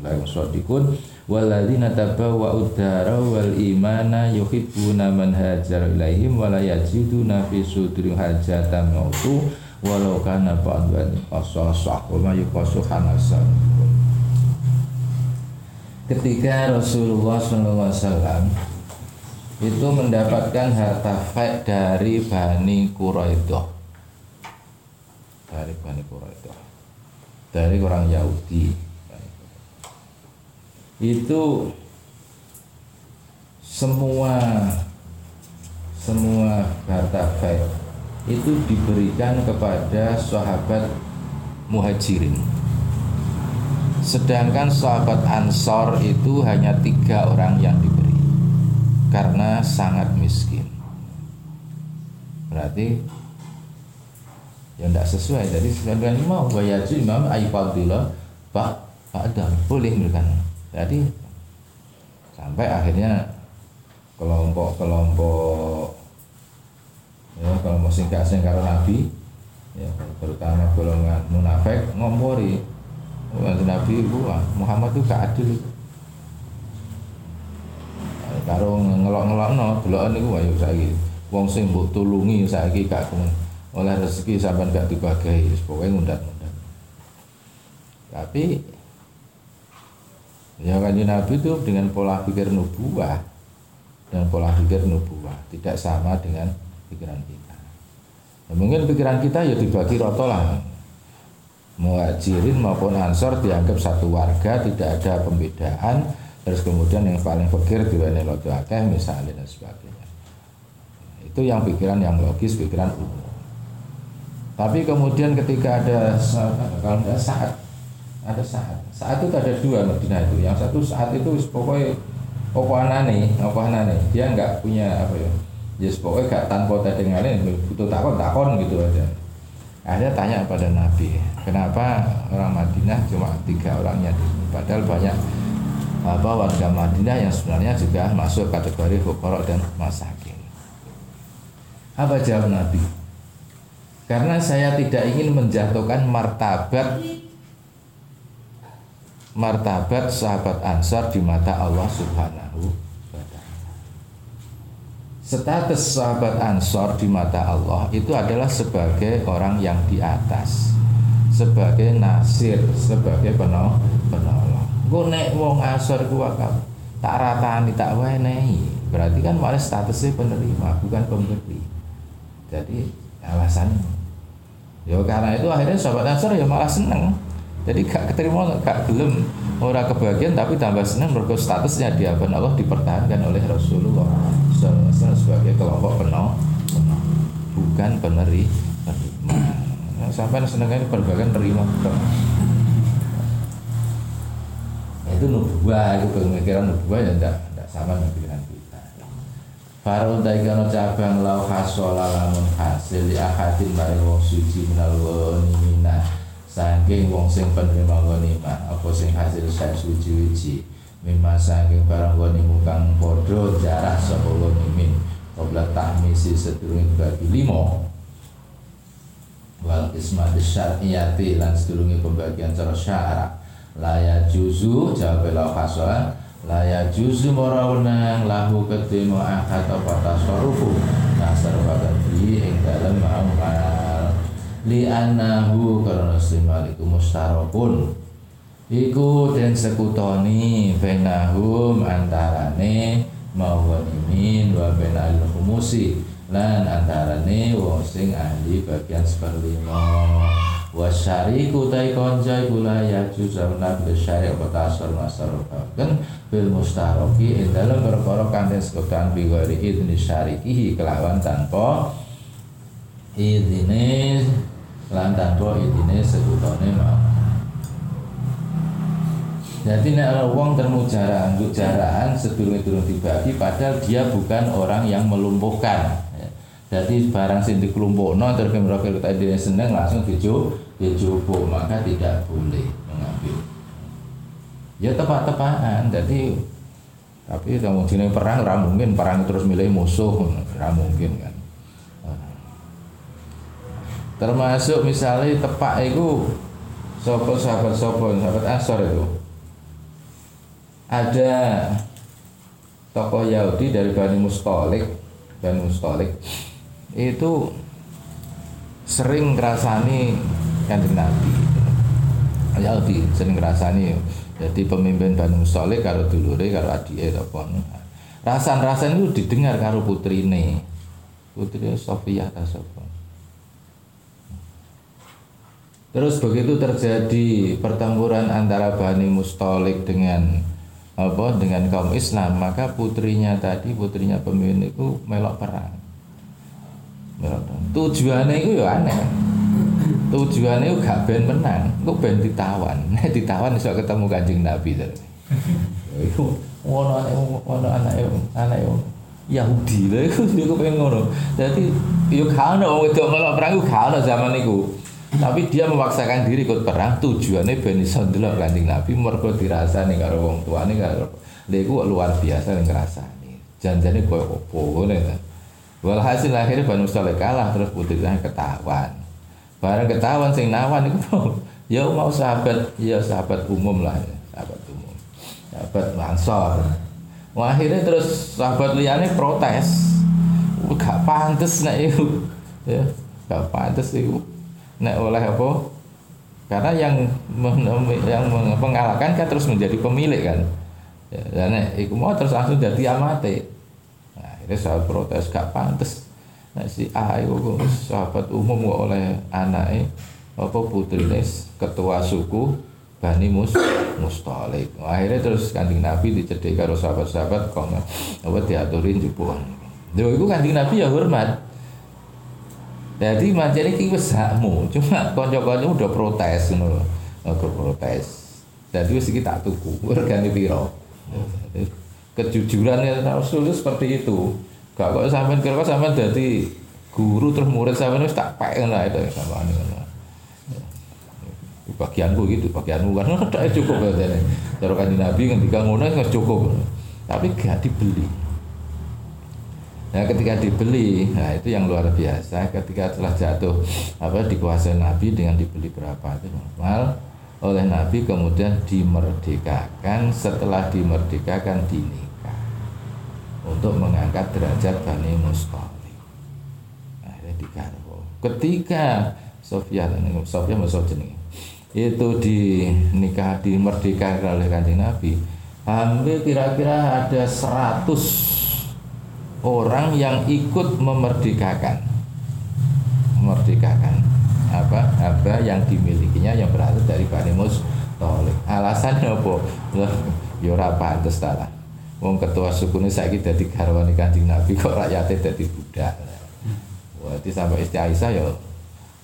la 0.00 0.16
yusaddiqun 0.16 0.96
walladzina 1.28 1.92
tabawwa'u 1.92 2.72
dara 2.72 3.20
wal 3.20 3.52
imana 3.52 4.32
yuhibbuna 4.32 5.12
man 5.12 5.36
hajar 5.36 5.84
ilaihim 5.92 6.40
wa 6.40 6.48
la 6.48 6.64
yajiduna 6.64 7.44
fi 7.52 7.60
sudurihim 7.60 8.16
hajatan 8.16 8.96
mautu 8.96 9.52
walau 9.80 10.20
kana 10.20 10.60
ba'dwan 10.60 11.16
qasasah 11.32 12.04
wa 12.12 12.18
ma 12.20 12.32
yuqasu 12.36 12.84
hanasan. 12.84 13.44
Ketika 16.10 16.74
Rasulullah 16.74 17.38
SAW 17.38 18.50
itu 19.60 19.86
mendapatkan 19.92 20.68
harta 20.74 21.14
faid 21.32 21.62
dari 21.62 22.18
Bani 22.24 22.90
Quraidah. 22.90 23.66
Dari 25.52 25.74
Bani 25.78 26.02
Quraidah. 26.08 26.58
Dari 27.54 27.76
orang 27.78 28.10
Yahudi. 28.10 28.74
Itu 31.00 31.72
semua 33.62 34.36
semua 35.96 36.68
harta 36.84 37.24
faid 37.38 37.79
itu 38.28 38.52
diberikan 38.68 39.40
kepada 39.46 40.18
sahabat 40.18 40.90
muhajirin. 41.70 42.36
Sedangkan 44.00 44.72
sahabat 44.72 45.22
ansor 45.28 46.00
itu 46.00 46.40
hanya 46.42 46.72
tiga 46.80 47.28
orang 47.30 47.60
yang 47.60 47.76
diberi 47.78 48.16
karena 49.12 49.60
sangat 49.60 50.08
miskin. 50.16 50.64
Berarti 52.50 52.98
ya 54.80 54.88
tidak 54.88 55.06
sesuai. 55.06 55.44
Jadi 55.52 55.68
sebenarnya 55.70 56.24
mau 56.24 56.48
bayaju 56.48 56.94
imam 56.96 57.22
aifadillah 57.28 58.10
pak 58.50 58.72
pak 59.12 59.30
adam 59.30 59.52
boleh 59.68 59.92
memberikan. 59.92 60.26
Jadi 60.72 61.06
sampai 62.34 62.66
akhirnya 62.72 63.36
kelompok-kelompok 64.16 65.99
ya 67.40 67.48
kelompok 67.64 67.88
singkat 67.88 68.22
sing 68.22 68.44
karo 68.44 68.60
Nabi 68.60 69.08
ya 69.74 69.88
terutama 70.20 70.68
golongan 70.76 71.20
munafik 71.32 71.88
ngompori. 71.96 72.60
Nabi 73.40 74.02
itu 74.02 74.18
Muhammad 74.58 74.90
itu 74.90 75.00
gak 75.06 75.32
adil. 75.32 75.54
Karo 78.44 78.82
ngelok-ngelokno 78.82 79.86
deloken 79.86 80.10
niku 80.18 80.28
ayo 80.36 80.52
saiki. 80.58 80.90
Wong 81.30 81.46
sing 81.46 81.70
mbok 81.70 81.94
tulungi 81.94 82.42
saiki 82.44 82.90
gak 82.90 83.06
oleh 83.70 83.94
rezeki 84.02 84.34
sampean 84.34 84.74
gak 84.74 84.90
dibagi 84.90 85.54
pokoke 85.62 85.86
ngundat-ngundat. 85.86 86.52
Tapi 88.10 88.58
Ya 90.60 90.76
kanji 90.76 91.08
Nabi 91.08 91.40
itu 91.40 91.56
dengan 91.64 91.88
pola 91.88 92.20
pikir 92.20 92.52
nubuah 92.52 93.16
dan 94.12 94.28
pola 94.28 94.52
pikir 94.52 94.84
nubuah 94.84 95.32
tidak 95.48 95.80
sama 95.80 96.20
dengan 96.20 96.52
pikiran 96.90 97.20
kita. 97.24 97.56
Ya, 98.50 98.52
mungkin 98.58 98.84
pikiran 98.90 99.22
kita 99.22 99.46
ya 99.46 99.54
dibagi 99.54 99.96
roto 99.96 100.26
lah. 100.26 100.58
Muhajirin 101.80 102.60
maupun 102.60 102.92
ansor 102.92 103.40
dianggap 103.40 103.80
satu 103.80 104.12
warga 104.12 104.60
tidak 104.60 105.00
ada 105.00 105.24
pembedaan 105.24 106.12
terus 106.44 106.60
kemudian 106.60 107.08
yang 107.08 107.16
paling 107.24 107.48
fakir 107.48 107.88
diwenehi 107.88 108.26
roto 108.26 108.52
akeh 108.52 108.84
misalnya 108.90 109.32
dan 109.32 109.46
sebagainya. 109.48 110.06
Itu 111.24 111.40
yang 111.46 111.64
pikiran 111.64 112.02
yang 112.04 112.20
logis, 112.20 112.58
pikiran 112.60 112.92
umum. 113.00 113.30
Tapi 114.60 114.84
kemudian 114.84 115.32
ketika 115.32 115.80
ada 115.80 116.20
kalau 116.84 117.00
tidak 117.00 117.16
saat 117.16 117.56
ada 118.20 118.44
saat 118.44 118.76
saat 118.92 119.24
itu 119.24 119.32
ada 119.32 119.52
dua 119.64 119.80
Madinah 119.88 120.20
itu 120.28 120.44
yang 120.44 120.52
satu 120.52 120.84
saat 120.84 121.16
itu 121.16 121.32
pokoknya 121.48 121.96
pokok 122.52 122.76
anane 122.76 123.32
apa 123.40 123.60
anane 123.64 123.96
dia 124.12 124.28
nggak 124.36 124.60
punya 124.60 125.08
apa 125.08 125.16
ya 125.16 125.30
ya 125.80 125.88
pokoknya 125.88 126.28
gak 126.28 126.44
tanpa 126.52 126.84
lain 126.84 127.56
butuh 127.72 127.88
takon 127.88 128.14
takon 128.20 128.60
gitu 128.60 128.76
aja. 128.78 129.04
Akhirnya 129.80 130.12
tanya 130.12 130.44
pada 130.44 130.68
Nabi 130.68 131.16
kenapa 131.40 132.04
orang 132.28 132.52
Madinah 132.52 133.00
cuma 133.08 133.32
tiga 133.48 133.80
orangnya 133.80 134.12
padahal 134.52 134.84
banyak 134.84 135.16
apa 136.04 136.30
warga 136.36 136.68
Madinah 136.68 137.16
yang 137.28 137.32
sebenarnya 137.32 137.72
juga 137.80 138.12
masuk 138.12 138.52
kategori 138.52 139.00
fukorok 139.00 139.48
dan 139.48 139.60
masakin. 139.80 140.36
Apa 141.96 142.20
jawab 142.20 142.52
Nabi? 142.52 142.80
Karena 144.04 144.36
saya 144.36 144.76
tidak 144.76 145.06
ingin 145.16 145.32
menjatuhkan 145.32 146.04
martabat 146.04 147.00
martabat 149.32 150.10
sahabat 150.10 150.58
Ansar 150.60 151.08
di 151.14 151.22
mata 151.22 151.54
Allah 151.54 151.86
Subhanahu. 151.86 152.89
Status 155.30 155.94
sahabat 155.94 156.42
Ansar 156.42 156.98
di 156.98 157.06
mata 157.06 157.38
Allah 157.54 157.86
itu 157.94 158.10
adalah 158.10 158.50
sebagai 158.50 159.22
orang 159.30 159.62
yang 159.62 159.78
di 159.86 160.02
atas, 160.02 160.74
sebagai 161.30 161.94
nasir, 162.02 162.58
sebagai 162.74 163.38
penolong. 163.38 163.78
penolong. 164.10 164.66
Gue 164.90 165.06
nek 165.06 165.38
wong 165.38 165.62
Ansar 165.62 166.02
gue 166.02 166.18
wakaf 166.18 166.66
tak 166.98 167.14
ratani 167.22 167.70
tak 167.78 167.94
wenehi. 167.94 168.58
Berarti 168.90 169.22
kan 169.22 169.38
malah 169.38 169.54
statusnya 169.54 170.18
penerima, 170.18 170.82
bukan 170.82 171.02
pemberi. 171.06 171.62
Jadi 172.50 172.90
alasan 173.22 173.70
Ya 174.82 174.98
karena 175.06 175.38
itu 175.38 175.46
akhirnya 175.46 175.78
sahabat 175.78 176.10
Ansar 176.10 176.34
ya 176.34 176.42
malah 176.42 176.66
seneng 176.66 177.14
jadi 177.68 177.84
gak 177.84 178.04
keterima 178.10 178.56
gak 178.64 178.88
gelem 178.88 179.28
orang 179.60 179.84
kebagian 179.84 180.32
tapi 180.32 180.56
tambah 180.56 180.80
senang 180.80 181.12
mergo 181.12 181.36
statusnya 181.36 181.92
di 181.92 182.08
hadapan 182.08 182.40
Allah 182.40 182.56
dipertahankan 182.56 183.20
oleh 183.20 183.42
Rasulullah 183.44 184.08
SAW 184.60 185.16
sebagai 185.16 185.56
kelompok 185.56 186.04
penuh 186.04 186.36
bukan 187.56 187.96
peneri 188.04 188.44
nah, 189.96 190.12
sampai 190.12 190.44
senang 190.44 190.68
ini 190.68 190.84
berbagai 190.92 191.32
terima 191.32 191.64
nah, 195.08 195.12
itu 195.16 195.26
nubuah 195.32 195.96
itu 195.96 196.12
pemikiran 196.12 196.76
nubuah 196.76 197.00
yang 197.00 197.16
tidak 197.16 197.40
tidak 197.48 197.66
sama 197.72 197.96
dengan 197.96 198.12
pikiran 198.12 198.40
kita. 198.52 198.80
Farul 199.80 200.20
daikano 200.20 200.68
cabang 200.68 201.24
lau 201.24 201.48
hasola 201.48 202.04
lamun 202.12 202.44
hasil 202.60 203.08
di 203.08 203.16
akadin 203.16 203.72
bareng 203.72 204.04
wong 204.04 204.20
suci 204.20 204.68
minal 204.68 204.92
minah 205.64 206.04
saking 206.44 207.08
wong 207.08 207.32
sing 207.32 207.48
penerima 207.56 207.96
ghanimah 208.04 208.68
apa 208.68 208.88
sing 208.92 209.16
hasil 209.16 209.48
saya 209.48 209.72
suci-uji 209.72 210.68
mimma 211.00 211.32
saking 211.40 211.88
barang 211.88 212.20
ghanimu 212.20 212.60
kang 212.60 212.92
padha 213.00 213.56
jarak 213.56 213.96
sapa 213.96 214.28
ghanimin 214.28 214.92
qabla 215.32 215.72
tahmisi 215.72 216.36
sedurunge 216.36 216.92
bagi 217.00 217.26
limo. 217.32 217.88
Wal 219.64 219.92
ismat 219.96 220.36
syar'iyati 220.36 221.40
lan 221.40 221.56
sedurunge 221.56 222.00
pembagian 222.04 222.52
cara 222.52 222.72
syarak 222.76 223.30
laya 223.80 224.28
juzu 224.28 224.92
jawab 224.92 225.32
la 225.32 225.44
khaswa 225.52 226.16
laya 226.44 226.88
juzu 226.92 227.32
morawnang 227.32 228.24
lahu 228.24 228.64
ketimu 228.68 229.20
akad 229.20 229.68
apa 229.68 229.92
tasarufu 230.04 230.80
nasar 231.16 231.56
fi 232.08 232.44
ing 232.44 232.60
dalem 232.64 233.00
amal. 233.04 234.12
Li 234.68 234.84
anahu 234.84 235.80
karena 235.80 236.20
simaliku 236.20 236.84
mustarakun 236.84 237.96
iku 238.70 239.34
den 239.34 239.50
sekutoni 239.50 240.78
benahum 240.78 241.82
antarane 241.82 243.02
mawanimin 243.34 244.54
wa 244.54 244.70
benal 244.78 245.18
humusi. 245.34 246.06
Lan 246.30 246.62
antarane 246.62 247.58
wong 247.58 247.82
sing 247.82 248.14
ahli 248.14 248.62
bagian 248.62 249.02
seperlima. 249.02 249.82
Wa 250.70 250.86
syariku 250.86 251.66
tai 251.66 251.90
konjai 251.90 252.46
kula 252.46 252.86
ya 252.86 253.02
juzamna 253.10 253.82
bil 253.82 253.98
syari' 253.98 254.30
wa 254.38 254.46
tasar 254.54 254.94
masarufakan 254.94 255.98
bil 256.30 256.46
mustaroki 256.54 257.42
ing 257.42 257.50
dalam 257.50 257.82
perkara 257.82 258.30
kanthi 258.30 258.62
sekutan 258.62 259.10
bi 259.10 259.26
ghairi 259.26 259.58
idni 259.58 259.98
syarikihi 259.98 260.78
kelawan 260.78 261.18
tanpa 261.18 261.90
idine 263.18 264.22
lan 264.94 265.18
tanpa 265.18 265.58
idine 265.58 265.98
sekutone 265.98 266.70
mau 266.78 267.19
jadi 269.60 269.88
nek 269.92 270.32
wong 270.32 270.56
termu 270.56 270.88
jarang, 270.88 271.36
untuk 271.36 271.52
jaraan 271.52 272.16
sedurung-durung 272.16 272.80
dibagi 272.88 273.36
padahal 273.36 273.76
dia 273.84 274.08
bukan 274.08 274.48
orang 274.56 274.88
yang 274.88 275.04
melumpuhkan. 275.04 276.00
Jadi 276.70 277.12
barang 277.12 277.42
sing 277.44 277.60
dikelompokno 277.60 278.38
terus 278.38 278.54
kemudian 278.54 278.80
kita 278.80 279.10
dia 279.18 279.36
seneng 279.36 279.74
langsung 279.74 280.06
dijo 280.06 280.56
dijopo 280.80 281.44
maka 281.44 281.82
tidak 281.84 282.24
boleh 282.30 282.72
mengambil. 282.88 283.36
Ya 284.80 284.96
tepat-tepatan. 284.96 285.92
Jadi 285.92 286.40
tapi 287.28 287.60
kamu 287.60 287.84
sini 287.84 288.08
perang 288.08 288.46
ora 288.46 288.56
mungkin 288.64 288.96
perang 288.96 289.28
terus 289.28 289.44
milih 289.44 289.68
musuh 289.68 290.24
ora 290.56 290.72
mungkin 290.72 291.20
kan. 291.20 291.34
Termasuk 294.16 294.88
misalnya 294.88 295.36
tepak 295.36 295.84
itu 295.84 296.32
sopo 297.02 297.36
sahabat 297.36 297.76
sopo 297.76 298.14
sahabat 298.14 298.44
asor 298.56 298.78
itu 298.88 299.19
ada 300.90 301.32
tokoh 302.90 303.30
Yahudi 303.30 303.70
dari 303.70 303.94
Bani 303.94 304.18
Mustolik 304.18 304.82
Bani 305.38 305.70
Mustolik 305.70 306.18
itu 306.98 307.54
sering 308.82 309.38
ngerasani 309.38 310.18
kanjeng 310.66 310.98
Nabi. 310.98 311.30
Yahudi 312.58 313.06
sering 313.14 313.38
ngerasani. 313.38 313.94
Jadi 314.42 314.66
pemimpin 314.66 315.14
Bani 315.14 315.38
Mustolik 315.38 315.86
kalau 315.86 316.10
dulure 316.10 316.50
kalau 316.50 316.74
adike 316.74 317.14
apa 317.14 317.40
rasan-rasan 318.24 319.00
itu 319.00 319.24
didengar 319.24 319.56
karo 319.56 319.80
ini 320.08 320.60
putri 321.32 321.72
Sofia 321.76 322.28
Tasopon 322.28 322.88
Terus 325.90 326.22
begitu 326.22 326.54
terjadi 326.54 327.58
pertempuran 327.58 328.30
antara 328.30 328.78
Bani 328.78 329.10
Mustolik 329.10 329.82
dengan 329.82 330.38
apa 331.00 331.40
dengan 331.40 331.64
kaum 331.72 331.96
Islam 331.96 332.36
maka 332.36 332.68
putrinya 332.76 333.32
tadi 333.40 333.72
putrinya 333.72 334.20
pemimpin 334.20 334.68
itu 334.68 335.00
melok 335.08 335.40
perang. 335.40 335.72
Melok 337.16 337.40
perang. 337.48 337.62
Tujuannya 337.72 338.36
itu 338.36 338.60
ya 338.60 338.76
aneh. 338.76 339.00
Tujuannya 340.12 340.66
itu 340.68 340.78
gak 340.84 341.08
ben 341.08 341.22
menang. 341.24 341.72
Itu 341.80 341.92
ben 341.96 342.20
ditawan? 342.20 342.78
Ditawan 343.16 343.56
bisa 343.56 343.72
ketemu 343.72 344.04
kanjeng 344.10 344.40
Nabi 344.44 344.76
tadi 344.76 345.00
itu 346.10 346.24
anak 346.66 347.06
ngono 347.46 347.68
anak 347.70 347.94
anak 348.36 348.58
Yahudi 349.30 349.94
lah 349.94 350.02
itu 350.10 350.22
dia 350.34 350.44
pengen 350.50 350.74
ngono. 350.82 351.06
Jadi 351.38 351.70
yuk 352.10 352.34
kau 352.34 352.58
ono 352.58 352.82
itu 352.82 352.98
melok 352.98 353.38
perang 353.38 353.52
itu 353.54 353.62
kau 353.70 353.98
zaman 354.02 354.34
itu 354.34 354.56
tapi 355.18 355.50
dia 355.50 355.66
memaksakan 355.66 356.30
diri 356.30 356.46
ikut 356.46 356.62
perang 356.62 357.02
tujuannya 357.02 357.58
ben 357.58 357.82
iso 357.82 358.06
ndelok 358.06 358.38
Kanjeng 358.38 358.70
Nabi 358.70 358.94
mergo 358.94 359.34
dirasani 359.34 359.98
karo 359.98 360.22
wong 360.22 360.38
tuane 360.46 360.78
karo 360.78 361.10
lha 361.50 361.56
iku 361.58 361.82
luar 361.82 362.14
biasa 362.22 362.54
ning 362.54 362.66
ngrasani. 362.70 363.32
Janjane 363.58 364.06
koyo 364.06 364.38
opo 364.38 364.86
ngene 364.86 365.02
ta? 365.02 365.16
Walhasil 365.82 366.30
akhirnya 366.30 366.62
Banu 366.62 366.86
Saleh 366.86 367.18
kalah 367.18 367.50
terus 367.50 367.74
putrinya 367.74 368.14
ketahuan. 368.22 368.94
Barang 369.58 369.90
ketahuan 369.90 370.30
sing 370.30 370.54
nawan 370.54 370.86
iku 370.86 370.98
ya 371.74 371.90
mau 371.90 372.06
sahabat 372.06 372.70
ya 372.78 373.02
sahabat 373.02 373.50
umum 373.50 373.82
lah 373.82 373.98
ya 373.98 374.14
sahabat 374.30 374.60
umum. 374.70 374.94
Sahabat 375.50 375.86
Mansor 375.98 376.62
Wah, 377.30 377.54
akhirnya 377.54 377.86
terus 377.86 378.38
sahabat 378.38 378.78
liane 378.78 379.10
protes. 379.18 379.90
Gak 380.70 381.02
pantes 381.02 381.66
nek 381.66 381.90
ya 382.62 382.82
gak 383.26 383.50
pantes 383.50 383.90
iku 383.94 384.22
nek 384.80 384.96
oleh 384.98 385.22
apa? 385.22 385.48
Karena 386.50 386.70
yang 386.74 386.94
yang 388.08 388.24
mengalahkan 388.58 389.14
kan 389.14 389.26
terus 389.30 389.46
menjadi 389.46 389.78
pemilik 389.78 390.24
kan. 390.24 390.40
Ya, 391.10 391.22
dan 391.30 391.54
nek 391.54 391.76
mau 391.94 392.16
terus 392.16 392.34
langsung 392.34 392.58
jadi 392.58 392.98
amate. 392.98 393.46
Nah 394.18 394.34
ini 394.48 394.56
saya 394.58 394.82
protes 394.82 395.30
gak 395.30 395.54
pantas 395.54 396.10
nah 396.50 396.66
si 396.66 396.90
A 396.90 397.22
itu 397.22 397.54
sahabat 397.86 398.26
umum 398.34 398.58
kok 398.66 398.90
oleh 398.90 399.14
anaknya 399.30 399.86
apa 400.34 400.58
putri 400.66 401.06
ketua 401.54 402.02
suku 402.02 402.58
Bani 402.98 403.30
Mus 403.30 403.54
Mustalik. 404.02 404.74
Akhirnya 404.82 405.22
terus 405.22 405.54
kanjeng 405.54 405.78
Nabi 405.78 406.10
dicedek 406.10 406.58
karo 406.58 406.74
sahabat-sahabat 406.74 407.54
kok 407.54 407.70
apa 408.26 408.38
diaturin 408.44 408.98
jupuan 408.98 409.38
Lha 409.94 410.10
iku 410.10 410.26
kanjeng 410.26 410.58
Nabi 410.58 410.82
ya 410.82 410.90
hormat 410.90 411.38
jadi 413.00 413.32
macam 413.32 413.64
ini 413.64 413.88
wis 413.88 414.12
hakmu, 414.12 414.68
cuma 414.68 415.16
konco-konco 415.16 415.72
udah 415.72 415.88
protes 415.88 416.52
ngono. 416.52 416.84
Udah 417.24 417.50
protes. 417.56 418.36
Jadi 418.76 418.92
wis 418.92 419.08
iki 419.08 419.24
tak 419.24 419.40
tuku, 419.40 419.80
regane 419.96 420.28
piro. 420.28 420.68
Kejujuran 422.12 422.84
ya 422.84 423.00
Rasul 423.00 423.48
itu 423.48 423.56
seperti 423.56 424.04
itu. 424.04 424.36
Gak 424.76 424.92
kok 424.92 425.08
sampean 425.08 425.40
kira 425.40 425.64
sampean 425.64 425.96
dadi 425.96 426.44
guru 426.92 427.32
terus 427.32 427.48
murid 427.48 427.72
sampean 427.72 428.04
wis 428.04 428.12
tak 428.12 428.36
pek 428.36 428.68
lah 428.68 428.84
itu 428.84 429.00
sama 429.16 429.48
ngono. 429.48 429.80
Bagianku 431.80 432.28
gitu, 432.28 432.52
bagianmu 432.52 432.92
kan 432.92 433.08
udah 433.16 433.48
cukup 433.48 433.80
katanya. 433.80 434.20
Cara 434.60 434.74
kanjeng 434.76 435.00
Nabi 435.00 435.22
ngendika 435.32 435.64
ngono 435.64 435.88
cukup. 436.12 436.52
Tapi 437.08 437.32
gak 437.32 437.64
dibeli. 437.64 438.04
Nah, 439.90 440.06
ketika 440.06 440.38
dibeli, 440.38 441.10
nah 441.10 441.34
itu 441.34 441.50
yang 441.50 441.66
luar 441.66 441.90
biasa. 441.90 442.46
Ketika 442.54 442.94
telah 442.94 443.10
jatuh 443.10 443.58
apa 443.98 444.22
dikuasai 444.22 444.78
Nabi 444.78 445.10
dengan 445.10 445.34
dibeli 445.34 445.66
berapa 445.66 446.14
itu 446.22 446.30
normal 446.30 447.10
oleh 447.40 447.64
Nabi 447.66 448.04
kemudian 448.04 448.60
dimerdekakan 448.68 450.12
setelah 450.12 450.68
dimerdekakan 450.68 451.64
dinikah 451.66 452.38
untuk 453.42 453.80
mengangkat 453.80 454.30
derajat 454.36 454.78
Bani 454.86 455.16
Mustali. 455.18 455.94
Akhirnya 457.02 457.34
digarwo. 457.40 458.04
Ketika 458.20 459.16
Sofia 459.40 459.90
Sofia 460.22 460.54
jenis 460.54 461.18
itu 461.70 462.08
dinikah 462.22 463.42
dimerdekakan 463.42 464.38
oleh 464.38 464.46
kanjeng 464.46 464.78
Nabi 464.78 465.18
hampir 465.64 466.22
kira-kira 466.26 467.06
ada 467.06 467.22
100 467.24 468.39
orang 469.42 469.96
yang 469.96 470.24
ikut 470.28 470.80
memerdekakan. 470.80 471.80
Memerdekakan. 473.20 473.96
Apa? 474.50 474.80
Apa 474.98 475.40
yang 475.46 475.62
dimilikinya 475.68 476.34
yang 476.34 476.50
berasal 476.50 476.82
dari 476.82 477.06
Bani 477.06 477.30
Mustolik 477.30 478.34
alasannya 478.50 479.14
apa? 479.14 479.34
Ya 480.40 480.56
ora 480.56 480.74
pantes 480.74 481.20
ta 481.20 481.36
wong 482.00 482.16
ketua 482.16 482.48
suku 482.48 482.80
ini 482.80 482.88
saya 482.88 483.12
dadi 483.12 483.44
garwane 483.52 483.92
Kanjeng 483.92 484.24
Nabi 484.24 484.56
kok 484.56 484.72
rakyatnya 484.72 485.20
dadi 485.20 485.44
budak. 485.44 485.94
Berarti 487.00 487.28
sampai 487.32 487.64
Isti 487.64 487.76
Aisyah 487.76 488.10
ya 488.12 488.24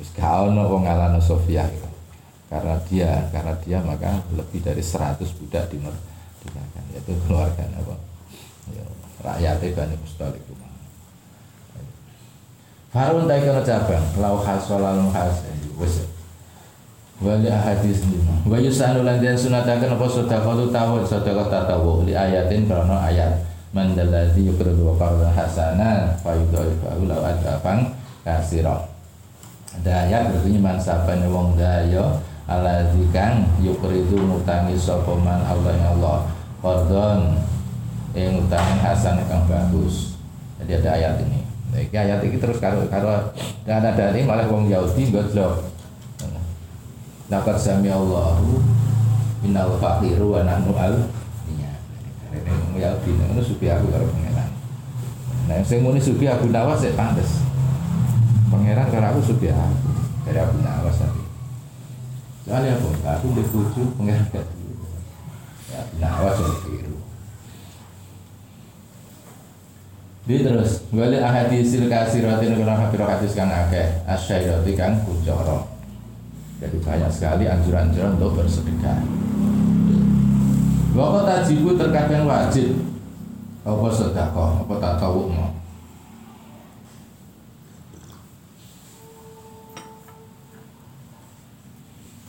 wis 0.01 0.09
gak 0.17 0.49
ono 0.49 0.65
wong 0.69 0.89
ngalano 0.89 1.21
Sofia. 1.21 1.69
Karena 2.49 2.79
dia 2.89 3.29
karena 3.33 3.53
dia 3.61 3.79
maka 3.85 4.23
lebih 4.33 4.65
dari 4.65 4.81
100 4.81 5.21
budak 5.37 5.69
dimerdekakan 5.69 6.85
yaitu 6.97 7.13
keluarga 7.29 7.69
apa? 7.69 7.95
Ya 8.73 8.85
rakyatnya 9.27 9.75
Bani 9.75 9.95
Mustalik 9.99 10.39
itu. 10.39 10.55
Harun 12.95 13.27
tak 13.27 13.43
kena 13.45 13.61
cabang 13.67 14.07
lau 14.23 14.39
khas 14.39 14.71
lalu 14.71 15.11
khas 15.11 15.43
wes. 15.77 16.07
Wali 17.17 17.49
ahadis 17.49 18.05
lima. 18.13 18.45
Wa 18.45 18.61
yusanu 18.61 19.01
lan 19.05 19.21
den 19.25 19.37
sunataken 19.37 19.97
apa 19.97 20.05
tu 20.05 20.69
tawu 20.69 21.01
sedekah 21.01 21.49
tatawu 21.49 22.05
li 22.05 22.13
ayatin 22.13 22.69
karena 22.69 22.97
ayat. 23.09 23.33
Man 23.73 23.93
dalladzi 23.93 24.49
yuqridu 24.49 24.97
qardan 24.97 25.33
hasana 25.33 26.17
fa 26.21 26.33
yudhaifahu 26.33 27.09
law 27.09 27.21
adafan 27.25 27.93
kasira. 28.25 28.89
Ada 29.81 30.09
ayat 30.09 30.23
berbunyi 30.33 30.61
man 30.61 30.81
sapane 30.81 31.29
wong 31.29 31.57
daya 31.57 32.21
alladzi 32.49 33.05
kang 33.13 33.45
yuqridu 33.61 34.17
mutangi 34.25 34.77
sapa 34.77 35.13
man 35.21 35.41
Allah 35.45 35.73
ya 35.73 35.89
Allah. 35.97 36.19
Qardon 36.65 37.21
yang 38.17 38.41
utang 38.41 38.81
hasan 38.81 39.21
kang 39.29 39.45
bagus. 39.45 40.17
Jadi 40.65 40.81
ada 40.81 40.91
ayat 40.97 41.21
ini. 41.21 41.41
Nah, 41.69 41.81
ini 41.85 41.97
ayat 41.97 42.25
ini 42.25 42.41
terus 42.41 42.57
karo 42.57 42.89
karo 42.89 43.37
dan 43.69 43.85
ada 43.85 44.17
ini 44.17 44.25
malah 44.25 44.49
wong 44.49 44.71
Yahudi 44.73 45.13
godlok 45.13 45.77
Laqad 47.27 47.59
sami 47.59 47.91
Allahu 47.91 48.63
innal 49.43 49.75
faqiru 49.83 50.39
wa 50.39 50.47
nahnu 50.47 50.71
al 50.79 50.95
iya. 51.51 51.75
Ini 52.31 52.79
ya 52.79 52.95
dina 53.03 53.27
ngono 53.27 53.43
supi 53.43 53.67
aku 53.67 53.91
karo 53.91 54.07
pangeran. 54.15 54.51
Nah 55.51 55.59
sing 55.67 55.83
muni 55.83 55.99
supi 55.99 56.31
aku 56.31 56.47
nawas 56.55 56.87
sik 56.87 56.95
pantes. 56.95 57.43
Pangeran 58.47 58.87
karo 58.95 59.07
aku 59.11 59.21
supi 59.27 59.51
aku. 59.51 59.91
Dari 60.23 60.39
aku 60.39 60.55
nawas 60.63 61.03
tapi. 61.03 61.23
Soalnya? 62.47 62.79
Aku 63.19 63.27
di 63.35 63.43
bojo 63.51 63.83
pangeran 63.99 64.23
gak 64.31 64.47
Ya 65.67 65.81
nawas 65.99 66.39
sik 66.39 66.63
biru. 66.63 66.96
Di 70.27 70.43
terus, 70.43 70.83
wali 70.91 71.23
ahadisil 71.23 71.87
kasiratin 71.87 72.59
hafiro 72.67 73.07
hadis 73.07 73.39
kang 73.39 73.47
akeh, 73.47 74.03
asyairati 74.11 74.75
kang 74.75 74.99
kucoro. 75.07 75.71
Jadi 76.59 76.83
banyak 76.83 77.07
sekali 77.15 77.47
anjuran-anjuran 77.47 78.19
untuk 78.19 78.43
bersedekah. 78.43 79.07
Waktu 80.99 81.21
tajibu 81.31 81.79
terkadang 81.79 82.27
wajib 82.27 82.75
apa 83.63 83.87
sedekah, 83.95 84.67
apa 84.67 84.75
tak 84.83 84.95
tahu 84.99 85.31
mau. 85.31 85.55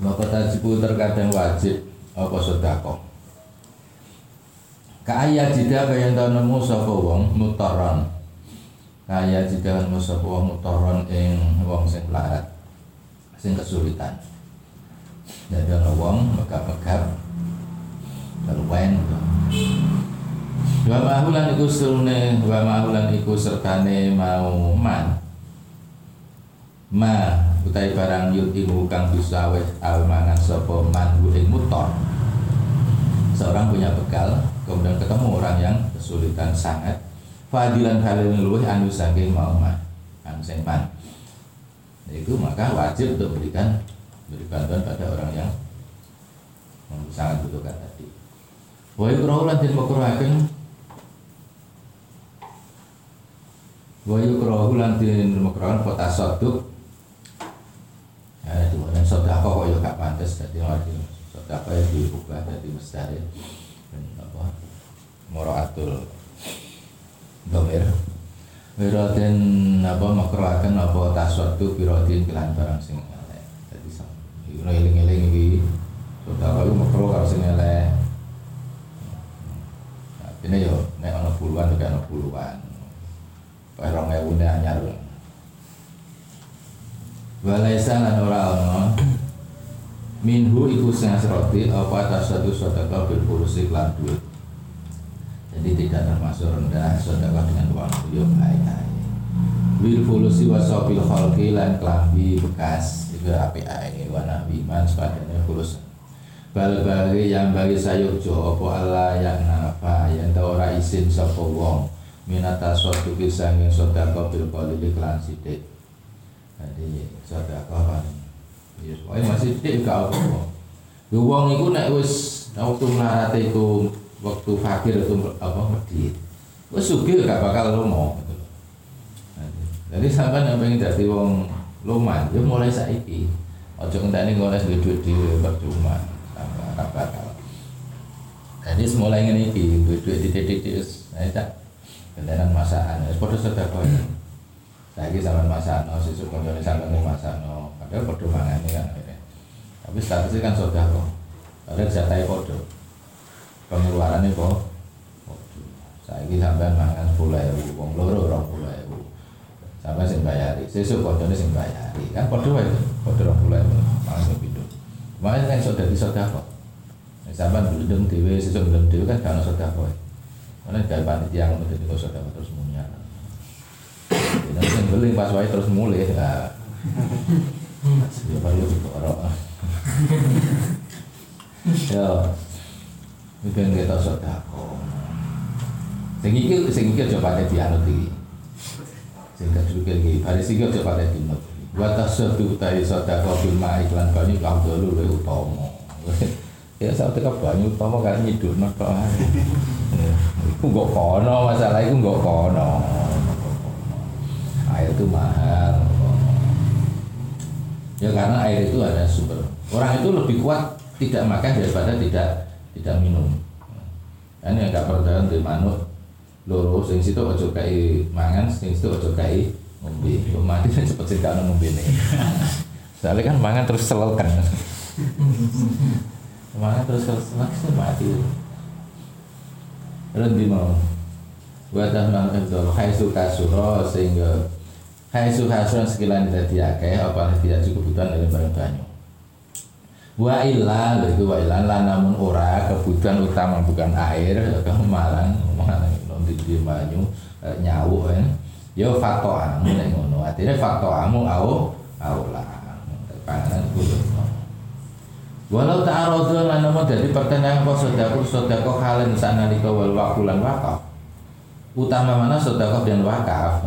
Waktu 0.05 0.25
tajibu 0.29 0.77
terkadang 0.77 1.33
wajib 1.33 1.81
apa 2.13 2.37
sedekah. 2.45 3.06
Kaya 5.07 5.55
jika 5.55 5.87
kaya 5.87 6.11
tau 6.11 6.35
nemu 6.35 6.59
sapa 6.59 6.91
wong 6.91 7.31
mutaran. 7.31 8.03
Kaya 9.07 9.47
jika 9.47 9.87
nemu 9.87 9.95
sapa 9.95 10.27
wong 10.27 10.51
mutaran 10.51 11.07
ing 11.07 11.63
wong 11.63 11.87
sing 11.87 12.03
larat 12.11 12.43
sing 13.39 13.55
kesulitan. 13.55 14.19
Jadi 15.47 15.79
ana 15.79 15.95
wong 15.95 16.35
megap-megap 16.35 17.15
terwen. 18.43 18.99
Wa 20.91 20.99
mahulan 20.99 21.55
iku 21.55 21.71
surune 21.71 22.43
wa 22.43 22.59
mahulan 22.67 23.07
iku 23.15 23.31
sertane 23.31 24.11
mau 24.11 24.75
man. 24.75 25.23
Ma 26.91 27.47
utai 27.63 27.95
barang 27.95 28.35
yutimu 28.35 28.91
kang 28.91 29.15
bisa 29.15 29.55
wes 29.55 29.71
al 29.79 30.03
mangan 30.03 30.35
sapa 30.35 30.83
man 30.91 31.15
ing 31.31 31.47
mutor 31.47 31.95
seorang 33.37 33.69
punya 33.69 33.93
bekal 33.93 34.41
kemudian 34.65 34.97
ketemu 34.97 35.27
orang 35.37 35.57
yang 35.61 35.77
kesulitan 35.93 36.49
sangat. 36.57 36.97
Fadilan 37.53 38.01
halil 38.01 38.33
luwih 38.43 38.65
anu 38.65 38.89
saking 38.89 39.31
mau 39.31 39.53
man 39.55 39.77
anu 40.25 40.41
sing 40.41 40.65
man. 40.65 40.89
Itu 42.09 42.35
maka 42.35 42.73
wajib 42.73 43.15
untuk 43.15 43.37
berikan 43.37 43.77
beri 44.27 44.43
bantuan 44.49 44.81
pada 44.81 45.05
orang 45.13 45.31
yang 45.31 45.49
sangat 47.13 47.45
butuhkan 47.45 47.77
tadi. 47.77 48.09
Wa 48.97 49.13
yukrahu 49.13 49.45
lan 49.45 49.61
den 49.61 49.77
makruhaken 49.77 50.33
Wa 54.07 54.17
yukrahu 54.17 54.73
lan 54.73 54.97
den 54.97 55.37
makruhaken 55.37 55.85
kota 55.85 56.09
soduk 56.09 56.65
Ya, 58.47 58.63
dan 58.71 59.03
sedekah 59.03 59.43
kok 59.43 59.67
ya 59.67 59.75
gak 59.83 59.99
pantas 59.99 60.39
dadi 60.39 60.63
lagi 60.63 60.95
sedekah 61.47 61.79
ya 61.79 61.83
diubah 61.95 62.43
dadi 62.43 62.67
mustahil 62.75 63.23
dan 63.95 64.03
apa 64.19 64.51
muraatul 65.31 66.03
domir 67.47 67.87
Wirodin 68.75 69.79
apa 69.81 70.05
makroaken 70.11 70.75
apa 70.75 71.15
taswatu 71.15 71.73
wirodin 71.79 72.29
kelan 72.29 72.53
barang 72.53 72.77
sing 72.77 73.01
elek. 73.01 73.41
Dadi 73.73 73.89
ora 74.61 74.69
eling-eling 74.69 75.33
iki. 75.33 75.47
Saudara 76.21 76.61
lu 76.61 76.77
makro 76.77 77.09
karo 77.09 77.25
sing 77.25 77.41
elek. 77.41 77.89
Ini 80.45 80.69
yo 80.69 80.77
nek 81.01 81.09
ana 81.09 81.33
puluhan 81.41 81.73
nek 81.73 81.89
ana 81.89 82.05
puluhan. 82.05 82.61
Kae 83.81 83.89
rong 83.89 84.13
ewu 84.13 84.37
ne 84.37 84.45
anyar. 84.45 84.77
Walaisa 87.41 87.97
lan 87.97 88.21
ora 88.21 88.39
ana 88.53 88.93
minhu 90.25 90.69
iku 90.71 90.89
sing 90.89 91.13
asroti 91.13 91.69
apa 91.69 92.09
tasatu 92.09 92.49
sedekah 92.53 93.05
bil 93.09 93.21
fulusi 93.25 93.69
lan 93.69 93.93
duit. 93.99 94.21
Jadi 95.53 95.69
tidak 95.85 96.13
termasuk 96.13 96.53
rendah 96.53 96.97
sedekah 96.97 97.43
dengan 97.49 97.73
uang 97.73 97.91
beliau 98.07 98.29
baik 98.37 98.61
baik 98.65 98.87
wil 99.77 100.01
fulusi 100.01 100.49
wasobil 100.49 100.97
kholki 100.97 101.53
lan 101.53 101.77
kelambi 101.77 102.41
bekas 102.41 103.13
itu 103.13 103.29
api 103.29 103.61
air 103.61 104.09
warna 104.09 104.41
biman 104.49 104.81
sepadanya 104.89 105.37
fulus 105.45 105.77
bal 106.49 106.81
bagi 106.81 107.29
yang 107.29 107.53
bagi 107.53 107.77
sayurjo 107.77 108.33
opo 108.33 108.73
Allah 108.73 109.21
yang 109.21 109.45
nafa 109.45 110.09
yang 110.09 110.33
tau 110.33 110.57
ora 110.57 110.73
isin 110.73 111.05
sopo 111.05 111.53
wong 111.53 111.79
minata 112.25 112.73
suatu 112.73 113.13
kisah 113.13 113.53
yang 113.53 113.69
sedekah 113.69 114.33
bil 114.33 114.49
kolili 114.49 114.91
kelan 114.91 115.21
sidik. 115.21 115.61
Jadi 116.57 117.05
sedekah 117.23 118.16
kan 118.77 118.85
Yes, 118.85 119.25
masih 119.25 119.57
sidik 119.57 119.81
gak 119.81 120.13
apa-apa. 120.13 120.53
Wong 121.11 121.45
iku 121.57 121.65
nek 121.73 121.89
wis 121.97 122.11
waktu 122.53 122.85
mlarate 122.85 123.39
iku 123.49 123.89
waktu 124.21 124.51
fakir 124.59 124.95
itu 124.97 125.13
apa 125.37 125.61
medit 125.71 126.13
wes 126.67 126.83
sugih 126.83 127.23
gak 127.23 127.39
bakal 127.39 127.79
lomo 127.79 128.19
jadi 129.87 130.07
sampai 130.11 130.43
yang 130.43 130.59
pengen 130.59 130.83
jadi 130.83 131.07
wong 131.07 131.47
loman 131.87 132.27
ya 132.35 132.43
mulai 132.43 132.67
saiki. 132.67 133.31
Ojo 133.79 133.97
ngenteni 134.03 134.35
ngoles 134.35 134.67
duit 134.67 134.99
di 134.99 135.15
percuma 135.39 136.03
sama 136.35 136.75
gak 136.75 136.91
bakal. 136.91 137.27
Jadi 138.67 138.83
mulai 138.99 139.23
ngene 139.23 139.47
iki 139.47 139.87
duit-duit 139.87 140.27
di 140.27 140.29
titik 140.35 140.59
wis 140.75 141.07
tak 141.31 141.63
kendaraan 142.19 142.51
masakan 142.51 143.07
wis 143.07 143.15
padha 143.15 143.39
sedekah. 143.39 143.87
Saiki 144.91 145.23
sampean 145.23 145.47
masakno 145.47 145.95
sesuk 146.03 146.27
kancane 146.35 146.59
sampean 146.59 146.99
masakno 146.99 147.66
padahal 147.87 148.03
padha 148.03 148.25
mangane 148.27 148.69
kan. 148.69 148.85
Tapi 149.87 149.99
statusnya 150.03 150.43
kan 150.43 150.53
sedekah 150.59 150.85
padahal 151.63 151.87
jatahe 151.87 152.27
padha. 152.27 152.57
Pengeluarannya 153.71 154.35
kok. 154.35 154.75
Saya 156.07 156.23
ini 156.23 156.39
sampai 156.39 156.71
makan 156.71 157.03
sepuluh 157.11 157.35
ribu, 157.35 157.83
wong 157.83 157.99
loro 157.99 158.31
orang 158.31 158.47
puluh 158.47 158.71
ribu, 158.71 159.11
sampai 159.83 160.07
sing 160.07 160.23
bayari, 160.23 160.63
sesuk 160.63 161.03
kodone 161.03 161.35
sing 161.35 161.51
bayari, 161.51 161.99
kan 162.15 162.31
podo 162.31 162.55
wae, 162.55 162.63
podo 163.03 163.27
orang 163.27 163.39
puluh 163.43 163.59
ribu, 163.59 163.75
makan 164.07 164.23
sing 164.23 164.39
pindu, 164.39 164.63
makanya 165.19 165.51
kan 165.51 165.59
sudah 165.59 165.83
di 165.83 165.99
sudah 165.99 166.31
kok, 166.31 166.47
sampai 167.35 167.59
belum 167.59 168.07
dewi, 168.07 168.39
sesuk 168.39 168.71
belum 168.71 168.87
dewi 168.87 169.03
kan 169.03 169.19
kalau 169.19 169.43
sudah 169.43 169.67
kok, 169.67 169.91
mana 170.63 170.79
gak 170.87 171.03
panitia 171.03 171.51
yang 171.51 171.59
menjadi 171.59 171.91
sudah 171.91 172.23
terus 172.23 172.55
munya, 172.55 172.87
dan 174.07 174.63
sing 174.63 174.87
beli 174.87 175.11
pas 175.11 175.35
wae 175.35 175.51
terus 175.51 175.67
mulai, 175.67 176.07
ya, 178.27 178.37
ya 178.43 178.65
juga 178.67 178.89
orang, 178.99 179.31
ya. 181.87 182.07
Itu 183.47 183.57
yang 183.57 183.71
kita 183.71 183.95
sodako 184.01 184.75
sing 186.17 186.33
iki 186.33 186.67
sing 186.73 186.85
iki 186.91 187.07
aja 187.07 187.23
pate 187.23 187.47
dianut 187.47 187.87
iki. 187.87 188.09
Sing 189.37 189.47
kedua 189.53 189.93
iki 189.95 190.19
baris 190.19 190.49
iki 190.51 190.65
aja 190.65 190.81
pate 190.83 191.05
dinut 191.15 191.39
wa 191.77 191.93
tasadu 191.93 192.57
utawi 192.57 192.83
sodako 192.83 193.37
bil 193.39 193.55
ma 193.55 193.79
iklan 193.79 194.11
banyu 194.11 194.35
kang 194.43 194.59
dulu 194.65 194.97
luwih 194.97 195.15
utama. 195.21 195.67
Ya 196.77 196.93
tekan 196.93 197.33
banyu 197.41 197.73
utama 197.73 198.05
kan 198.05 198.21
nyidurno 198.21 198.69
tok. 198.77 198.93
Iku 200.53 200.65
nggak 200.69 200.89
kono 200.93 201.35
masalah 201.49 201.81
iku 201.81 201.97
nggak 201.97 202.21
kono. 202.21 202.69
Air 204.69 204.93
itu 204.93 205.09
mahal 205.09 205.86
ya 207.97 208.09
karena 208.13 208.37
air 208.45 208.69
itu 208.69 208.77
ada 208.81 209.03
sumber. 209.09 209.41
Orang 209.73 210.01
itu 210.01 210.09
lebih 210.13 210.35
kuat 210.45 210.77
tidak 210.97 211.23
makan 211.25 211.51
daripada 211.57 211.91
tidak 211.97 212.29
tidak 212.77 212.95
minum. 213.01 213.27
Ini 214.45 214.71
agak 214.71 214.87
perdagangan 214.87 215.29
di 215.29 215.39
manuk. 215.41 215.77
Loro 216.47 216.79
sing 216.79 217.03
situ 217.03 217.19
ojo 217.19 217.51
kai 217.51 218.07
mangan 218.15 218.47
sing 218.47 218.71
situ 218.71 218.87
ojo 218.87 219.11
kai 219.17 219.51
ngombe. 219.83 220.23
Mati 220.39 220.71
cepet 220.89 221.05
sih 221.05 221.19
kalau 221.19 221.51
ngombe 221.51 221.67
nih 221.67 221.87
soalnya 222.97 223.29
kan 223.29 223.37
mangan 223.37 223.63
terus 223.69 223.85
selelkan 223.85 224.25
Ke 226.49 226.57
mana 226.57 226.81
terus 226.89 227.05
semakin 227.05 227.73
mati. 227.77 228.09
Rendi 230.17 230.49
mau. 230.49 230.73
Buat 231.69 231.93
nang 231.93 232.33
itu 232.33 232.57
suka 232.97 233.29
suro 233.29 233.85
sehingga 233.85 234.49
hai 235.15 235.31
suka 235.31 235.63
suro 235.63 235.87
sekilan 235.87 236.27
tidak 236.27 236.77
akeh 236.77 236.99
apa 236.99 237.31
tidak 237.39 237.63
cukup 237.63 237.95
kebutuhan 237.95 238.07
dari 238.11 238.27
barang 238.27 238.51
banyu. 238.51 238.83
Wa 240.17 240.35
illa 240.43 240.99
itu 241.05 241.23
wa 241.23 241.37
illa 241.39 241.63
namun 241.63 242.13
ora 242.19 242.67
kebutuhan 242.67 243.23
utama 243.23 243.63
bukan 243.63 243.95
air 243.95 244.35
malang 244.91 245.37
malang 245.55 245.93
di 246.27 246.59
banyu 246.59 247.07
eh, 247.39 247.55
nyawu 247.63 248.11
kan. 248.11 248.25
Yo 248.75 248.99
fakto 248.99 249.31
amu 249.31 249.73
nek 249.73 249.95
ngono. 249.95 250.27
Artinya 250.27 250.53
fakto 250.59 250.91
amu 250.91 251.23
au 251.23 251.71
au 252.03 252.21
lah. 252.35 252.45
Panganan 253.23 253.63
kudu. 253.75 253.95
Walau 255.47 255.87
ta'aradu 255.87 256.43
lan 256.43 256.59
namun 256.59 256.83
dadi 256.83 257.15
pertanyaan 257.15 257.63
kok 257.63 257.79
sedekah 257.79 258.19
sedekah 258.19 258.77
halen 258.83 259.15
sanalika 259.15 259.71
wal 259.71 259.95
wakulan 259.95 260.43
wakaf. 260.43 260.83
Utama 261.71 262.19
mana 262.19 262.35
sedekah 262.35 262.83
dan 262.83 262.99
wakaf. 263.07 263.63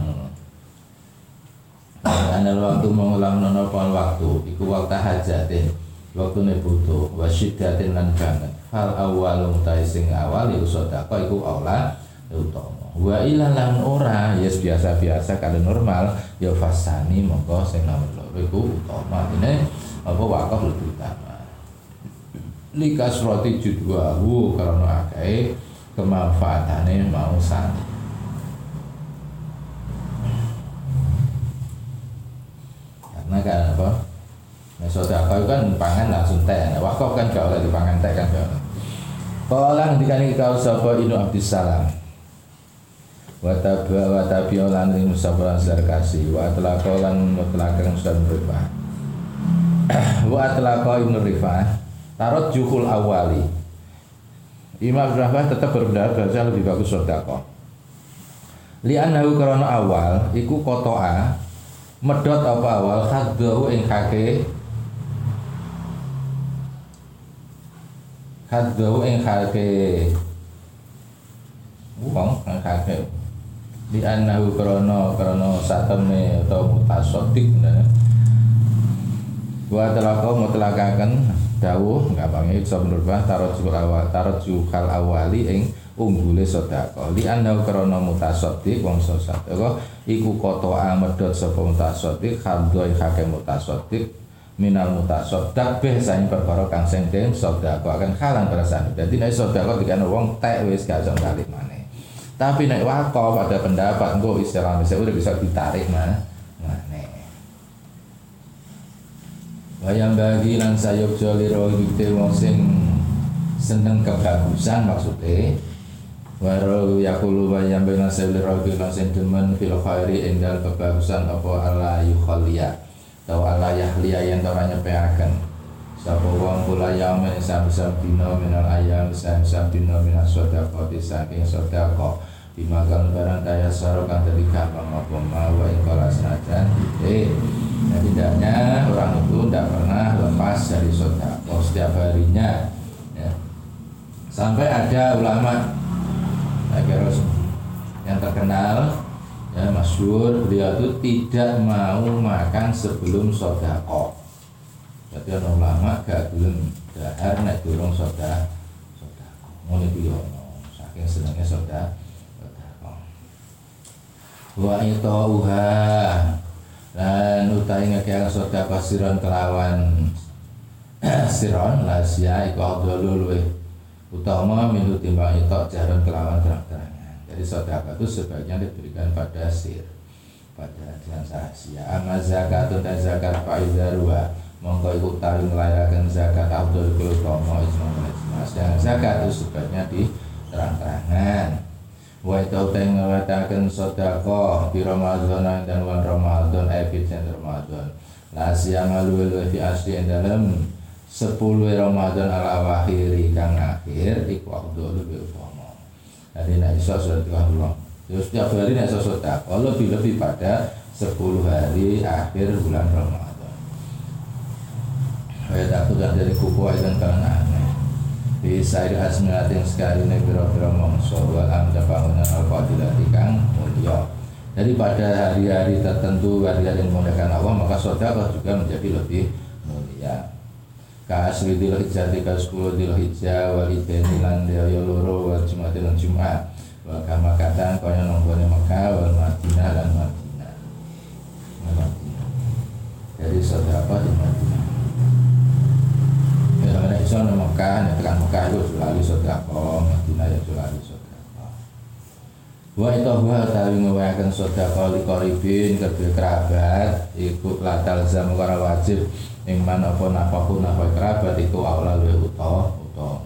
Ana 2.29 2.53
waktu 2.61 2.87
mengulang 2.93 3.41
nono 3.41 3.73
waktu 3.73 4.29
iku 4.53 4.69
waktu 4.69 4.97
hajatin 4.97 5.73
waktu 6.13 6.39
ne 6.45 6.55
butuh 6.61 7.09
wasyiddatin 7.17 7.97
lan 7.97 8.13
banget. 8.13 8.53
Hal 8.71 8.95
awal 8.95 9.51
mutai 9.51 9.83
sing 9.83 10.13
awal 10.13 10.53
iku 10.53 10.67
sedekah 10.69 11.19
iku 11.27 11.41
aula 11.41 11.97
utama. 12.31 12.93
Wa 12.95 13.25
ilan 13.25 13.57
lan 13.57 13.81
ora 13.81 14.37
yes 14.37 14.61
biasa-biasa 14.61 15.41
kalau 15.41 15.63
normal 15.63 16.15
ya 16.43 16.53
fasani 16.55 17.25
monggo 17.25 17.65
sing 17.67 17.83
nomor 17.89 18.11
loro 18.15 18.39
iku 18.39 18.61
utama. 18.69 19.27
Ini 19.41 19.67
apa 20.07 20.23
wakaf 20.23 20.61
lebih 20.67 20.95
utama. 20.95 21.43
Likas 22.71 23.27
roti 23.27 23.59
judwahu 23.59 24.55
karena 24.55 25.03
akeh 25.07 25.59
kemanfaatannya 25.99 27.11
mau 27.11 27.35
sani 27.43 27.90
karena 33.31 33.47
kan 33.47 33.63
apa 33.79 33.89
Nah, 34.81 34.89
kan 35.45 35.77
pangan 35.77 36.09
langsung 36.09 36.41
teh. 36.49 36.57
Nah, 36.73 36.81
wakaf 36.81 37.13
kan 37.13 37.29
gak 37.29 37.53
oleh 37.53 37.61
dipangan 37.61 38.01
teh 38.01 38.17
kan 38.17 38.25
gak. 38.33 38.49
Kala 39.45 39.93
ngendikane 39.93 40.33
kau 40.41 40.57
sapa 40.57 40.97
Inu 40.97 41.21
Abdissalam. 41.21 41.85
Wa 43.45 43.53
tabi 43.61 43.93
wa 43.93 44.25
tabi 44.25 44.57
lan 44.57 44.97
ing 44.97 45.13
kasih 45.85 46.33
wa 46.33 46.49
atlaqa 46.49 46.97
lan 46.97 47.37
mutlaqan 47.37 47.93
Ustaz 47.93 48.17
Rifah. 48.25 48.65
Wa 50.33 50.39
atlaqa 50.49 51.05
Ibnu 51.05 51.29
Rifah 51.29 51.61
tarot 52.21 52.53
juhul 52.53 52.85
awali 52.85 53.41
Imam 54.81 55.13
Rahmah 55.13 55.49
tetap 55.49 55.73
berpendapat 55.73 56.29
bahwa 56.29 56.53
lebih 56.53 56.63
bagus 56.69 56.93
sodako 56.93 57.41
li'annahu 58.85 59.41
karena 59.41 59.65
awal 59.65 60.13
iku 60.37 60.61
kotoa 60.61 61.37
medot 62.01 62.41
apa 62.41 62.69
awal? 62.81 63.01
Haddahu 63.09 63.69
ing 63.73 63.85
kake 63.85 64.45
haddahu 68.51 69.07
ing 69.07 69.23
kake 69.23 70.11
wong 72.03 72.43
kang 72.43 72.59
kake 72.59 73.07
di 73.95 74.03
anahu 74.03 74.59
krono 74.59 75.15
krono 75.15 75.63
satemne 75.63 76.43
atau 76.47 76.67
mutasodik 76.67 77.47
wa 79.71 79.95
telaka 79.95 80.31
mutlakaken 80.35 81.31
dawuh 81.63 82.11
gampangnya 82.19 82.59
bisa 82.59 82.83
menurut 82.83 83.07
bah 83.07 83.23
tarot 83.23 83.55
jukal 83.55 83.87
awal 83.87 84.11
tarot 84.11 84.43
jukal 84.43 84.83
awali 84.91 85.47
ing 85.47 85.61
unggule 85.95 86.43
sodako 86.43 87.15
li 87.15 87.23
anda 87.31 87.55
krono 87.63 88.03
mutasodik 88.03 88.83
wong 88.83 88.99
sodako 88.99 89.79
iku 90.19 90.35
koto 90.41 90.75
amedot 90.75 91.31
sapa 91.31 91.61
mutasodik 91.63 92.43
khamdoi 92.43 92.91
hakem 92.99 93.31
mutasodik 93.31 94.11
minal 94.59 94.91
mutasodak 94.99 95.79
biasanya 95.79 96.27
perkara 96.27 96.67
kang 96.67 96.85
sing 96.89 97.07
den 97.15 97.31
sodako 97.31 97.95
akan 97.95 98.13
kalang 98.19 98.51
perasaan. 98.51 98.93
Jadi 98.99 99.17
nek 99.17 99.31
sodako 99.31 99.79
dikane 99.79 100.05
wong 100.05 100.37
tek 100.43 100.67
wis 100.67 100.85
gak 100.85 101.07
iso 101.07 101.15
balik 101.17 101.47
mana 101.49 101.71
tapi 102.41 102.65
nek 102.65 102.89
wakaf 102.89 103.37
ada 103.37 103.61
pendapat 103.61 104.17
engko 104.17 104.41
istilah 104.41 104.81
misalnya 104.81 105.13
udah 105.13 105.15
bisa 105.21 105.37
ditarik 105.37 105.85
mana 105.93 106.17
Wayang 109.81 110.13
bagi 110.13 110.61
lan 110.61 110.77
sayuk 110.77 111.17
joliro 111.17 111.73
wong 111.73 112.33
sing 112.37 112.57
seneng 113.57 114.05
kebagusan 114.05 114.85
maksudnya 114.85 115.57
Waro 116.41 116.97
yakulu 116.97 117.53
lan 117.53 118.09
sayuk 118.09 118.33
liro 118.33 118.65
lan 118.65 118.89
sing 118.89 119.13
demen 119.13 119.53
fil 119.61 119.77
khairi 119.77 120.25
endal 120.25 120.57
kebagusan 120.65 121.29
apa 121.29 121.53
ala 121.69 122.01
yukhalia 122.01 122.81
Tau 123.29 123.45
ala 123.45 123.77
yahlia 123.77 124.25
yang 124.25 124.41
tau 124.41 124.57
nyepeaken 124.57 125.37
Sapa 126.01 126.25
wong 126.25 126.65
kula 126.65 126.97
yamin 126.97 127.37
sam-sam 127.37 127.93
dino 128.01 128.41
minal 128.41 128.65
ayam 128.65 129.13
sam-sam 129.13 129.69
dino 129.69 130.01
minal 130.01 130.25
sodako 130.25 130.89
saking 130.97 131.45
sodako 131.45 132.25
Dimakan 132.57 133.13
barang 133.13 133.45
kaya 133.45 133.69
sarokan 133.69 134.25
dari 134.25 134.49
gampang 134.49 134.97
apa 134.97 135.17
mau 135.21 135.61
ing 135.69 135.85
kala 135.85 136.09
senajan 136.09 136.73
Eh 137.05 137.29
tidaknya 138.01 138.89
orang 138.89 139.29
itu 139.29 139.45
tidak 139.45 139.69
pernah 139.77 140.17
lepas 140.17 140.59
dari 140.73 140.89
sodako 140.89 141.61
setiap 141.61 141.93
harinya. 142.01 142.73
Ya. 143.13 143.29
Sampai 144.33 144.73
ada 144.73 145.21
ulama 145.21 145.80
yang 148.11 148.19
terkenal 148.19 149.07
ya 149.55 149.71
masyur 149.71 150.47
beliau 150.47 150.79
itu 150.79 150.89
tidak 151.03 151.59
mau 151.63 152.03
makan 152.07 152.71
sebelum 152.75 153.31
sodako. 153.35 154.15
Jadi 155.11 155.43
orang 155.43 155.59
ulama 155.59 155.93
gak 156.07 156.31
belum 156.35 156.71
dahar 156.95 157.43
naik 157.43 157.67
durung 157.67 157.91
soda 157.91 158.47
sodako. 158.95 159.51
Mau 159.67 159.83
itu 159.83 160.15
saking 160.75 161.07
senangnya 161.07 161.45
soda 161.47 161.83
sodako. 162.39 162.93
Wa 164.59 164.75
itu 164.87 165.07
uha 165.11 165.71
lan 166.95 167.47
utahe 167.55 167.85
ngekek 167.91 168.31
sedekah 168.31 168.83
siron 168.83 169.19
kelawan. 169.19 170.11
Siron 171.33 171.89
lasia 171.89 172.53
iku 172.53 172.85
luwih 172.85 173.41
utama 174.11 174.75
minut 174.75 174.99
timbang 174.99 175.39
itu 175.39 175.59
jaran 175.71 176.03
kelawan 176.03 176.43
terang-terangan 176.43 177.15
jadi 177.31 177.43
sedekah 177.47 177.95
itu 177.95 178.07
sebaiknya 178.07 178.59
diberikan 178.59 179.15
pada 179.15 179.47
sir 179.47 179.87
pada 180.59 180.99
jalan 181.07 181.25
rahasia 181.31 181.83
amma 181.87 182.19
zakat 182.19 182.75
dan 182.83 182.99
zakat 182.99 183.47
faizarwa 183.47 184.35
mongko 184.61 184.99
iku 184.99 185.11
tawi 185.23 185.47
nglayaken 185.47 186.11
zakat 186.11 186.51
abdul 186.51 186.91
kulutama 186.99 187.63
isma 187.63 187.87
dan 188.51 188.75
zakat 188.77 189.25
itu 189.25 189.47
sebaiknya 189.47 189.87
di 189.89 190.11
terang-terangan 190.51 191.71
wa 192.21 192.37
teng 192.45 193.01
ngawataken 193.01 193.65
sedekah 193.65 194.69
di 194.75 194.85
Ramadan 194.85 195.65
dan 195.65 195.81
bulan 195.81 196.05
Ramadan 196.05 196.69
ebit 196.69 197.09
eh, 197.09 197.23
Ramadan 197.33 197.89
la 198.37 198.53
siyama 198.53 199.09
luwe 199.09 199.49
fi 199.49 199.59
asli 199.63 199.97
dalam 200.05 200.69
10 201.11 201.37
Ramadan 201.75 202.29
ala 202.31 202.63
wakhiri 202.63 203.35
kang 203.35 203.59
akhir 203.59 204.31
iku 204.31 204.49
afdhalu 204.55 205.03
bi 205.11 205.17
utama 205.19 205.75
jadi 206.33 206.63
nek 206.63 206.79
iso 206.79 206.95
sedekah 206.95 207.51
dulu 207.51 207.75
terus 208.07 208.31
setiap 208.31 208.55
hari 208.55 208.79
nek 208.79 208.87
iso 208.87 209.03
sedekah 209.03 209.43
lebih-lebih 209.51 210.23
pada 210.23 210.71
10 210.95 211.11
hari 211.49 212.05
akhir 212.05 212.61
bulan 212.61 212.87
Ramadan. 212.93 213.55
Ayat 215.51 215.73
aku 215.83 215.99
dari 215.99 216.31
kuku 216.37 216.63
dan 216.79 216.95
karena 217.01 217.41
bisa 218.41 218.89
asminatin 218.89 219.61
sekali 219.69 220.09
ini 220.09 220.17
biro-biro 220.25 220.73
mongso 220.73 221.29
wal 221.29 221.45
amda 221.45 221.85
bangunan 221.85 222.25
al-fadilah 222.25 222.89
kang 223.13 223.37
mulia 223.53 224.09
jadi 224.57 224.73
pada 224.81 225.07
hari-hari 225.37 225.85
tertentu 225.85 226.49
hari-hari 226.49 226.81
yang 226.81 226.89
memuliakan 226.89 227.37
Allah 227.37 227.53
maka 227.53 227.77
saudara 227.77 228.33
juga 228.33 228.57
menjadi 228.57 228.97
lebih 228.97 229.29
mulia 229.69 230.30
kasri 231.11 231.59
dil 231.59 231.75
hijjah 231.75 232.15
tiga 232.15 232.39
sepuluh 232.39 232.79
dil 232.79 232.95
hijjah 232.95 233.51
wal 233.51 233.67
ideni 233.67 234.23
lan 234.23 234.47
daya 234.47 234.79
loro 234.79 235.35
wal 235.35 235.43
jumat 235.43 235.75
dan 235.75 235.99
jumat. 235.99 236.55
Wal 236.87 237.03
kama 237.03 237.35
kata 237.35 237.83
kaya 237.83 238.07
nonggone 238.07 238.47
Mekah 238.47 238.95
wal 238.95 239.11
Madinah 239.19 239.69
dan 239.75 239.89
Madinah. 239.91 240.55
Jadi 243.19 243.39
saudara 243.43 243.99
di 244.07 244.13
Madinah. 244.15 244.63
Ya 246.63 246.79
nek 246.79 247.03
iso 247.03 247.19
nang 247.27 247.43
Mekah 247.43 247.75
nek 247.91 247.95
tekan 247.99 248.17
Mekah 248.23 248.43
itu 248.47 248.61
selalu 248.71 249.01
sedekah 249.03 249.39
Madinah 249.51 250.27
ya 250.31 250.39
selalu 250.47 250.79
sedekah 250.79 251.51
Wa 252.79 252.89
itahuha 252.95 253.51
tawi 253.51 253.77
ngewayaken 253.83 254.31
sedekah 254.31 254.95
li 254.95 255.03
qaribin 255.03 255.83
kedue 255.83 256.15
kerabat 256.15 257.11
iku 257.19 257.59
latal 257.59 258.07
zam 258.07 258.39
wajib 258.39 259.11
ing 259.49 259.65
man 259.65 259.81
apa 259.81 260.05
nafaku 260.13 260.61
nafai 260.61 260.93
kerabat 260.93 261.37
iku 261.41 261.65
aula 261.65 261.97
luwih 262.01 262.29
utawa 262.29 262.77
utawa 262.81 263.25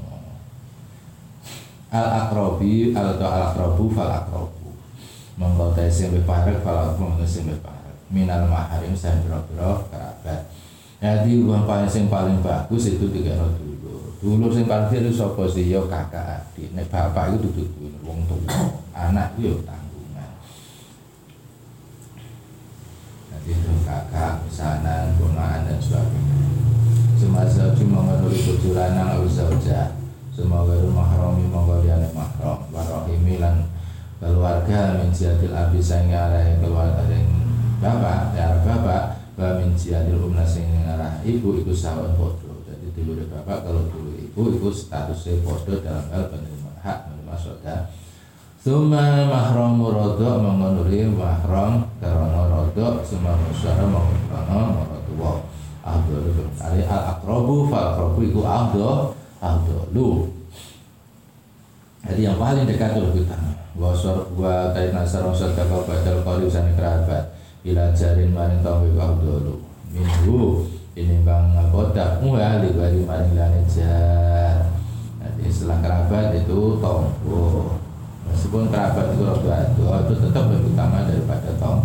al 1.94 2.06
akrobi 2.26 2.90
al 2.94 3.18
to 3.18 3.26
al 3.26 3.54
akrobu 3.54 3.90
fal 3.94 4.10
akrobu 4.10 4.70
monggo 5.38 5.74
ta 5.74 5.86
sing 5.90 6.14
parek 6.26 6.62
fal 6.62 6.94
akrobu 6.94 7.22
sing 7.26 7.46
parek. 7.62 7.96
Minal 8.10 8.46
maharim 8.46 8.94
sing 8.94 9.26
biro-biro 9.26 9.90
kerabat. 9.90 10.46
Jadi 11.02 11.42
uang 11.42 11.66
paling 11.66 11.90
sing 11.90 12.06
paling 12.06 12.38
bagus 12.40 12.94
itu 12.94 13.10
tiga 13.10 13.34
dulu 13.36 13.94
dulu 14.22 14.46
sing 14.54 14.64
paling 14.70 14.88
itu 14.94 15.10
sapa 15.10 15.42
sih? 15.50 15.66
Yo 15.66 15.90
kakak 15.90 16.42
adik. 16.42 16.70
Nek 16.74 16.86
bapak 16.90 17.34
itu 17.34 17.50
duduk 17.50 17.68
dulu 17.74 17.98
wong 18.04 18.18
tua 18.28 18.68
anak 18.94 19.34
tanggungan 19.40 20.30
jadi 23.32 23.33
itu 23.44 23.72
kakak 23.84 24.40
misalnya 24.48 25.12
ponakan 25.20 25.68
dan 25.68 25.78
sebagainya. 25.80 26.36
Semasa 27.20 27.72
menurut 27.76 28.36
tujuan 28.36 28.96
yang 28.96 29.08
harus 29.16 29.36
saja 29.36 29.96
semoga 30.34 30.74
rumah 30.82 31.06
mahromi 31.06 31.46
monggo 31.46 31.78
liane 31.86 32.10
mahrom 32.10 32.66
warohimi 32.74 33.38
lan 33.38 33.70
keluarga 34.18 34.98
min 34.98 35.14
jadil 35.14 35.54
abi 35.54 35.78
sehingga 35.78 36.26
arah 36.26 36.58
keluarga 36.58 37.06
yang 37.06 37.30
bapak 37.78 38.34
ya 38.34 38.58
bapak 38.66 39.22
wa 39.38 39.48
min 39.62 39.78
jadil 39.78 40.26
umna 40.26 40.42
arah 40.90 41.22
ibu 41.22 41.62
itu 41.62 41.70
sawan 41.70 42.18
podo 42.18 42.66
jadi 42.66 42.98
dulu 42.98 43.30
bapak 43.30 43.62
kalau 43.62 43.86
dulu 43.86 44.10
ibu 44.18 44.42
itu 44.58 44.68
statusnya 44.74 45.38
podo 45.46 45.78
dalam 45.78 46.10
hal 46.10 46.26
penerima 46.34 46.82
hak 46.82 46.98
menerima 47.06 47.34
saudara 47.38 47.86
Suma 48.64 49.28
mahram 49.28 49.76
rodo 49.76 50.40
mengonuri 50.40 51.04
mahram 51.12 51.84
karena 52.00 52.48
rodo 52.48 52.96
suma 53.04 53.36
musyara 53.36 53.84
mengono 53.84 54.80
morotuwa 54.80 55.44
Abdul 55.84 56.48
Ali 56.64 56.80
al 56.88 57.12
akrobu 57.12 57.68
fal 57.68 57.92
akrobu 57.92 58.24
itu 58.24 58.40
abdul 58.40 59.12
abdulu 59.44 60.32
Jadi 62.08 62.24
yang 62.24 62.40
paling 62.40 62.64
dekat 62.64 62.96
itu 62.96 63.20
kita 63.20 63.36
Wasor 63.76 64.32
wa 64.32 64.72
kait 64.72 64.96
nasar 64.96 65.28
wasor 65.28 65.52
kakau 65.52 65.84
badal 65.84 66.24
kali 66.24 66.48
usani 66.48 66.72
kerabat. 66.72 67.36
Bila 67.60 67.92
jarin 67.92 68.32
maring 68.32 68.64
tongwi 68.64 68.96
abdulu 68.96 69.60
Minggu 69.92 70.64
ini 70.96 71.20
bang 71.20 71.52
bodak 71.68 72.16
muha 72.24 72.64
libari 72.64 73.04
maring 73.04 73.36
lani 73.36 73.60
jar. 73.68 74.72
Jadi 75.20 75.52
setelah 75.52 75.84
kerabat 75.84 76.32
itu 76.32 76.80
tonggo 76.80 77.83
meskipun 78.44 78.68
kerabat 78.68 79.16
itu 79.16 79.24
rada 79.24 79.72
tua 79.72 79.96
itu 80.04 80.14
tetap 80.20 80.44
lebih 80.52 80.76
utama 80.76 81.08
daripada 81.08 81.50
tong 81.56 81.80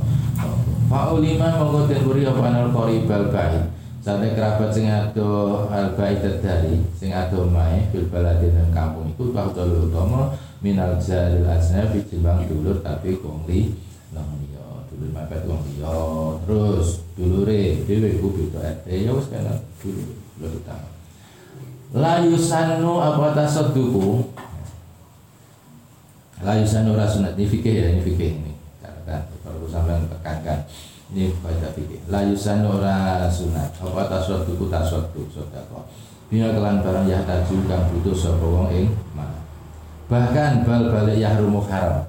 Fa'ulima 0.91 1.55
mongko 1.55 1.87
den 1.87 2.01
buri 2.03 2.27
apa? 2.27 2.41
Anal 2.51 2.75
qaribal 2.75 3.31
bait 3.31 3.63
Sate 4.03 4.35
kerabat 4.35 4.67
sing 4.75 4.91
ado 4.91 5.63
al 5.71 5.95
bait 5.95 6.19
dari 6.19 6.83
sing 6.99 7.15
ado 7.15 7.47
mae 7.47 7.87
fil 7.95 8.11
dan 8.11 8.67
kampung 8.75 9.07
itu 9.07 9.31
fakdol 9.31 9.87
utama 9.87 10.35
minal 10.59 10.99
jaril 10.99 11.47
ajnabi 11.47 12.03
timbang 12.11 12.43
dulur 12.43 12.83
tapi 12.83 13.15
kongli 13.23 13.71
nang 14.11 14.27
liya. 14.43 14.83
Dulur 14.91 15.15
mepet 15.15 15.47
wong 15.47 15.61
liya. 15.63 15.95
Terus 16.43 17.07
dulure 17.15 17.87
dhewe 17.87 18.09
ku 18.19 18.27
beda 18.35 18.83
RT 18.83 18.87
ya 18.87 19.11
wis 19.15 19.27
kana 19.31 19.55
dulur 19.83 20.51
utama. 20.59 20.89
La 21.95 22.23
yusannu 22.23 23.03
apa 23.03 23.35
tasadduqu 23.35 24.31
layu 26.39 26.65
sanura 26.67 27.03
sunat 27.03 27.35
ini 27.35 27.45
fikih 27.47 27.73
ya 27.73 27.85
ini 27.91 28.01
fikih 28.03 28.29
ini. 28.39 28.53
Catatan 28.79 29.27
kalau 29.43 29.67
sampai 29.67 29.99
tekankan 30.07 30.59
ini 31.11 31.35
baca 31.43 31.67
fikih. 31.75 31.99
Layu 32.07 32.35
sanura 32.35 33.27
sunat. 33.27 33.75
Apa 33.79 34.07
tasawuf 34.07 34.47
ku 34.47 34.65
tasawuf 34.71 35.11
sodako 35.31 35.85
bina 36.29 36.53
kelan 36.53 36.85
barang 36.85 37.09
yah 37.09 37.25
taju 37.25 37.55
kang 37.65 37.89
butuh 37.89 38.13
sapa 38.13 38.45
wong 38.45 38.69
ing 38.69 38.93
mana? 39.17 39.41
Bahkan 40.05 40.61
bal 40.61 40.93
balik 40.93 41.17
yahrumu 41.17 41.65
haram 41.65 42.05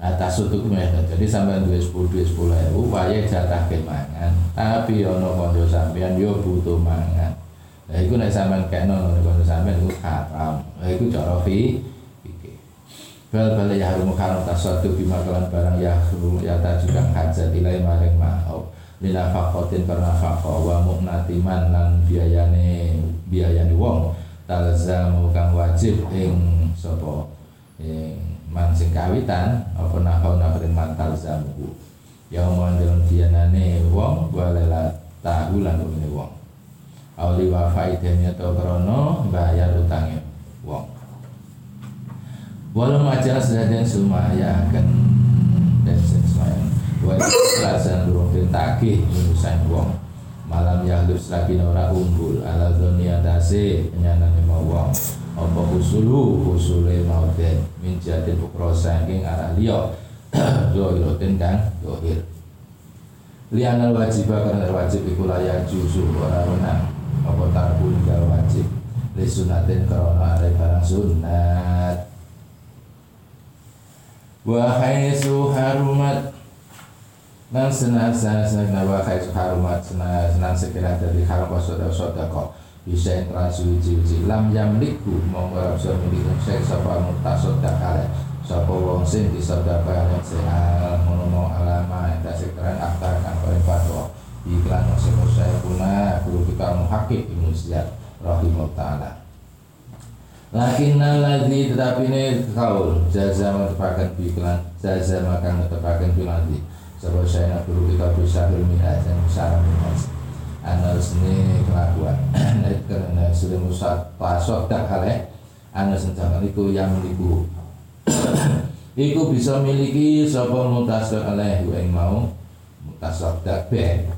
Nah, 0.00 0.16
tasuduk 0.16 0.64
jadi 0.72 1.26
sampai 1.28 1.60
dua 1.60 1.76
sepuluh 1.76 2.08
dua 2.08 2.24
sepuluh 2.24 2.56
ewu, 2.72 2.88
waya 2.88 3.20
jatah 3.20 3.68
kemangan. 3.68 4.32
Tapi 4.56 5.04
ono 5.04 5.36
kondo 5.36 5.68
sampean 5.68 6.16
yo 6.16 6.40
butuh 6.40 6.80
mangan. 6.80 7.36
Nah, 7.84 8.00
itu 8.00 8.16
nek 8.16 8.32
sampean 8.32 8.64
kena 8.72 8.96
ono 8.96 9.20
kondo 9.20 9.44
sampean 9.44 9.76
itu 9.76 9.92
haram. 10.00 10.64
Nah, 10.80 10.88
itu 10.88 11.12
cara 11.12 11.36
Bal 13.30 13.54
bal 13.54 13.70
ya 13.78 13.94
harum 13.94 14.10
karam 14.18 14.42
tasatu 14.42 14.90
bima 14.98 15.22
kelan 15.22 15.46
barang 15.54 15.78
ya 15.78 15.94
harum 15.94 16.42
ya 16.42 16.58
tajukan 16.58 17.14
hajat 17.14 17.54
ilai 17.54 17.78
maring 17.78 18.18
mau 18.18 18.74
lina 18.98 19.30
fakotin 19.30 19.86
karena 19.86 20.10
fako 20.18 20.66
wa 20.66 20.82
mu'natiman 20.82 21.70
lan 21.70 22.02
biayane 22.10 22.98
biayane 23.30 23.70
wong. 23.78 24.10
Talzamu 24.50 25.30
kang 25.30 25.54
wajib 25.54 26.10
ing 26.10 26.74
sopo 26.74 27.30
ing 27.78 28.18
man 28.50 28.74
sing 28.74 28.90
kawitan 28.90 29.62
apa 29.78 29.96
nafau 30.02 30.34
nafrin 30.34 30.74
man 30.74 30.98
talzamu 30.98 31.70
ya 32.34 32.42
omong 32.50 32.82
dalam 32.82 32.98
dianane 33.06 33.78
wong 33.94 34.34
walela 34.34 34.90
tahu 35.22 35.62
lan 35.62 35.78
wong. 36.10 36.34
Auli 37.14 37.46
wa 37.46 37.70
faidahnya 37.70 38.34
to 38.34 38.58
krono 38.58 39.22
bayar 39.30 39.70
utangnya 39.78 40.18
wong 40.66 40.98
Walau 42.70 43.02
macam 43.02 43.34
sedadan 43.42 43.82
sumaya 43.82 44.62
akan 44.62 44.86
dan 45.82 45.98
sesuai. 45.98 46.54
Walau 47.02 47.26
kelasan 47.58 48.06
durung 48.06 48.30
ditagih 48.30 49.02
urusan 49.10 49.66
wong. 49.66 49.98
Malam 50.46 50.86
yahlus 50.86 51.30
lagi 51.30 51.54
nora 51.54 51.94
unggul 51.94 52.42
Ala 52.42 52.74
dunia 52.74 53.22
dasi 53.26 53.90
penyanan 53.90 54.38
mau 54.46 54.62
wong. 54.62 54.94
Apa 55.34 55.60
usulu 55.74 56.54
usule 56.54 57.02
mau 57.06 57.26
den 57.34 57.58
Min 57.82 57.98
jadi 57.98 58.38
bukro 58.38 58.70
sangking 58.70 59.26
arah 59.26 59.50
liya. 59.58 59.90
Zohirotin 60.74 61.42
kang 61.42 61.74
zohir. 61.82 62.22
Lianal 63.50 63.90
wajibah 63.98 64.46
karena 64.46 64.70
wajib 64.70 65.02
iku 65.10 65.26
layak 65.26 65.66
jusu 65.66 66.06
orang 66.14 66.46
menang. 66.54 66.82
Apa 67.26 67.50
tarbun 67.50 67.98
wajib. 68.06 68.62
Lisunatin 69.18 69.90
karena 69.90 70.38
ada 70.38 70.46
barang 70.54 70.86
sunat 70.86 72.09
wa 74.40 74.72
haitsu 74.80 75.52
harumat 75.52 76.32
lan 77.52 77.68
senasa 77.68 78.40
senasa 78.48 78.88
wa 78.88 79.04
haitsu 79.04 79.36
harumat 79.36 79.84
senasa 79.84 80.56
sekira 80.56 80.96
dari 80.96 81.28
haram 81.28 81.52
wasada 81.52 81.92
sodako 81.92 82.56
bisa 82.88 83.20
yang 83.20 83.28
transuji 83.28 84.00
lam 84.24 84.48
yamliku 84.56 85.12
monggo 85.28 85.76
bisa 85.76 85.92
milik 86.08 86.24
sek 86.40 86.64
sapa 86.64 87.04
mutasod 87.04 87.60
dakale 87.60 88.08
sapa 88.40 88.72
wong 88.72 89.04
sing 89.04 89.28
disodaka 89.36 90.08
yang 90.08 90.24
sehat 90.24 91.04
ngono 91.04 91.52
alama 91.60 92.08
tasik 92.24 92.56
keren 92.56 92.80
aktar 92.80 93.20
kan 93.20 93.36
paling 93.44 93.60
fatwa 93.68 94.08
iklan 94.48 94.88
sing 94.96 95.12
saya 95.36 95.52
puna 95.60 96.24
guru 96.24 96.48
kita 96.48 96.80
muhakik 96.80 97.28
ibnu 97.28 97.52
Ziyad 97.52 97.92
rahimahullah 98.24 99.19
taala 100.50 100.74
Lakin 100.74 100.98
naladhi 100.98 101.70
tetapi 101.70 102.10
ini 102.10 102.24
kaul 102.54 103.06
jaza 103.14 103.54
menepakan 103.54 104.10
biklan 104.18 104.58
jaza 104.82 105.22
makan 105.22 105.62
menepakan 105.62 106.10
biladi 106.18 106.58
sebab 107.00 107.24
saya 107.24 107.54
nak 107.54 107.64
guru 107.64 107.88
kita 107.94 108.12
bisa 108.18 108.50
minhaj 108.52 109.00
dan 109.06 109.16
musara 109.24 109.56
minhaj. 109.62 110.00
Anas 110.60 111.16
ini 111.16 111.64
kelakuan. 111.64 112.18
Karena 112.84 113.32
sudah 113.32 113.56
musad 113.64 113.98
pasok 114.20 114.68
tak 114.68 114.84
haleh 114.90 115.30
Anas 115.72 116.04
senjangan 116.04 116.42
itu 116.42 116.74
yang 116.74 116.90
miliku 116.98 117.46
Iku 118.98 119.30
bisa 119.30 119.62
miliki 119.62 120.26
sapa 120.26 120.66
mutasok 120.66 121.22
aleh 121.22 121.62
yang 121.64 121.94
mau 121.94 122.28
mutasok 122.82 123.46
tak 123.46 123.70
be 123.70 124.10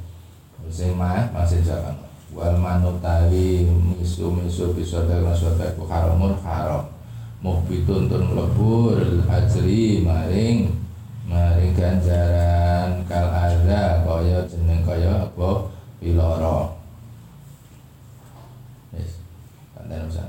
Sing 0.72 0.96
mah 0.96 1.28
masih 1.36 1.60
jangan 1.60 1.92
wal 2.32 2.56
manutawi 2.56 3.68
misu 3.68 4.32
misu 4.32 4.72
bisa 4.72 5.04
dalam 5.04 5.36
suatu 5.36 5.84
haramun 5.84 6.32
haram 6.40 6.88
muhbitun 7.44 8.08
tur 8.08 8.24
melebur 8.24 8.96
ajri 9.28 10.00
maring 10.00 10.72
maring 11.28 11.76
ganjaran 11.76 13.04
kal 13.04 13.28
ada 13.28 14.00
kaya 14.06 14.48
jeneng 14.48 14.80
kaya 14.80 15.28
apa? 15.28 15.68
Piloro 16.02 16.74
yes. 18.96 19.22
Kandan 19.76 20.10
usan 20.10 20.26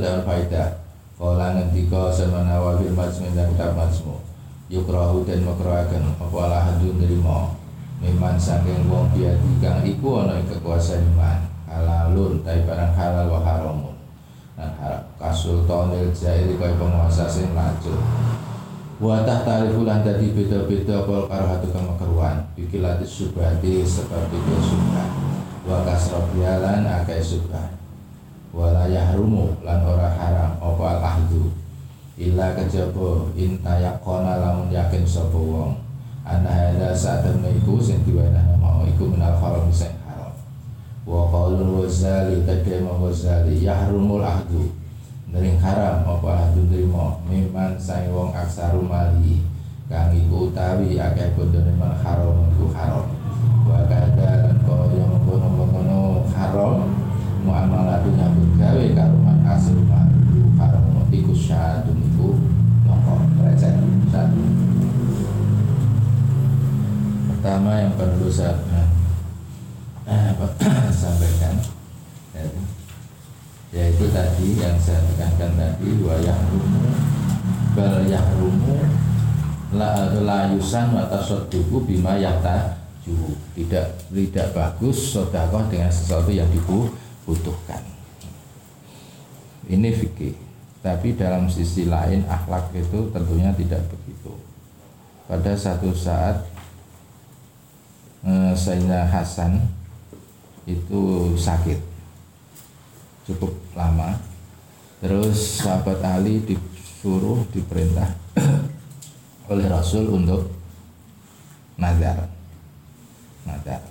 daun 0.00 0.22
faidah. 0.24 0.80
Kala 1.14 1.54
ngendika 1.54 2.10
semana 2.10 2.58
wa 2.58 2.74
fil 2.74 2.90
majmu 2.90 3.32
dan 3.38 3.46
kitab 3.54 3.78
majmu. 3.78 4.18
Yukrahu 4.66 5.22
dan 5.22 5.46
makruhaken 5.46 6.18
apa 6.18 6.36
ala 6.40 6.58
hadun 6.66 6.98
nerima 6.98 7.63
Miman 8.04 8.36
saking 8.36 8.84
wong 8.92 9.08
biadi 9.16 9.64
kang 9.64 9.80
iku 9.80 10.28
ana 10.28 10.44
kekuasaan 10.44 11.08
iman. 11.16 11.40
Halalun 11.64 12.44
tapi 12.44 12.68
barang 12.68 12.92
halal 12.92 13.32
wa 13.32 13.40
haramun. 13.40 13.96
Dan 14.52 14.68
haram 14.76 15.02
kasultanil 15.16 16.12
jairi 16.12 16.60
kaya 16.60 16.76
penguasa 16.76 17.24
sing 17.24 17.56
lanjut 17.56 17.96
wa 19.02 19.26
tahtalifu 19.26 19.82
lan 19.82 20.06
dadi 20.06 20.30
beda-beda 20.30 21.02
pol 21.02 21.26
karahatu 21.26 21.68
kama 21.72 21.96
keruan. 21.98 22.44
Bikilati 22.54 23.04
subhati 23.08 23.82
sebab 23.82 24.30
itu 24.30 24.54
subhat. 24.62 25.10
Wa 25.64 25.82
kasrobialan 25.82 26.84
akai 26.84 27.24
subhat. 27.24 27.74
Wala 28.54 28.86
yahrumu 28.86 29.58
lan 29.66 29.82
ora 29.82 30.14
haram 30.14 30.54
apa 30.62 30.84
al 30.86 31.00
ahdu 31.02 31.50
illa 32.14 32.54
kejaba 32.54 33.26
intayakona 33.34 34.38
lamun 34.38 34.70
yakin 34.70 35.02
sapa 35.02 35.34
wong 35.34 35.74
ana 36.24 36.48
hadza 36.48 36.96
sa'atan 36.96 37.44
iku 37.60 37.76
sing 37.84 38.00
diwenehna 38.08 38.56
mau 38.56 38.80
iku 38.88 39.12
minal 39.12 39.36
haram 39.36 39.68
sing 39.68 39.92
haram. 40.08 40.32
Wa 41.04 41.28
qaulul 41.28 41.84
wazali 41.84 42.40
kadema 42.48 42.96
wazali 42.96 43.60
yahrumul 43.60 44.24
ahdu. 44.24 44.72
Nering 45.28 45.60
haram 45.60 46.00
apa 46.00 46.48
ahdu 46.48 46.64
nrimo? 46.72 47.20
Miman 47.28 47.76
sae 47.76 48.08
wong 48.08 48.32
aksaru 48.32 48.80
mali. 48.80 49.44
Kang 49.84 50.16
iku 50.16 50.48
utawi 50.48 50.96
akeh 50.96 51.36
bondone 51.36 51.76
man 51.76 51.92
haram 52.00 52.48
iku 52.56 52.72
haram. 52.72 53.04
Wa 53.68 53.84
kadha 53.84 54.48
lan 54.48 54.56
kaya 54.64 55.04
mengkono-mengkono 55.04 56.24
haram 56.32 56.88
muamalatu 57.44 58.08
nyambut 58.16 58.56
gawe 58.56 58.86
karo 58.96 59.16
man 59.20 59.44
asru 59.44 59.84
mali 59.84 60.40
haram. 60.56 60.88
Iku 61.14 61.30
syadun 61.30 62.00
iku 62.00 62.34
mongko 62.88 63.14
derajat 63.38 63.76
satu 64.10 64.42
pertama 67.44 67.76
yang 67.76 67.92
perlu 67.92 68.24
saya 68.32 68.56
eh, 70.08 70.32
sampaikan 70.96 71.60
yaitu 73.68 74.08
tadi 74.08 74.56
yang 74.56 74.80
saya 74.80 75.04
tekankan 75.12 75.52
tadi 75.52 75.92
wa 76.00 76.16
yahrumu 76.24 76.88
bal 77.76 78.00
yahrumu 78.08 78.88
la 79.76 80.16
la 80.24 80.56
yusan 80.56 80.96
wa 80.96 81.04
tasadduqu 81.04 81.84
bima 81.84 82.16
yahtaju 82.16 83.36
tidak 83.52 83.92
tidak 84.08 84.48
bagus 84.56 85.12
sedekah 85.12 85.68
dengan 85.68 85.92
sesuatu 85.92 86.32
yang 86.32 86.48
dibutuhkan. 86.48 87.84
Ini 89.68 89.92
fikih. 89.92 90.32
Tapi 90.80 91.12
dalam 91.12 91.52
sisi 91.52 91.84
lain 91.92 92.24
akhlak 92.24 92.72
itu 92.72 93.12
tentunya 93.12 93.52
tidak 93.52 93.84
begitu. 93.92 94.32
Pada 95.28 95.52
satu 95.56 95.92
saat 95.92 96.53
eh, 98.24 98.52
Sayyidina 98.56 99.06
Hasan 99.08 99.60
itu 100.64 101.32
sakit. 101.36 101.80
Cukup 103.28 103.52
lama. 103.76 104.20
Terus 105.04 105.60
sahabat 105.60 106.00
Ali 106.00 106.40
disuruh 106.44 107.44
diperintah 107.52 108.08
oleh 109.52 109.68
Rasul 109.68 110.08
untuk 110.08 110.48
nadar 111.76 112.30
nadar 113.44 113.82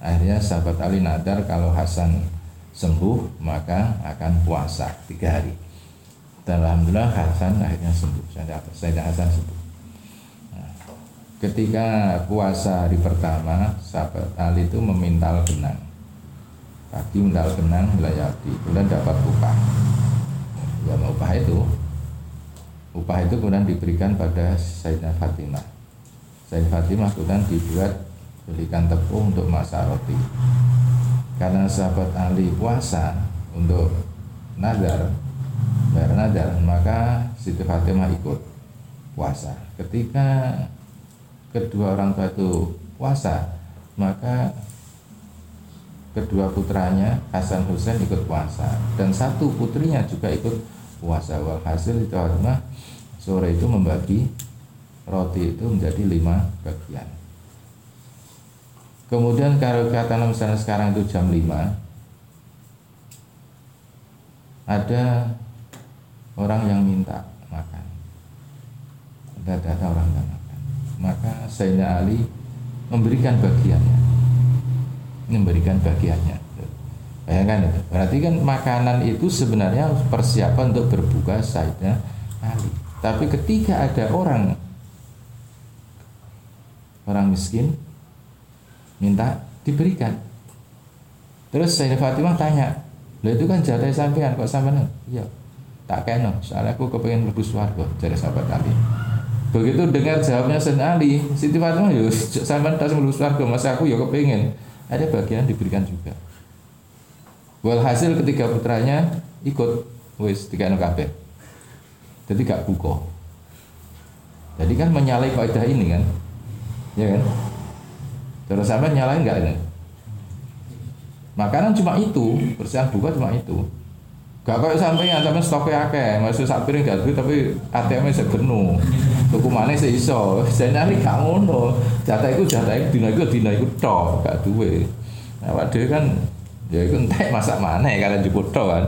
akhirnya 0.00 0.40
sahabat 0.40 0.80
Ali 0.80 1.04
nadar 1.04 1.44
kalau 1.44 1.68
Hasan 1.76 2.24
sembuh 2.72 3.36
maka 3.44 4.00
akan 4.00 4.40
puasa 4.48 4.88
tiga 5.04 5.36
hari. 5.36 5.52
Dan 6.48 6.64
Alhamdulillah 6.64 7.12
Hasan 7.12 7.60
akhirnya 7.60 7.92
sembuh. 7.92 8.24
Sayyidina 8.72 9.04
Hasan 9.04 9.28
sembuh 9.28 9.59
ketika 11.40 12.20
puasa 12.28 12.84
hari 12.84 13.00
pertama 13.00 13.72
sahabat 13.80 14.28
Ali 14.36 14.68
itu 14.68 14.76
memintal 14.76 15.40
benang. 15.48 15.80
Pagi 16.90 17.22
mendal 17.22 17.48
kenang 17.56 17.86
melayati 17.96 18.52
kemudian 18.60 18.86
dapat 18.90 19.16
upah. 19.24 19.56
Ya 20.84 20.94
upah 21.00 21.32
itu. 21.32 21.64
Upah 22.92 23.24
itu 23.24 23.34
kemudian 23.40 23.64
diberikan 23.64 24.18
pada 24.20 24.52
Sayyidina 24.58 25.16
Fatimah. 25.16 25.64
Sayyidina 26.50 26.72
Fatimah 26.76 27.08
kemudian 27.16 27.40
dibuat 27.48 27.92
belikan 28.44 28.90
tepung 28.90 29.30
untuk 29.30 29.46
masak 29.46 29.86
roti 29.86 30.18
karena 31.38 31.64
sahabat 31.64 32.10
Ali 32.18 32.50
puasa 32.58 33.16
untuk 33.54 33.94
nazar 34.58 35.08
bayar 35.94 36.12
nazar 36.18 36.48
maka 36.60 37.30
Siti 37.38 37.64
Fatimah 37.64 38.10
ikut 38.12 38.38
puasa. 39.14 39.54
Ketika 39.78 40.52
kedua 41.50 41.98
orang 41.98 42.14
tua 42.14 42.30
itu 42.30 42.78
puasa 42.94 43.58
maka 43.98 44.54
kedua 46.14 46.50
putranya 46.50 47.22
Hasan 47.30 47.66
Husain 47.70 48.00
ikut 48.02 48.26
puasa 48.26 48.78
dan 48.98 49.14
satu 49.14 49.50
putrinya 49.54 50.02
juga 50.06 50.30
ikut 50.30 50.62
puasa 50.98 51.38
walhasil 51.38 51.96
itu 52.02 52.10
Fatimah 52.10 52.58
sore 53.20 53.54
itu 53.54 53.68
membagi 53.68 54.26
roti 55.10 55.52
itu 55.52 55.64
menjadi 55.66 56.02
lima 56.06 56.48
bagian. 56.62 57.08
Kemudian 59.10 59.58
kalau 59.58 59.90
kata 59.90 60.14
misalnya 60.22 60.54
sekarang 60.54 60.94
itu 60.94 61.02
jam 61.10 61.26
5 61.26 61.50
ada 64.70 65.34
orang 66.38 66.62
yang 66.70 66.80
minta 66.86 67.26
makan. 67.50 67.82
Ada 69.42 69.58
ada 69.58 69.86
orang 69.90 70.08
yang 70.14 70.39
maka 71.00 71.48
Sayyidina 71.48 72.04
Ali 72.04 72.20
memberikan 72.92 73.40
bagiannya 73.40 74.00
memberikan 75.30 75.78
bagiannya. 75.78 76.36
Bayangkan 77.24 77.70
itu. 77.70 77.80
Berarti 77.94 78.16
kan 78.18 78.34
makanan 78.42 78.98
itu 79.06 79.30
sebenarnya 79.30 79.86
persiapan 80.10 80.74
untuk 80.74 80.90
berbuka 80.90 81.38
Sayyidina 81.38 81.94
Ali. 82.42 82.70
Tapi 83.00 83.30
ketika 83.30 83.86
ada 83.86 84.10
orang 84.10 84.58
orang 87.06 87.30
miskin 87.30 87.78
minta 88.98 89.46
diberikan. 89.62 90.18
Terus 91.54 91.78
Sayyidina 91.78 92.02
Fatimah 92.02 92.34
tanya, 92.34 92.82
"Lah 93.22 93.32
itu 93.32 93.46
kan 93.46 93.62
jatah 93.62 93.90
sampean 93.94 94.34
kok 94.34 94.50
sampean?" 94.50 94.86
Iya. 95.06 95.24
Tak 95.90 96.06
kena, 96.06 96.30
soalnya 96.38 96.78
aku 96.78 96.86
kepengen 96.86 97.26
lebih 97.26 97.42
swarga, 97.42 97.82
jadi 97.98 98.14
sahabat 98.14 98.46
Ali. 98.46 98.70
Begitu 99.50 99.82
dengar 99.90 100.22
jawabnya 100.22 100.58
Sayyidina 100.58 100.94
Ali, 100.94 101.18
Siti 101.34 101.58
Fatimah, 101.58 101.90
"Yo, 101.90 102.06
sampean 102.46 102.78
tak 102.78 102.94
mlebu 102.94 103.10
swarga, 103.10 103.42
masa 103.42 103.74
aku 103.74 103.90
ya 103.90 103.98
kepengen." 103.98 104.54
ada 104.90 105.06
bagian 105.06 105.46
diberikan 105.46 105.86
juga. 105.86 106.12
Walhasil 107.62 108.18
ketika 108.20 108.50
putranya 108.50 109.22
ikut 109.46 109.86
wis 110.18 110.50
tiga 110.50 110.66
kabeh. 110.74 111.06
Jadi 112.26 112.40
gak 112.42 112.66
buka. 112.66 113.06
Jadi 114.58 114.74
kan 114.76 114.90
menyalahi 114.90 115.32
kaidah 115.32 115.64
ini 115.64 115.94
kan? 115.94 116.02
Ya 116.98 117.06
kan? 117.16 117.22
Terus 118.50 118.66
sampai 118.66 118.92
nyalain 118.92 119.22
nggak 119.22 119.40
ini? 119.46 119.54
Makanan 121.38 121.72
cuma 121.72 121.96
itu 121.96 122.36
persiapan 122.58 122.90
buka 122.92 123.08
cuma 123.14 123.30
itu 123.32 123.64
gak 124.50 124.58
kayak 124.82 125.06
yang 125.06 125.22
sampai 125.22 125.42
stoknya 125.42 125.86
akeh. 125.86 126.18
Masih 126.18 126.42
sak 126.42 126.66
piring 126.66 126.82
gak 126.82 127.06
tapi 127.14 127.54
ATM 127.70 128.10
nya 128.10 128.24
penuh 128.26 128.74
tuku 129.30 129.46
mana 129.46 129.70
sih 129.78 129.94
iso 129.94 130.42
nyari 130.58 130.98
gak 130.98 131.22
ngono. 131.22 131.78
Jatah 132.02 132.34
itu 132.34 132.42
jatah 132.50 132.74
itu 132.74 132.98
dina 132.98 133.14
itu 133.14 133.22
dina 133.30 133.50
itu 133.54 133.66
tok 133.78 134.26
gak 134.26 134.42
duwe. 134.42 134.82
Nah 135.38 135.54
waduh 135.54 135.86
kan 135.86 136.04
ya 136.74 136.82
itu 136.82 136.98
entah 136.98 137.30
masak 137.30 137.62
mana 137.62 137.86
ya 137.86 138.10
karena 138.10 138.18
cukup 138.26 138.50
tok 138.50 138.66
kan. 138.66 138.84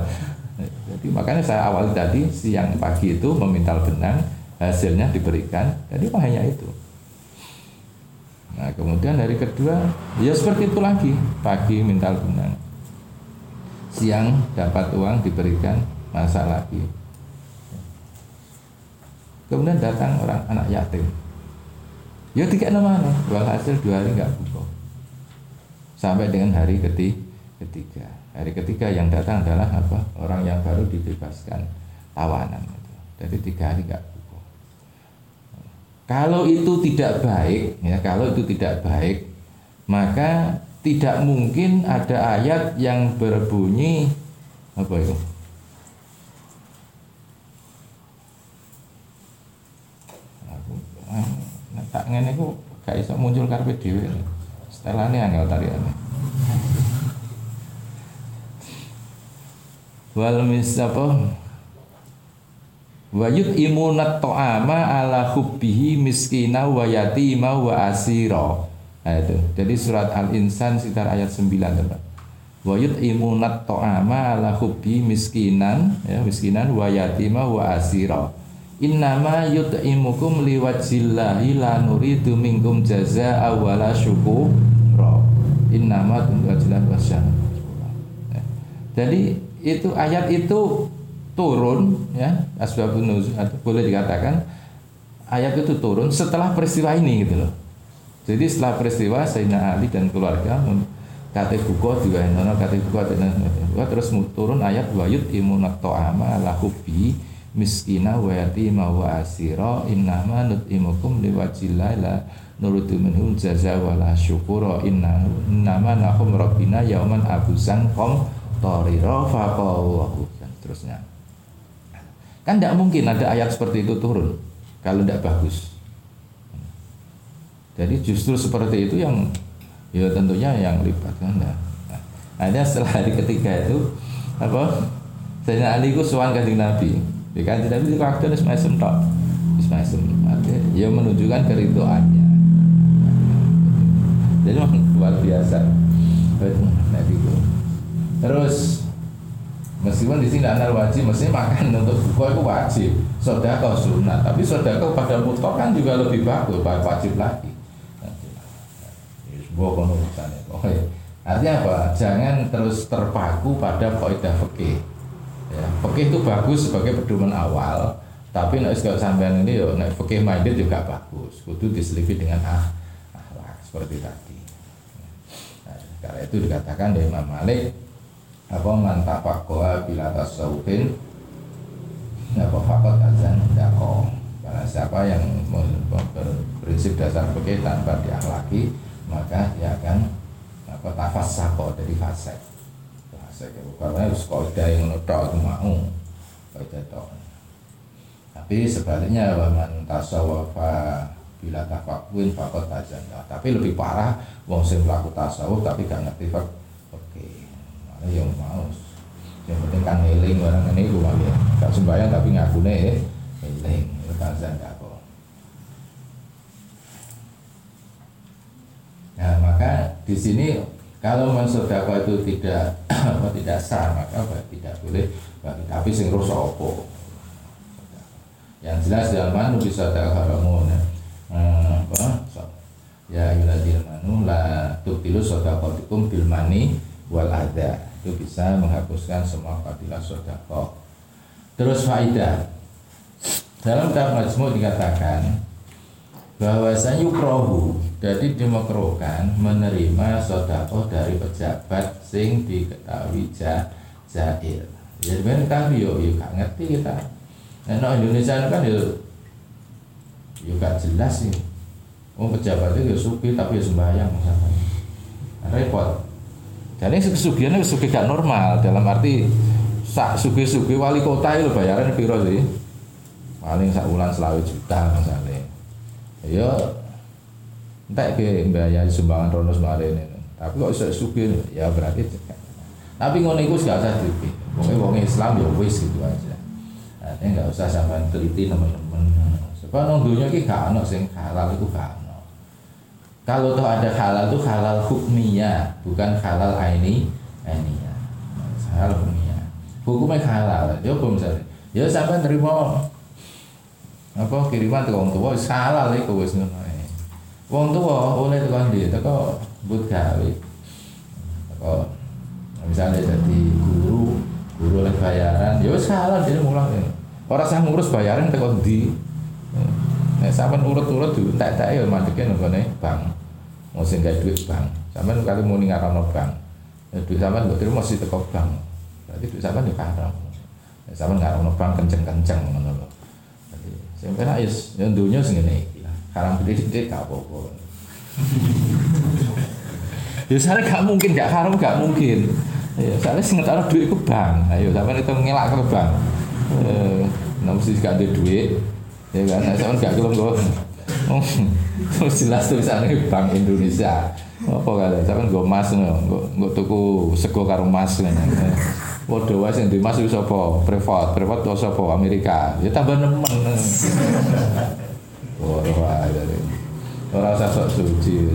Jadi 0.91 1.07
makanya 1.15 1.43
saya 1.47 1.71
awal 1.71 1.95
tadi 1.95 2.27
siang 2.35 2.75
pagi 2.83 3.15
itu 3.15 3.29
memintal 3.31 3.87
benang 3.87 4.19
hasilnya 4.59 5.15
diberikan. 5.15 5.71
Jadi 5.95 6.11
hanya 6.11 6.43
itu? 6.43 6.67
Nah 8.59 8.69
kemudian 8.75 9.15
hari 9.15 9.39
kedua 9.39 9.79
ya 10.19 10.35
seperti 10.35 10.67
itu 10.75 10.81
lagi. 10.83 11.15
Pagi 11.47 11.87
mintal 11.87 12.19
benang 12.19 12.72
siang 13.93 14.41
dapat 14.57 14.93
uang 14.97 15.21
diberikan 15.21 15.81
masa 16.13 16.45
lagi 16.49 16.83
Kemudian 19.53 19.77
datang 19.77 20.17
orang 20.25 20.41
anak 20.49 20.65
yatim. 20.73 21.05
Ya 22.33 22.49
tiga 22.49 22.73
mana? 22.73 23.13
hasil 23.29 23.85
dua 23.85 24.01
hari 24.01 24.17
nggak 24.17 24.33
buka. 24.41 24.65
Sampai 26.01 26.33
dengan 26.33 26.57
hari 26.57 26.81
ketiga, 26.81 27.21
ketiga. 27.61 28.09
Hari 28.33 28.57
ketiga 28.57 28.89
yang 28.89 29.13
datang 29.13 29.45
adalah 29.45 29.69
apa? 29.69 30.01
Orang 30.17 30.49
yang 30.49 30.57
baru 30.65 30.89
dibebaskan 30.89 31.69
tawanan. 32.17 32.65
Jadi 33.21 33.37
tiga 33.45 33.77
hari 33.77 33.85
nggak 33.85 34.01
buka. 34.01 34.41
Kalau 36.09 36.49
itu 36.49 36.73
tidak 36.89 37.21
baik, 37.21 37.77
ya 37.85 38.01
kalau 38.01 38.33
itu 38.33 38.49
tidak 38.57 38.81
baik, 38.81 39.29
maka 39.85 40.65
tidak 40.83 41.23
mungkin 41.23 41.87
ada 41.87 42.39
ayat 42.39 42.75
yang 42.75 43.15
berbunyi 43.17 44.11
apa 44.75 44.95
itu? 44.99 45.17
tak 51.93 52.09
ngene 52.09 52.33
iku 52.33 52.57
gak 52.89 53.05
iso 53.05 53.13
muncul 53.21 53.45
karepe 53.45 53.77
dhewe. 53.77 54.09
Setelane 54.73 55.21
angel 55.21 55.45
tariane. 55.45 55.93
Wal 60.17 60.41
mis 60.49 60.73
apa? 60.81 61.37
wa 63.13 63.29
yut'imunat 63.29 64.25
ta'ama 64.25 65.05
ala 65.05 65.37
hubbihi 65.37 66.01
miskina 66.01 66.65
wa 66.65 66.89
yatima 66.89 67.53
wa 67.61 67.93
asira 67.93 68.72
nah 69.03 69.19
itu. 69.19 69.37
Jadi 69.59 69.75
surat 69.75 70.15
al-insan 70.15 70.79
sekitar 70.79 71.11
ayat 71.11 71.29
9 71.29 71.51
teman 71.51 72.01
wa 72.63 72.79
yut'imunat 72.79 73.67
ta'ama 73.67 74.39
ala 74.39 74.55
hubbi 74.55 75.03
miskinan 75.03 75.99
ya 76.07 76.23
miskinan 76.23 76.71
wa 76.71 76.87
yatima 76.87 77.43
wa 77.43 77.75
asira. 77.75 78.31
Innama 78.83 79.47
yut'imukum 79.47 80.43
liwajillahi 80.43 81.59
la 81.59 81.83
nuridu 81.83 82.35
minkum 82.35 82.83
jazaa'a 82.83 83.55
wala 83.59 83.95
syukura. 83.95 85.23
Innama 85.75 86.27
tuntujillahi 86.27 86.87
wasyana 86.91 87.33
ya. 88.35 88.43
jadi 88.93 89.41
itu 89.63 89.89
ayat 89.95 90.29
itu 90.29 90.91
turun 91.33 91.97
ya 92.13 92.45
asbabun 92.61 93.09
nuzul 93.09 93.33
boleh 93.65 93.89
dikatakan 93.89 94.45
ayat 95.33 95.57
itu 95.57 95.81
turun 95.81 96.13
setelah 96.13 96.53
peristiwa 96.53 96.93
ini 96.93 97.25
gitu 97.25 97.41
loh. 97.43 97.62
Jadi 98.23 98.45
setelah 98.47 98.79
peristiwa 98.79 99.27
Sayyidina 99.27 99.75
Ali 99.75 99.91
dan 99.91 100.07
keluarga 100.07 100.63
kata 101.33 101.57
buku 101.65 102.07
juga 102.07 102.23
nono 102.29 102.55
kata 102.55 102.77
buku 102.77 102.99
terus 103.89 104.13
turun 104.37 104.61
ayat 104.61 104.93
wayut 104.93 105.27
imunat 105.33 105.81
to'ama 105.81 106.39
lahubi 106.45 107.17
miskina 107.57 108.21
wa 108.21 108.31
yatima 108.31 108.87
wa 108.93 109.19
asira 109.19 109.85
innama 109.89 110.45
nut'imukum 110.47 111.25
liwajillah 111.25 111.99
la 111.99 112.15
nurutu 112.61 112.95
minhum 113.01 113.35
jaza 113.35 113.75
wala 113.81 114.13
syukura 114.15 114.85
inna 114.85 115.25
innama 115.49 115.97
nahum 115.97 116.37
rabbina 116.37 116.85
yauman 116.85 117.25
abusan 117.25 117.91
kom 117.97 118.29
toriro 118.63 119.27
faqawahu 119.27 120.29
dan 120.39 120.53
seterusnya. 120.61 120.97
Kan 122.47 122.63
tidak 122.63 122.79
mungkin 122.79 123.09
ada 123.09 123.35
ayat 123.35 123.51
seperti 123.51 123.83
itu 123.83 123.99
turun 123.99 124.39
kalau 124.85 125.03
tidak 125.03 125.25
bagus. 125.27 125.72
Jadi 127.73 127.95
justru 128.05 128.37
seperti 128.37 128.89
itu 128.89 129.01
yang 129.01 129.29
ya 129.93 130.09
tentunya 130.13 130.53
yang 130.57 130.85
libat 130.85 131.13
kan. 131.17 131.33
Nah, 131.41 131.57
akhirnya 132.37 132.65
setelah 132.65 133.01
hari 133.01 133.13
ketiga 133.17 133.65
itu 133.65 133.97
apa? 134.37 134.89
Sayyidina 135.43 135.81
Ali 135.81 135.97
itu 135.97 136.03
sowan 136.05 136.37
kanjeng 136.37 136.61
Nabi. 136.61 137.01
Di 137.33 137.43
kanjeng 137.43 137.73
Nabi 137.73 137.85
itu 137.93 137.99
waktu 137.99 138.29
itu 138.29 138.37
semacam 138.45 138.71
tok. 138.77 138.97
Semacam 139.63 140.01
artinya 140.29 140.61
ya 140.77 140.87
menunjukkan 140.93 141.43
keridoannya. 141.49 142.27
Jadi 144.43 144.57
luar 144.99 145.15
biasa. 145.23 145.59
Nabi 146.93 147.13
itu. 147.15 147.35
Terus 148.23 148.83
Meskipun 149.83 150.23
di 150.23 150.31
sini 150.31 150.47
ada 150.47 150.71
wajib, 150.71 151.11
mestinya 151.11 151.43
makan 151.43 151.75
untuk 151.75 151.99
buka 152.15 152.31
itu 152.31 152.43
wajib. 152.47 152.91
Sodako 153.19 153.75
sunat, 153.75 154.23
tapi 154.23 154.47
sodako 154.47 154.95
pada 154.95 155.19
mutlak 155.19 155.59
kan 155.59 155.75
juga 155.75 155.99
lebih 155.99 156.23
bagus, 156.23 156.63
wajib 156.63 157.19
lagi. 157.19 157.51
Urusannya. 159.57 160.41
Artinya 161.23 161.53
apa? 161.63 161.77
Jangan 161.95 162.51
terus 162.51 162.91
terpaku 162.91 163.55
pada 163.63 163.95
kaidah 163.95 164.35
fikih. 164.43 164.83
Ya, 165.53 165.65
fikih 165.87 166.05
itu 166.11 166.19
bagus 166.25 166.67
sebagai 166.67 166.99
pedoman 166.99 167.31
awal, 167.31 168.01
tapi 168.35 168.59
nek 168.59 168.75
kalau 168.81 168.99
sampean 168.99 169.45
ini 169.45 169.61
yo 169.61 169.79
nek 169.79 169.95
fikih 169.95 170.25
minded 170.25 170.59
juga 170.59 170.83
bagus. 170.83 171.45
Kudu 171.47 171.71
diselipi 171.71 172.19
dengan 172.19 172.43
ah, 172.43 172.65
akhlak 173.15 173.61
seperti 173.63 174.03
tadi. 174.03 174.39
Nah, 175.69 175.79
karena 176.03 176.21
itu 176.27 176.37
dikatakan 176.43 176.97
dari 176.97 177.07
Imam 177.07 177.27
Malik 177.29 177.77
apa 178.53 178.71
mantap 178.77 179.25
pakoa 179.25 179.89
bila 179.89 180.13
tasawufin 180.13 180.93
apa 182.37 182.59
fakot 182.65 183.01
azan 183.01 183.41
dako 183.57 184.09
karena 184.45 184.65
siapa 184.69 185.09
yang 185.09 185.25
berprinsip 185.89 186.97
dasar 187.01 187.29
fikih 187.33 187.65
tanpa 187.65 187.97
diakhlaki 188.05 188.73
maka 189.13 189.53
dia 189.61 189.77
akan 189.77 190.09
apa 190.73 190.89
tafas 190.97 191.29
sako 191.37 191.77
dari 191.77 191.93
fasek. 192.01 192.41
Fasek 193.13 193.53
karena 193.77 194.09
harus 194.09 194.25
kaidah 194.25 194.69
yang 194.73 194.89
nutok 194.89 195.29
itu 195.29 195.39
mau. 195.45 195.75
Kaidah 196.57 196.83
tok. 196.89 197.07
Tapi 198.33 198.65
sebaliknya 198.65 199.37
waman 199.37 199.85
tasawafa 199.85 201.05
bila 201.43 201.61
tafakwin 201.69 202.31
fakot 202.33 202.71
azan 202.71 203.03
tapi 203.27 203.51
lebih 203.51 203.75
parah 203.75 204.15
wong 204.47 204.63
sing 204.63 204.87
pelaku 204.87 205.11
tasawuf 205.11 205.67
tapi 205.67 205.91
gak 205.91 206.07
ngerti 206.07 206.31
fakot 206.31 206.63
ya 208.07 208.23
mau? 208.39 208.67
Yang 209.47 209.59
penting 209.67 209.83
kan 209.83 209.99
eling 210.07 210.39
barang 210.39 210.71
ini 210.75 210.83
ya 210.87 211.35
gak 211.63 211.75
sembahyang 211.75 212.11
tapi 212.15 212.29
ngaku 212.35 212.59
nih 212.63 212.99
eling 213.43 213.87
itu 214.07 214.15
kazan 214.19 214.55
gak 214.59 214.75
kok 214.79 215.03
nah 219.23 219.39
maka 219.39 220.03
di 220.03 220.19
sini 220.19 220.59
kalau 220.99 221.31
mensodako 221.35 221.95
itu 222.03 222.15
tidak 222.27 222.75
apa 222.91 223.31
tidak 223.35 223.59
sah 223.63 223.95
maka 223.95 224.23
tidak 224.51 224.75
boleh 224.83 225.07
bagi. 225.43 225.63
Tapi 225.67 225.91
sing 225.91 226.15
rusak 226.15 226.35
opo 226.35 226.87
yang 228.63 228.79
jelas 228.79 229.11
dalam 229.11 229.35
manu 229.35 229.59
bisa 229.59 229.91
tak 229.91 230.15
haramun 230.15 230.71
ya. 230.71 230.81
Apa? 231.35 232.23
Ya 233.11 233.35
yuladil 233.35 233.83
manu 233.83 234.23
la 234.23 234.71
tubtilu 234.87 235.19
sodakotikum 235.19 236.07
bil 236.07 236.23
mani 236.23 236.79
wal 237.11 237.27
itu 238.03 238.11
bisa 238.19 238.59
menghapuskan 238.59 239.27
semua 239.27 239.59
fadilah 239.67 239.99
sodako. 239.99 240.79
Terus 241.59 241.87
faidah 241.87 242.47
dalam 243.63 243.91
kitab 243.91 244.19
majmu 244.19 244.59
dikatakan 244.59 245.43
bahwasanya 246.43 247.07
yukrohu 247.07 247.79
jadi 248.03 248.35
dimokrohkan 248.35 249.31
menerima 249.39 250.19
sodako 250.19 250.91
dari 250.91 251.15
pejabat 251.15 252.03
sing 252.03 252.43
diketahui 252.43 253.31
jah 253.31 253.71
jahil. 254.11 254.67
Ya 255.07 255.15
sebenarnya 255.15 255.47
kami 255.47 255.87
yo 255.87 256.03
yo 256.03 256.19
gak 256.19 256.35
ngerti 256.35 256.79
kita. 256.79 256.99
Nah 257.71 257.95
Indonesia 257.95 258.51
kan 258.51 258.67
yo 258.67 258.99
yo 260.43 260.59
gak 260.59 260.83
jelas 260.83 261.23
sih. 261.23 261.31
Oh 262.19 262.27
pejabat 262.27 262.75
itu 262.75 262.99
supi 262.99 263.39
tapi 263.39 263.63
ya 263.63 263.71
sembahyang 263.71 264.11
misalnya. 264.11 264.51
Repot. 265.55 266.03
Jadi 266.83 266.99
kesugihan 267.07 267.55
itu 267.55 267.79
sugi 267.79 267.87
gak 267.87 268.11
normal 268.11 268.59
dalam 268.59 268.83
arti 268.83 269.31
sak 269.87 270.19
sugi-sugi 270.19 270.75
wali 270.75 270.99
kota 271.07 271.39
itu 271.39 271.55
bayaran 271.55 271.95
piro 271.95 272.19
sih? 272.27 272.43
Paling 273.39 273.71
sak 273.71 273.87
bulan 273.87 274.11
selawe 274.11 274.43
juta 274.43 274.91
misalnya. 274.99 275.32
Ya 276.27 276.49
entek 277.91 278.17
ke 278.17 278.47
bayar 278.51 278.87
sumbangan 278.87 279.35
rono 279.35 279.53
ini. 279.83 280.05
Tapi 280.39 280.55
kok 280.59 280.73
iso 280.75 280.87
sugi 280.91 281.31
ya 281.55 281.71
berarti 281.71 282.03
tapi 283.01 283.19
ngono 283.19 283.43
iku 283.43 283.59
gak 283.59 283.83
usah. 283.83 283.99
Pokoke 284.55 284.79
wong 284.79 284.95
Islam 284.95 285.41
ya 285.43 285.49
wis 285.59 285.83
gitu 285.83 285.99
aja. 286.07 286.37
Artinya 287.03 287.29
nggak 287.35 287.49
usah 287.51 287.67
sampai 287.67 287.99
teliti 288.15 288.47
teman-teman. 288.47 289.03
Sebab 289.59 289.91
nang 289.91 290.07
dunia 290.07 290.31
iki 290.31 290.47
gak 290.47 290.71
ono 290.71 290.87
sing 290.87 291.11
halal 291.17 291.51
itu 291.57 291.67
gak 291.75 292.03
kalau 293.23 293.55
tuh 293.55 293.63
ada 293.63 293.87
halal 293.87 294.35
tuh 294.35 294.43
halal 294.43 294.83
hukmiyah, 294.91 295.71
bukan 295.87 296.19
halal 296.19 296.59
aini 296.59 297.07
ainiyah. 297.47 297.99
Halal 298.75 298.99
hukmiyah. 298.99 299.43
Hukumnya 299.87 300.19
halal. 300.27 300.75
Ya 300.83 300.91
misalnya? 300.91 301.43
Ya 301.71 301.87
sampai 301.87 302.19
terima 302.19 302.83
apa 304.13 304.37
kiriman 304.53 304.85
tuh 304.85 304.93
orang 304.93 305.09
tua 305.09 305.33
halal 305.33 305.97
iku 305.97 306.21
wis 306.21 306.37
ngono 306.37 306.53
ae. 306.69 306.85
Wong 307.49 307.73
tua 307.73 308.21
oleh 308.21 308.45
tekan 308.45 308.69
dia 308.69 308.93
teko 308.93 309.41
but 309.65 309.89
gawe. 309.89 310.29
Teko 311.49 311.73
misalnya 312.69 313.01
jadi 313.01 313.41
guru, 313.57 314.21
guru 314.61 314.85
oleh 314.85 314.95
bayaran, 315.01 315.65
ya 315.65 315.73
wis 315.73 315.89
halal 315.89 316.21
dia 316.29 316.37
mulang. 316.45 316.69
Orang 317.33 317.49
sah 317.49 317.65
ngurus 317.65 317.89
bayaran 317.89 318.29
teko 318.29 318.61
ndi? 318.61 318.93
Nek 320.21 320.31
sampean 320.31 320.63
urut-urut 320.63 321.17
tuh 321.17 321.33
tak-tak 321.41 321.73
ya 321.73 321.83
madheke 321.89 322.29
nggone 322.29 322.69
bank. 322.79 323.09
Mau 323.73 323.81
sing 323.81 324.05
gawe 324.05 324.13
duit 324.21 324.37
bank. 324.45 324.69
Sampean 324.93 325.25
kali 325.25 325.41
muni 325.41 325.73
ngarono 325.73 326.05
bank. 326.13 326.37
Ya 326.93 327.01
duit 327.09 327.17
sampean 327.17 327.49
kok 327.49 327.57
terus 327.57 327.73
masih 327.73 327.97
teko 327.97 328.21
bank. 328.29 328.53
Berarti 329.09 329.25
duit 329.33 329.41
sampean 329.41 329.67
yo 329.67 329.75
karo. 329.75 330.13
Nek 330.85 330.95
sampean 330.95 331.19
ngarono 331.19 331.51
bank 331.57 331.81
kenceng-kenceng 331.81 332.39
lho. 332.61 332.87
Jadi 334.03 334.03
sing 334.03 334.19
penak 334.19 334.37
ya 334.43 334.51
yo 334.83 334.87
dunya 334.91 335.23
sing 335.23 335.39
ngene 335.39 335.63
iki 335.63 335.79
lah. 335.87 335.95
Haram 336.11 336.43
gede-gede 336.43 336.91
gak 336.91 337.07
apa-apa. 337.07 337.41
Ya 340.31 340.41
saya 340.41 340.65
gak 340.65 340.89
mungkin, 340.89 341.13
gak 341.13 341.29
haram 341.29 341.53
gak 341.61 341.77
mungkin. 341.77 342.33
Ya, 342.81 342.97
soalnya 343.05 343.21
sing 343.21 343.37
ngetara 343.37 343.69
duit 343.69 343.85
ke 343.85 343.97
bank. 344.09 344.49
Ayo 344.49 344.73
sampean 344.73 344.97
itu 344.97 345.13
ngelak 345.13 345.53
ke 345.53 345.61
bank. 345.69 345.93
Eh, 346.57 347.05
nah 347.45 347.53
mesti 347.53 347.77
gak 347.77 348.01
ada 348.01 348.07
duit, 348.17 348.57
ya 349.13 349.23
kan 349.29 349.45
saya 349.45 349.77
gak 349.77 349.93
Oh, 351.13 351.21
jelas 352.19 352.49
tulisannya 352.49 353.09
Bank 353.09 353.35
Indonesia. 353.35 354.13
Apa 354.43 354.71
kali? 354.75 354.99
Sampeyan 355.07 355.31
nggo 355.31 355.47
ngono, 355.47 355.95
nggo 356.03 356.19
nggo 356.35 356.49
tuku 356.51 356.81
sego 357.15 357.47
karo 357.47 357.63
ngene. 357.67 358.51
Waduh 359.07 359.43
wae 359.43 359.51
sing 359.55 359.67
di 359.71 359.79
emas 359.79 359.99
iku 359.99 360.11
sapa? 360.11 360.63
Privat, 360.67 361.15
privat 361.15 361.43
to 361.43 361.55
sapa? 361.55 361.83
Amerika. 361.95 362.59
Ya 362.63 362.71
tambah 362.71 362.99
nemen. 362.99 363.23
Ora 365.43 365.73
wae. 365.75 366.23
Ora 367.13 367.35
usah 367.35 367.51
sok 367.51 367.67
suci. 367.71 368.15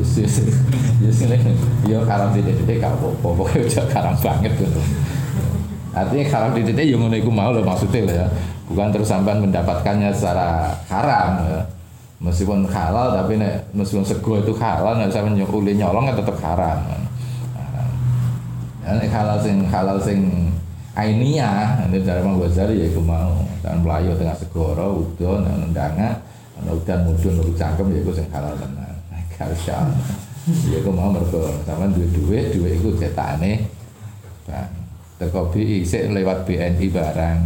Ya 0.98 1.14
sing 1.14 1.30
ya 1.86 2.02
karam 2.10 2.34
titik-titik 2.34 2.82
gak 2.82 2.90
apa-apa, 2.90 3.22
pokoke 3.22 3.70
karam 3.70 4.18
banget 4.18 4.50
ngono. 4.58 4.82
Artinya 5.94 6.26
karam 6.26 6.52
titik 6.58 6.74
ya 6.74 6.98
ngono 6.98 7.14
iku 7.14 7.30
mau 7.30 7.54
lho 7.54 7.62
maksudnya 7.62 8.26
ya. 8.26 8.26
Bukan 8.66 8.90
terus 8.90 9.06
sampean 9.06 9.46
mendapatkannya 9.46 10.10
secara 10.10 10.74
haram 10.90 11.46
ya 11.46 11.77
meskipun 12.18 12.66
halal 12.66 13.14
tapi 13.14 13.38
nek 13.38 13.70
meskipun 13.78 14.06
sego 14.06 14.42
itu 14.42 14.54
halal 14.58 14.98
nek 14.98 15.14
sampean 15.14 15.38
nyolong 15.38 15.70
nyolong 15.70 16.04
kan 16.10 16.16
tetap 16.18 16.38
haram. 16.42 16.80
haram. 17.54 17.90
Ya, 18.82 18.90
nek 18.98 19.10
halal 19.14 19.38
sing 19.42 19.56
halal 19.70 19.98
sing 20.02 20.20
ainia 20.98 21.78
ini 21.86 22.02
dari 22.02 22.26
Imam 22.26 22.42
Ghazali 22.42 22.82
ya 22.82 22.86
iku 22.90 23.02
mau 23.06 23.46
dan 23.62 23.86
melayu 23.86 24.18
tengah 24.18 24.34
segoro 24.34 25.06
udah 25.06 25.46
nendanga 25.46 26.18
ana 26.58 26.74
udan 26.74 27.06
mudun 27.06 27.38
lur 27.38 27.54
cangkem 27.54 27.94
ya 27.94 28.00
iku 28.02 28.12
sing 28.14 28.28
halal 28.34 28.54
tenan. 28.58 28.94
Kasya. 29.38 29.78
Ya 30.74 30.78
iku 30.82 30.90
mau 30.90 31.14
mergo 31.14 31.46
sampean 31.70 31.94
duwe 31.94 32.10
duit, 32.10 32.46
duit 32.58 32.82
iku 32.82 32.98
cetakane 32.98 33.70
bang. 34.50 34.88
Teko 35.18 35.50
BI 35.50 35.82
isik 35.82 36.14
lewat 36.14 36.46
BNI 36.46 36.88
barang. 36.94 37.40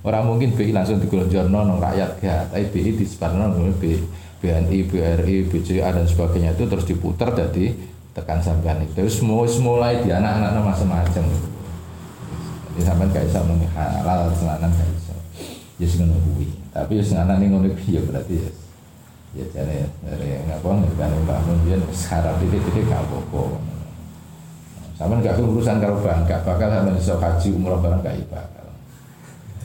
Orang 0.00 0.24
mungkin 0.32 0.56
BI 0.56 0.72
langsung 0.72 0.96
digelonjorno 0.96 1.60
nang 1.60 1.76
rakyat 1.76 2.16
gak, 2.24 2.42
tapi 2.48 2.64
BI 2.72 2.96
disebarno 2.96 3.52
nang 3.52 3.68
BI, 3.76 4.00
BNI, 4.38 4.78
BRI, 4.86 5.36
BCA 5.50 5.90
dan 5.90 6.06
sebagainya 6.06 6.54
itu 6.54 6.70
terus 6.70 6.86
diputar 6.86 7.34
jadi 7.34 7.74
tekan 8.14 8.38
sampean 8.38 8.82
itu. 8.86 8.94
Terus 9.02 9.18
mulai 9.58 9.98
di 10.02 10.10
anak-anak 10.14 10.62
macam-macam. 10.62 11.24
Jadi 11.26 12.80
sampean 12.86 13.10
gak 13.10 13.26
bisa 13.26 13.42
muni 13.42 13.66
halal 13.74 14.30
selanan 14.38 14.70
gak 14.70 14.90
bisa. 14.94 15.14
Ya 15.82 15.86
sing 15.86 16.06
ngono. 16.06 16.46
Tapi 16.70 16.98
ya 16.98 17.02
sing 17.02 17.18
anane 17.18 17.50
ngono 17.50 17.66
ya 17.66 18.00
berarti 18.02 18.34
ya 18.38 18.50
ya 19.36 19.44
jane 19.52 19.84
dari 20.00 20.40
ngapa 20.48 20.64
ngerti 20.64 20.96
Mbak 20.96 21.38
Mun 21.44 21.58
yen 21.68 21.82
sekarang 21.90 22.38
titik-titik 22.38 22.86
gak 22.86 23.02
apa-apa. 23.02 23.58
Sampeyan 24.98 25.22
gak 25.22 25.38
urusan 25.42 25.82
karo 25.82 25.98
bank, 25.98 26.30
gak 26.30 26.42
bakal 26.46 26.70
sampeyan 26.70 26.98
iso 26.98 27.14
haji 27.18 27.48
umroh 27.54 27.82
barang 27.82 28.06
gak 28.06 28.22
bakal 28.30 28.66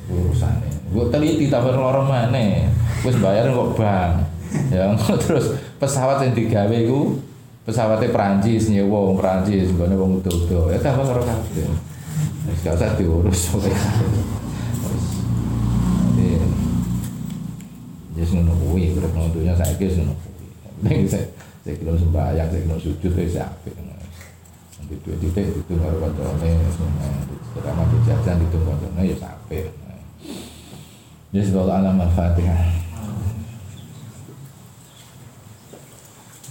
urusane. 0.10 0.70
Gue 0.90 1.06
teliti 1.14 1.50
tapi 1.50 1.70
loro 1.74 2.06
mana? 2.06 2.70
Wis 3.06 3.18
bayar 3.22 3.50
kok 3.54 3.74
bank. 3.78 4.33
Ya 4.70 4.94
terus 5.18 5.58
pesawat 5.82 6.22
yang 6.26 6.34
digawe 6.38 6.74
iku 6.74 7.18
pesawatnya 7.64 8.12
Perancis 8.12 8.70
nyewa 8.70 9.10
wong 9.10 9.18
Perancis 9.18 9.72
nggone 9.74 9.96
wong 9.98 10.22
udo-udo. 10.22 10.70
Ya 10.70 10.78
tambah 10.82 11.10
karo 11.10 11.22
kabeh. 11.26 11.70
Wis 12.44 12.60
gak 12.62 12.76
usah 12.76 12.94
diurus. 13.00 13.56
Jadi 16.14 16.38
ya 18.14 18.24
ngono 18.30 18.54
kuwi 18.62 18.94
urip 18.94 19.10
nang 19.18 19.34
dunya 19.34 19.58
saiki 19.58 19.90
wis 19.90 19.98
ngono 19.98 20.14
kuwi. 20.22 20.48
Ning 20.86 21.08
saya 21.10 21.26
saya 21.64 21.80
kira 21.80 21.96
sembahyang, 21.96 22.48
saya 22.52 22.62
kira 22.62 22.78
sujud 22.78 23.12
wis 23.16 23.40
apik. 23.40 23.74
Nanti 23.74 24.94
dua 25.02 25.16
titik 25.18 25.64
itu 25.64 25.74
karo 25.80 25.98
kancane, 25.98 26.60
terutama 27.56 27.88
jajan 28.04 28.38
itu 28.44 28.58
kancane 28.60 29.02
ya 29.08 29.16
sampai. 29.18 29.72
Bismillah 31.34 31.82
alam 31.82 31.98
al-fatihah 31.98 32.93